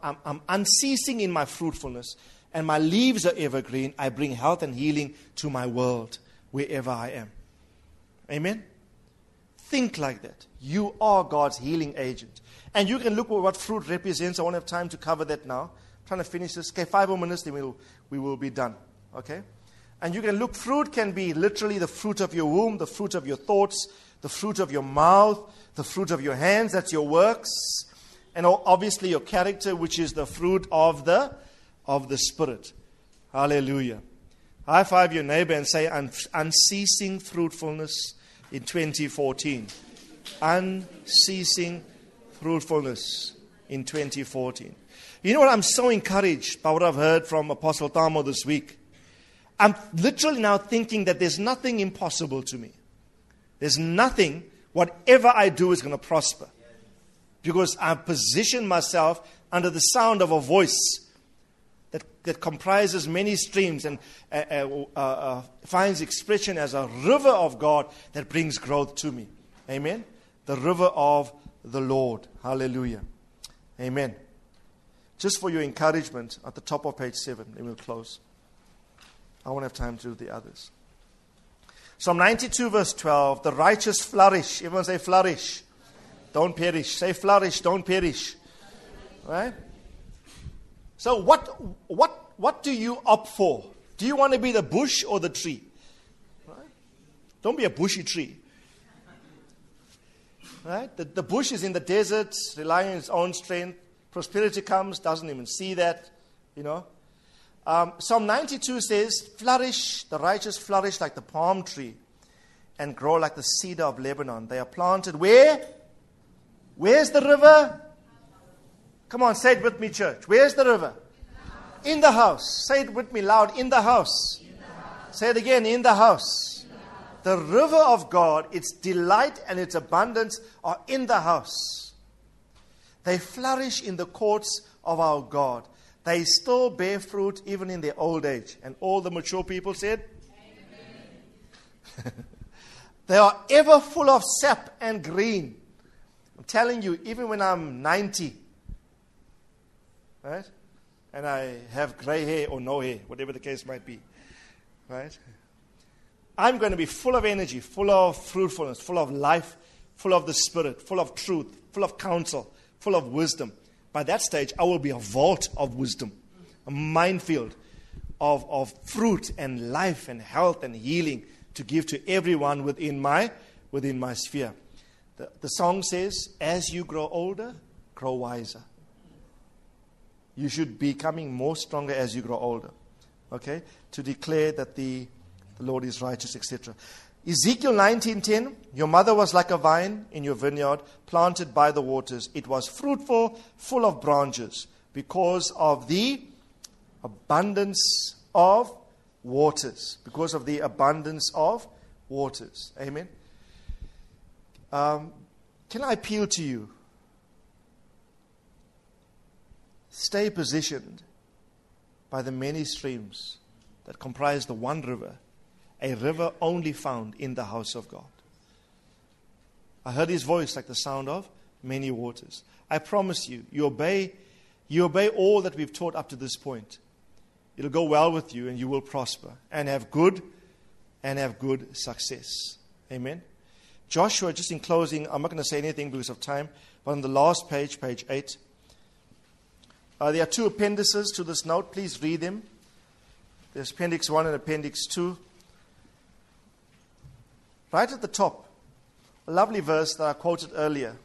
I'm, 0.02 0.18
I'm 0.26 0.42
unceasing 0.50 1.20
in 1.20 1.32
my 1.32 1.46
fruitfulness, 1.46 2.16
and 2.54 2.66
my 2.66 2.80
leaves 2.80 3.26
are 3.26 3.34
evergreen. 3.38 3.94
I 4.00 4.10
bring 4.10 4.32
health 4.32 4.64
and 4.64 4.74
healing 4.74 5.14
to 5.38 5.50
my 5.50 5.68
world 5.68 6.18
wherever 6.52 6.90
I 6.90 7.10
am. 7.10 7.32
Amen? 8.32 8.64
Think 9.58 9.98
like 9.98 10.22
that. 10.24 10.46
You 10.60 10.96
are 11.00 11.24
God's 11.24 11.58
healing 11.58 11.94
agent. 11.98 12.42
And 12.78 12.88
you 12.88 13.00
can 13.00 13.16
look 13.16 13.32
at 13.32 13.34
what 13.34 13.58
fruit 13.58 13.90
represents. 13.90 14.38
I 14.38 14.44
won't 14.44 14.54
have 14.54 14.68
time 14.68 14.88
to 14.90 14.98
cover 14.98 15.26
that 15.26 15.48
now. 15.48 15.62
I'm 15.62 16.08
trying 16.08 16.20
to 16.20 16.24
finish 16.24 16.54
this. 16.54 16.72
Okay, 16.72 16.86
five 16.86 17.10
more 17.10 17.18
minutes, 17.18 17.42
then 17.42 17.56
we'll, 17.56 17.76
we 18.12 18.20
will 18.20 18.38
be 18.38 18.52
done. 18.52 18.76
Okay? 19.16 19.42
And 20.00 20.14
you 20.14 20.22
can 20.22 20.36
look, 20.36 20.54
fruit 20.54 20.94
can 20.94 21.12
be 21.12 21.34
literally 21.34 21.80
the 21.80 21.88
fruit 21.88 22.22
of 22.22 22.36
your 22.36 22.46
womb, 22.46 22.78
the 22.78 22.86
fruit 22.86 23.16
of 23.16 23.26
your 23.26 23.36
thoughts, 23.36 23.88
the 24.22 24.30
fruit 24.30 24.60
of 24.60 24.72
your 24.72 24.84
mouth, 24.84 25.40
the 25.74 25.84
fruit 25.84 26.12
of 26.12 26.22
your 26.22 26.36
hands, 26.36 26.74
that's 26.74 26.94
your 26.94 27.08
works. 27.08 27.50
And 28.36 28.46
obviously 28.46 29.10
your 29.10 29.22
character, 29.22 29.76
which 29.76 29.98
is 29.98 30.14
the 30.14 30.28
fruit 30.28 30.68
of 30.72 31.04
the 31.04 31.34
of 31.88 32.10
the 32.10 32.18
Spirit. 32.20 32.74
Hallelujah. 33.34 34.04
High 34.68 34.84
five 34.84 35.14
your 35.14 35.24
neighbor 35.24 35.54
and 35.54 35.68
say 35.68 35.88
unceasing 36.32 37.22
fruitfulness 37.22 38.14
in 38.52 38.62
2014. 38.62 39.66
Unceasing 40.44 41.84
fruitfulness 42.40 43.36
in 43.70 43.84
2014. 43.84 44.76
You 45.24 45.34
know 45.34 45.40
what? 45.40 45.50
I'm 45.50 45.62
so 45.62 45.90
encouraged 45.90 46.62
by 46.62 46.72
what 46.72 46.84
I've 46.84 46.96
heard 46.96 47.28
from 47.28 47.52
Apostle 47.52 47.90
Thamo 47.90 48.24
this 48.24 48.46
week. 48.46 48.80
I'm 49.60 49.76
literally 49.94 50.42
now 50.42 50.58
thinking 50.58 51.06
that 51.06 51.20
there's 51.20 51.40
nothing 51.40 51.80
impossible 51.80 52.44
to 52.44 52.58
me. 52.58 52.72
There's 53.60 53.78
nothing, 53.78 54.44
whatever 54.74 55.32
I 55.34 55.50
do 55.50 55.72
is 55.72 55.82
going 55.82 55.98
to 55.98 55.98
prosper. 55.98 56.48
Because 57.42 57.76
I've 57.78 58.06
positioned 58.06 58.70
myself 58.70 59.28
under 59.52 59.70
the 59.70 59.80
sound 59.80 60.22
of 60.22 60.32
a 60.32 60.40
voice 60.40 60.78
that, 61.92 62.04
that 62.24 62.40
comprises 62.40 63.08
many 63.08 63.36
streams 63.36 63.86
and 63.86 63.98
uh, 64.32 64.44
uh, 64.52 64.86
uh, 64.96 65.00
uh, 65.00 65.42
finds 65.66 66.02
expression 66.02 66.58
as 66.58 66.74
a 66.74 66.88
river 67.04 67.30
of 67.30 67.58
God 67.58 67.88
that 68.14 68.30
brings 68.30 68.58
growth 68.58 68.96
to 68.96 69.12
me. 69.12 69.28
Amen. 69.70 70.04
The 70.46 70.58
river 70.58 70.86
of 70.86 71.32
the 71.64 71.82
Lord. 71.82 72.28
Hallelujah. 72.44 73.02
Amen. 73.80 74.16
Just 75.18 75.40
for 75.40 75.50
your 75.50 75.62
encouragement, 75.62 76.40
at 76.46 76.56
the 76.56 76.62
top 76.62 76.86
of 76.86 76.98
page 76.98 77.16
7, 77.16 77.46
then 77.56 77.66
we'll 77.66 77.76
close. 77.76 78.20
I 79.46 79.50
won't 79.50 79.64
have 79.64 79.74
time 79.74 79.98
to 79.98 80.10
do 80.10 80.26
the 80.26 80.34
others. 80.34 80.72
Psalm 81.98 82.18
92, 82.18 82.70
verse 82.70 82.94
12 82.94 83.44
The 83.44 83.52
righteous 83.52 84.02
flourish. 84.02 84.62
Everyone 84.62 84.84
say 84.84 84.98
flourish. 84.98 85.64
Don't 86.34 86.56
perish. 86.56 86.96
Say 86.96 87.14
flourish, 87.14 87.62
don't 87.62 87.84
perish. 87.84 88.36
Right? 89.26 89.54
So, 90.98 91.18
what, 91.18 91.48
what, 91.90 92.32
what 92.38 92.64
do 92.64 92.72
you 92.72 93.00
opt 93.06 93.30
for? 93.30 93.66
Do 93.98 94.06
you 94.06 94.16
want 94.16 94.34
to 94.34 94.40
be 94.40 94.52
the 94.52 94.62
bush 94.62 95.04
or 95.04 95.20
the 95.20 95.30
tree? 95.30 95.64
Right? 96.46 96.58
Don't 97.42 97.58
be 97.58 97.64
a 97.66 97.70
bushy 97.70 98.04
tree. 98.04 98.38
Right? 100.68 100.96
The, 100.98 101.06
the 101.06 101.24
bush 101.24 101.54
is 101.54 101.64
in 101.64 101.72
the 101.72 101.80
desert, 101.80 102.36
relying 102.58 102.90
on 102.90 102.98
its 102.98 103.10
own 103.10 103.34
strength. 103.34 103.80
Prosperity 104.12 104.62
comes, 104.62 105.00
doesn't 105.00 105.30
even 105.30 105.46
see 105.46 105.76
that, 105.76 106.10
you 106.58 106.64
know. 106.64 106.86
Um, 107.66 107.94
Psalm 108.00 108.26
92 108.26 108.82
says, 108.82 109.30
Flourish, 109.38 110.04
the 110.04 110.20
righteous 110.20 110.58
flourish 110.58 111.00
like 111.00 111.16
the 111.16 111.22
palm 111.22 111.64
tree 111.64 111.96
and 112.78 112.94
grow 112.98 113.14
like 113.14 113.36
the 113.36 113.44
cedar 113.44 113.86
of 113.86 113.98
Lebanon. 113.98 114.50
They 114.50 114.60
are 114.60 114.66
planted 114.66 115.16
where? 115.16 115.66
Where's 116.76 117.12
the 117.12 117.22
river? 117.22 117.82
Come 119.08 119.24
on, 119.24 119.36
say 119.36 119.54
it 119.54 119.64
with 119.64 119.80
me, 119.80 119.88
church. 119.88 120.28
Where's 120.28 120.54
the 120.54 120.66
river? 120.66 120.94
In 121.86 122.02
the 122.02 122.12
house. 122.12 122.68
Say 122.68 122.82
it 122.82 122.94
with 122.94 123.14
me 123.14 123.22
loud. 123.22 123.58
In 123.58 123.70
the 123.70 123.82
house. 123.82 124.42
In 124.42 124.58
the 124.58 124.66
house. 124.66 125.18
Say 125.18 125.30
it 125.30 125.38
again. 125.38 125.66
In 125.66 125.82
the 125.82 125.96
house. 125.96 126.57
The 127.28 127.38
river 127.38 127.76
of 127.76 128.10
God, 128.10 128.48
its 128.56 128.72
delight 128.72 129.44
and 129.50 129.60
its 129.60 129.76
abundance 129.76 130.40
are 130.64 130.80
in 130.88 131.08
the 131.08 131.20
house. 131.20 131.92
They 133.04 133.18
flourish 133.18 133.84
in 133.84 133.98
the 133.98 134.06
courts 134.06 134.62
of 134.82 135.02
our 135.02 135.22
God. 135.22 135.68
They 136.06 136.24
still 136.24 136.70
bear 136.70 137.02
fruit 137.02 137.42
even 137.46 137.70
in 137.70 137.82
their 137.82 138.00
old 138.00 138.26
age. 138.26 138.56
And 138.64 138.78
all 138.80 139.02
the 139.02 139.12
mature 139.12 139.44
people 139.44 139.74
said, 139.74 140.06
they 143.08 143.18
are 143.18 143.38
ever 143.50 143.82
full 143.82 144.10
of 144.10 144.24
sap 144.40 144.78
and 144.80 145.04
green. 145.04 145.60
I'm 146.38 146.46
telling 146.46 146.82
you, 146.82 146.98
even 147.04 147.28
when 147.28 147.42
I'm 147.42 147.82
90, 147.82 148.38
right? 150.24 150.50
And 151.12 151.28
I 151.28 151.58
have 151.72 151.98
gray 151.98 152.24
hair 152.24 152.48
or 152.48 152.62
no 152.62 152.80
hair, 152.80 153.00
whatever 153.08 153.34
the 153.34 153.40
case 153.42 153.66
might 153.66 153.86
be, 153.86 154.00
right? 154.88 155.20
I'm 156.38 156.58
going 156.58 156.72
to 156.72 156.78
be 156.78 156.86
full 156.86 157.16
of 157.16 157.26
energy, 157.26 157.60
full 157.60 157.90
of 157.90 158.18
fruitfulness, 158.18 158.80
full 158.80 159.00
of 159.00 159.12
life, 159.12 159.58
full 159.96 160.14
of 160.14 160.26
the 160.26 160.34
Spirit, 160.34 160.82
full 160.82 161.00
of 161.00 161.16
truth, 161.16 161.58
full 161.72 161.84
of 161.84 161.98
counsel, 161.98 162.54
full 162.80 162.96
of 162.96 163.08
wisdom. 163.08 163.54
By 163.92 164.04
that 164.04 164.22
stage, 164.22 164.54
I 164.60 164.64
will 164.64 164.80
be 164.80 164.92
a 164.92 165.00
vault 165.00 165.50
of 165.58 165.76
wisdom, 165.76 166.12
a 166.68 166.72
minefield 166.72 167.56
of, 168.22 168.46
of 168.50 168.74
fruit 168.86 169.32
and 169.38 169.72
life 169.72 170.10
and 170.10 170.22
health 170.22 170.64
and 170.64 170.76
healing 170.76 171.26
to 171.56 171.64
give 171.64 171.88
to 171.88 172.10
everyone 172.10 172.64
within 172.64 173.00
my, 173.02 173.32
within 173.72 174.00
my 174.00 174.14
sphere. 174.14 174.54
The, 175.18 175.32
the 175.42 175.48
song 175.48 175.82
says, 175.82 176.30
As 176.40 176.70
you 176.70 176.84
grow 176.84 177.08
older, 177.08 177.56
grow 177.96 178.14
wiser 178.14 178.62
you 180.38 180.48
should 180.48 180.78
be 180.78 180.94
becoming 180.94 181.34
more 181.34 181.56
stronger 181.56 181.94
as 181.94 182.16
you 182.16 182.22
grow 182.22 182.38
older. 182.38 182.70
Okay? 183.34 183.64
To 183.92 184.04
declare 184.04 184.52
that 184.54 184.76
the, 184.76 185.08
the 185.58 185.64
Lord 185.64 185.84
is 185.84 186.02
righteous, 186.02 186.36
etc. 186.36 186.76
Ezekiel 187.28 187.74
19:10 187.74 188.56
Your 188.74 188.88
mother 188.88 189.14
was 189.14 189.34
like 189.34 189.52
a 189.52 189.58
vine 189.58 190.06
in 190.12 190.24
your 190.24 190.36
vineyard 190.36 190.82
planted 191.06 191.54
by 191.54 191.72
the 191.72 191.82
waters. 191.82 192.30
It 192.34 192.48
was 192.48 192.68
fruitful 192.68 193.40
full 193.58 193.86
of 193.86 194.02
branches 194.02 194.68
because 194.94 195.52
of 195.58 195.88
the 195.88 196.22
abundance 197.04 198.16
of 198.34 198.72
waters. 199.24 199.98
Because 200.04 200.34
of 200.34 200.46
the 200.46 200.60
abundance 200.60 201.32
of 201.36 201.68
waters. 202.10 202.72
Amen. 202.80 203.08
Um, 204.72 205.12
can 205.70 205.84
I 205.84 205.94
appeal 205.94 206.28
to 206.28 206.44
you? 206.44 206.70
Stay 209.90 210.30
positioned 210.30 211.04
by 212.10 212.22
the 212.22 212.32
many 212.32 212.64
streams 212.64 213.38
that 213.86 214.00
comprise 214.00 214.46
the 214.46 214.54
one 214.54 214.82
river, 214.82 215.16
a 215.82 215.96
river 215.96 216.32
only 216.42 216.74
found 216.74 217.16
in 217.20 217.36
the 217.36 217.46
house 217.46 217.76
of 217.76 217.88
God. 217.88 218.04
I 219.86 219.92
heard 219.92 220.10
his 220.10 220.24
voice 220.24 220.56
like 220.56 220.68
the 220.68 220.76
sound 220.76 221.08
of 221.08 221.30
many 221.64 221.92
waters. 221.92 222.44
I 222.70 222.80
promise 222.80 223.30
you, 223.30 223.46
you 223.52 223.66
obey, 223.66 224.14
you 224.68 224.84
obey 224.86 225.10
all 225.10 225.42
that 225.44 225.56
we've 225.56 225.72
taught 225.72 225.96
up 225.96 226.10
to 226.10 226.16
this 226.16 226.36
point. 226.36 226.78
It'll 227.56 227.72
go 227.72 227.84
well 227.84 228.12
with 228.12 228.36
you 228.36 228.48
and 228.50 228.60
you 228.60 228.68
will 228.68 228.82
prosper 228.82 229.32
and 229.52 229.68
have 229.68 229.90
good 229.90 230.22
and 231.04 231.18
have 231.18 231.40
good 231.40 231.76
success. 231.76 232.58
Amen. 232.92 233.22
Joshua, 233.90 234.34
just 234.34 234.52
in 234.52 234.60
closing, 234.60 235.08
I'm 235.10 235.22
not 235.22 235.32
going 235.32 235.42
to 235.42 235.48
say 235.48 235.58
anything 235.58 235.90
because 235.90 236.10
of 236.10 236.20
time, 236.20 236.50
but 236.84 236.92
on 236.92 237.02
the 237.02 237.08
last 237.08 237.50
page, 237.50 237.80
page 237.80 238.06
8, 238.10 238.38
uh, 240.00 240.12
there 240.12 240.24
are 240.24 240.28
two 240.28 240.46
appendices 240.46 241.12
to 241.16 241.24
this 241.24 241.46
note. 241.46 241.72
Please 241.72 242.02
read 242.02 242.22
them. 242.22 242.44
There's 243.54 243.72
Appendix 243.72 244.10
1 244.10 244.28
and 244.28 244.36
Appendix 244.36 244.86
2. 244.88 245.18
Right 247.72 247.92
at 247.92 248.02
the 248.02 248.08
top, 248.08 248.50
a 249.28 249.32
lovely 249.32 249.60
verse 249.60 249.96
that 249.96 250.04
I 250.04 250.14
quoted 250.14 250.52
earlier. 250.56 250.96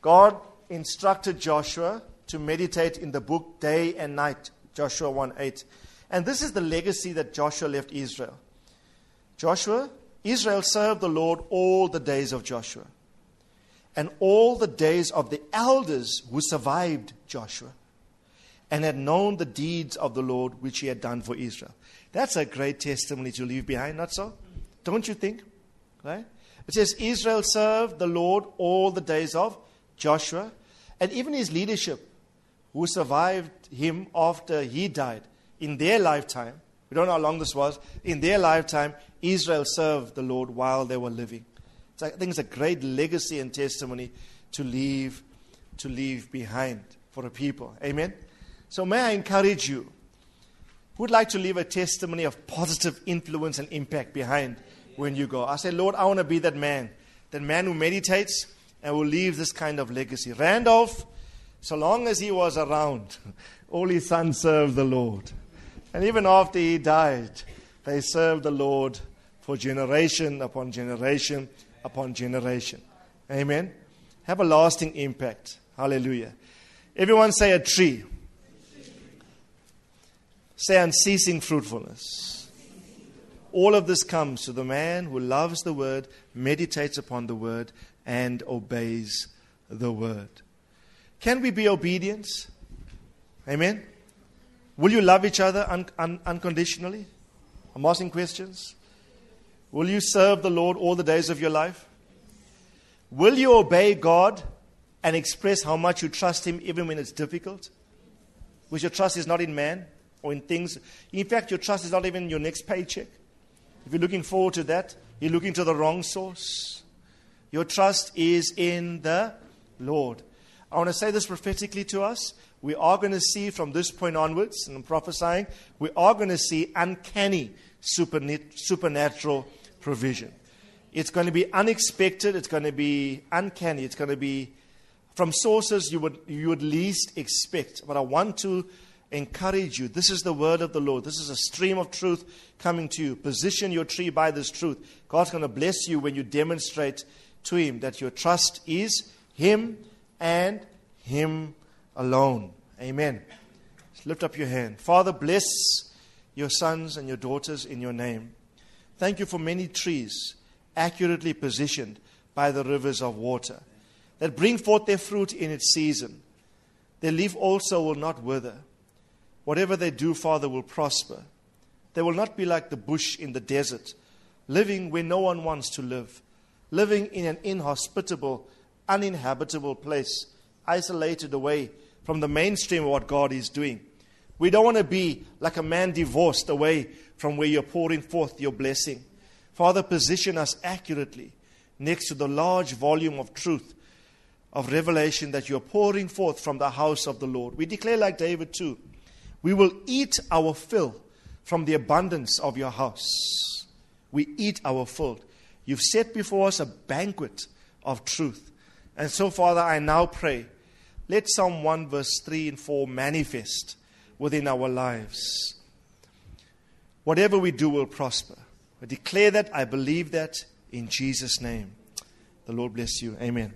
God 0.00 0.36
instructed 0.70 1.38
Joshua 1.38 2.02
to 2.28 2.38
meditate 2.38 2.98
in 2.98 3.12
the 3.12 3.20
book 3.20 3.60
day 3.60 3.94
and 3.96 4.16
night, 4.16 4.50
Joshua 4.74 5.10
1 5.10 5.34
8. 5.38 5.64
And 6.10 6.24
this 6.24 6.42
is 6.42 6.52
the 6.52 6.60
legacy 6.60 7.12
that 7.12 7.34
Joshua 7.34 7.68
left 7.68 7.92
Israel. 7.92 8.38
Joshua, 9.36 9.90
Israel 10.22 10.62
served 10.62 11.00
the 11.00 11.08
Lord 11.08 11.40
all 11.50 11.88
the 11.88 12.00
days 12.00 12.32
of 12.32 12.44
Joshua 12.44 12.86
and 13.96 14.10
all 14.20 14.56
the 14.56 14.66
days 14.66 15.10
of 15.10 15.30
the 15.30 15.40
elders 15.52 16.22
who 16.30 16.40
survived 16.40 17.12
Joshua 17.26 17.72
and 18.70 18.84
had 18.84 18.96
known 18.96 19.36
the 19.36 19.44
deeds 19.44 19.96
of 19.96 20.14
the 20.14 20.22
Lord 20.22 20.62
which 20.62 20.80
he 20.80 20.86
had 20.86 21.00
done 21.00 21.20
for 21.22 21.36
Israel. 21.36 21.74
That's 22.12 22.36
a 22.36 22.44
great 22.44 22.80
testimony 22.80 23.32
to 23.32 23.44
leave 23.44 23.66
behind, 23.66 23.96
not 23.96 24.12
so? 24.12 24.34
Don't 24.82 25.06
you 25.06 25.14
think? 25.14 25.42
Right? 26.04 26.24
It 26.68 26.74
says 26.74 26.94
Israel 26.98 27.42
served 27.42 27.98
the 27.98 28.06
Lord 28.06 28.44
all 28.58 28.90
the 28.90 29.00
days 29.00 29.34
of 29.34 29.56
Joshua, 29.96 30.52
and 31.00 31.10
even 31.12 31.32
his 31.32 31.50
leadership, 31.50 32.08
who 32.72 32.86
survived 32.86 33.50
him 33.74 34.06
after 34.14 34.62
he 34.62 34.88
died 34.88 35.22
in 35.60 35.78
their 35.78 35.98
lifetime. 35.98 36.60
We 36.90 36.94
don't 36.94 37.06
know 37.06 37.12
how 37.12 37.18
long 37.18 37.38
this 37.38 37.54
was. 37.54 37.78
In 38.04 38.20
their 38.20 38.38
lifetime, 38.38 38.94
Israel 39.22 39.64
served 39.66 40.14
the 40.14 40.22
Lord 40.22 40.50
while 40.50 40.84
they 40.84 40.96
were 40.96 41.10
living. 41.10 41.44
So 41.96 42.06
I 42.06 42.10
think 42.10 42.30
it's 42.30 42.38
a 42.38 42.44
great 42.44 42.82
legacy 42.82 43.40
and 43.40 43.52
testimony 43.52 44.12
to 44.52 44.64
leave 44.64 45.22
to 45.78 45.88
leave 45.88 46.30
behind 46.30 46.80
for 47.10 47.26
a 47.26 47.30
people. 47.30 47.76
Amen. 47.82 48.12
So 48.68 48.84
may 48.84 49.00
I 49.00 49.10
encourage 49.10 49.68
you 49.68 49.90
who 50.96 51.02
would 51.02 51.10
like 51.10 51.28
to 51.30 51.38
leave 51.38 51.56
a 51.56 51.64
testimony 51.64 52.24
of 52.24 52.46
positive 52.46 53.00
influence 53.06 53.58
and 53.58 53.68
impact 53.72 54.12
behind 54.12 54.56
when 54.96 55.16
you 55.16 55.26
go. 55.26 55.44
I 55.44 55.56
say, 55.56 55.70
Lord, 55.70 55.94
I 55.94 56.04
want 56.04 56.18
to 56.18 56.24
be 56.24 56.38
that 56.40 56.56
man, 56.56 56.90
that 57.30 57.42
man 57.42 57.66
who 57.66 57.74
meditates 57.74 58.46
and 58.82 58.94
will 58.94 59.06
leave 59.06 59.36
this 59.36 59.52
kind 59.52 59.80
of 59.80 59.90
legacy. 59.90 60.32
Randolph, 60.32 61.06
so 61.60 61.76
long 61.76 62.06
as 62.06 62.18
he 62.18 62.30
was 62.30 62.58
around, 62.58 63.16
all 63.70 63.88
his 63.88 64.06
sons 64.08 64.38
served 64.38 64.76
the 64.76 64.84
Lord. 64.84 65.30
And 65.92 66.04
even 66.04 66.26
after 66.26 66.58
he 66.58 66.78
died, 66.78 67.42
they 67.84 68.00
served 68.00 68.42
the 68.42 68.50
Lord 68.50 68.98
for 69.40 69.56
generation 69.56 70.42
upon 70.42 70.72
generation 70.72 71.48
upon 71.84 72.14
generation. 72.14 72.80
Amen. 73.30 73.72
Have 74.24 74.40
a 74.40 74.44
lasting 74.44 74.96
impact. 74.96 75.58
Hallelujah. 75.76 76.32
Everyone 76.96 77.32
say 77.32 77.52
a 77.52 77.58
tree. 77.58 78.04
Say 80.56 80.80
unceasing 80.80 81.40
fruitfulness. 81.40 82.33
All 83.54 83.76
of 83.76 83.86
this 83.86 84.02
comes 84.02 84.42
to 84.46 84.52
the 84.52 84.64
man 84.64 85.04
who 85.04 85.20
loves 85.20 85.62
the 85.62 85.72
word, 85.72 86.08
meditates 86.34 86.98
upon 86.98 87.28
the 87.28 87.36
word, 87.36 87.70
and 88.04 88.42
obeys 88.48 89.28
the 89.70 89.92
word. 89.92 90.28
Can 91.20 91.40
we 91.40 91.52
be 91.52 91.68
obedient? 91.68 92.26
Amen. 93.48 93.86
Will 94.76 94.90
you 94.90 95.00
love 95.00 95.24
each 95.24 95.38
other 95.38 95.64
un- 95.68 95.86
un- 96.00 96.18
unconditionally? 96.26 97.06
I'm 97.76 97.86
asking 97.86 98.10
questions. 98.10 98.74
Will 99.70 99.88
you 99.88 100.00
serve 100.00 100.42
the 100.42 100.50
Lord 100.50 100.76
all 100.76 100.96
the 100.96 101.04
days 101.04 101.30
of 101.30 101.40
your 101.40 101.50
life? 101.50 101.86
Will 103.12 103.38
you 103.38 103.54
obey 103.54 103.94
God 103.94 104.42
and 105.04 105.14
express 105.14 105.62
how 105.62 105.76
much 105.76 106.02
you 106.02 106.08
trust 106.08 106.44
Him 106.44 106.58
even 106.64 106.88
when 106.88 106.98
it's 106.98 107.12
difficult? 107.12 107.70
Because 108.68 108.82
your 108.82 108.90
trust 108.90 109.16
is 109.16 109.28
not 109.28 109.40
in 109.40 109.54
man 109.54 109.86
or 110.22 110.32
in 110.32 110.40
things. 110.40 110.76
In 111.12 111.28
fact, 111.28 111.52
your 111.52 111.58
trust 111.58 111.84
is 111.84 111.92
not 111.92 112.04
even 112.04 112.24
in 112.24 112.30
your 112.30 112.40
next 112.40 112.62
paycheck. 112.62 113.06
If 113.86 113.92
you're 113.92 114.00
looking 114.00 114.22
forward 114.22 114.54
to 114.54 114.64
that, 114.64 114.94
you're 115.20 115.32
looking 115.32 115.52
to 115.54 115.64
the 115.64 115.74
wrong 115.74 116.02
source. 116.02 116.82
Your 117.50 117.64
trust 117.64 118.12
is 118.16 118.52
in 118.56 119.02
the 119.02 119.34
Lord. 119.78 120.22
I 120.72 120.76
want 120.76 120.88
to 120.88 120.94
say 120.94 121.10
this 121.10 121.26
prophetically 121.26 121.84
to 121.84 122.02
us. 122.02 122.34
We 122.62 122.74
are 122.74 122.96
going 122.96 123.12
to 123.12 123.20
see 123.20 123.50
from 123.50 123.72
this 123.72 123.90
point 123.90 124.16
onwards, 124.16 124.66
and 124.66 124.76
I'm 124.76 124.82
prophesying, 124.82 125.46
we 125.78 125.90
are 125.96 126.14
going 126.14 126.30
to 126.30 126.38
see 126.38 126.72
uncanny 126.74 127.50
supernatural 127.82 129.46
provision. 129.80 130.32
It's 130.92 131.10
going 131.10 131.26
to 131.26 131.32
be 131.32 131.52
unexpected, 131.52 132.36
it's 132.36 132.48
going 132.48 132.62
to 132.62 132.72
be 132.72 133.22
uncanny, 133.30 133.84
it's 133.84 133.96
going 133.96 134.10
to 134.10 134.16
be 134.16 134.54
from 135.14 135.30
sources 135.30 135.92
you 135.92 136.00
would, 136.00 136.18
you 136.26 136.48
would 136.48 136.62
least 136.62 137.12
expect. 137.16 137.86
But 137.86 137.98
I 137.98 138.00
want 138.00 138.38
to 138.38 138.66
encourage 139.10 139.78
you. 139.78 139.88
This 139.88 140.10
is 140.10 140.22
the 140.22 140.32
word 140.32 140.60
of 140.60 140.72
the 140.72 140.80
Lord. 140.80 141.04
This 141.04 141.18
is 141.18 141.30
a 141.30 141.36
stream 141.36 141.78
of 141.78 141.90
truth 141.90 142.24
coming 142.58 142.88
to 142.90 143.02
you. 143.02 143.16
Position 143.16 143.72
your 143.72 143.84
tree 143.84 144.10
by 144.10 144.30
this 144.30 144.50
truth. 144.50 145.02
God's 145.08 145.30
going 145.30 145.42
to 145.42 145.48
bless 145.48 145.88
you 145.88 145.98
when 145.98 146.14
you 146.14 146.22
demonstrate 146.22 147.04
to 147.44 147.56
Him 147.56 147.80
that 147.80 148.00
your 148.00 148.10
trust 148.10 148.60
is 148.66 149.12
Him 149.34 149.78
and 150.20 150.60
Him 150.98 151.54
alone. 151.96 152.52
Amen. 152.80 153.22
lift 154.04 154.24
up 154.24 154.36
your 154.36 154.48
hand. 154.48 154.80
Father, 154.80 155.12
bless 155.12 155.44
your 156.34 156.50
sons 156.50 156.96
and 156.96 157.06
your 157.06 157.16
daughters 157.16 157.64
in 157.64 157.80
your 157.80 157.92
name. 157.92 158.34
Thank 158.98 159.18
you 159.18 159.26
for 159.26 159.38
many 159.38 159.68
trees 159.68 160.34
accurately 160.76 161.32
positioned 161.32 162.00
by 162.34 162.50
the 162.50 162.64
rivers 162.64 163.00
of 163.00 163.16
water 163.16 163.60
that 164.18 164.36
bring 164.36 164.58
forth 164.58 164.86
their 164.86 164.98
fruit 164.98 165.32
in 165.32 165.50
its 165.50 165.72
season. 165.72 166.22
Their 167.00 167.12
leaf 167.12 167.36
also 167.36 167.82
will 167.82 167.94
not 167.94 168.22
wither. 168.22 168.56
Whatever 169.44 169.76
they 169.76 169.90
do, 169.90 170.14
Father, 170.14 170.48
will 170.48 170.62
prosper. 170.62 171.22
They 171.94 172.02
will 172.02 172.14
not 172.14 172.36
be 172.36 172.44
like 172.44 172.70
the 172.70 172.76
bush 172.76 173.18
in 173.18 173.32
the 173.32 173.40
desert, 173.40 173.94
living 174.48 174.90
where 174.90 175.02
no 175.02 175.20
one 175.20 175.44
wants 175.44 175.70
to 175.70 175.82
live, 175.82 176.22
living 176.70 177.06
in 177.06 177.26
an 177.26 177.38
inhospitable, 177.44 178.48
uninhabitable 178.88 179.74
place, 179.76 180.26
isolated 180.66 181.32
away 181.34 181.70
from 182.04 182.20
the 182.20 182.28
mainstream 182.28 182.84
of 182.84 182.90
what 182.90 183.06
God 183.06 183.32
is 183.32 183.48
doing. 183.48 183.80
We 184.38 184.50
don't 184.50 184.64
want 184.64 184.76
to 184.78 184.84
be 184.84 185.24
like 185.40 185.56
a 185.56 185.62
man 185.62 185.92
divorced 185.92 186.48
away 186.48 186.90
from 187.16 187.36
where 187.36 187.46
you're 187.46 187.62
pouring 187.62 188.02
forth 188.02 188.40
your 188.40 188.52
blessing. 188.52 189.04
Father, 189.52 189.82
position 189.82 190.36
us 190.36 190.56
accurately 190.64 191.32
next 191.78 192.08
to 192.08 192.14
the 192.14 192.28
large 192.28 192.72
volume 192.72 193.18
of 193.18 193.32
truth, 193.34 193.74
of 194.52 194.72
revelation 194.72 195.30
that 195.30 195.48
you're 195.48 195.60
pouring 195.60 196.08
forth 196.08 196.40
from 196.40 196.58
the 196.58 196.70
house 196.70 197.06
of 197.06 197.20
the 197.20 197.26
Lord. 197.26 197.56
We 197.56 197.66
declare, 197.66 197.96
like 197.96 198.18
David, 198.18 198.52
too, 198.52 198.78
we 199.44 199.52
will 199.52 199.72
eat 199.86 200.18
our 200.30 200.54
fill 200.54 200.96
from 201.44 201.66
the 201.66 201.74
abundance 201.74 202.40
of 202.40 202.56
your 202.56 202.70
house. 202.70 203.66
We 204.10 204.26
eat 204.38 204.60
our 204.64 204.86
fill. 204.86 205.20
You've 205.66 205.82
set 205.82 206.14
before 206.14 206.48
us 206.48 206.60
a 206.60 206.66
banquet 206.66 207.46
of 207.84 208.06
truth. 208.06 208.50
And 208.96 209.10
so, 209.10 209.28
Father, 209.28 209.60
I 209.60 209.80
now 209.80 210.06
pray, 210.06 210.46
let 211.08 211.28
Psalm 211.28 211.62
1, 211.62 211.88
verse 211.88 212.20
3 212.24 212.48
and 212.48 212.58
4 212.58 212.88
manifest 212.88 213.76
within 214.18 214.48
our 214.48 214.66
lives. 214.66 215.54
Whatever 217.04 217.38
we 217.38 217.50
do 217.50 217.68
will 217.68 217.86
prosper. 217.86 218.38
I 218.80 218.86
declare 218.86 219.30
that, 219.32 219.50
I 219.54 219.66
believe 219.66 220.12
that 220.12 220.42
in 220.72 220.88
Jesus' 220.88 221.42
name. 221.42 221.72
The 222.46 222.52
Lord 222.52 222.72
bless 222.72 223.02
you. 223.02 223.18
Amen. 223.20 223.52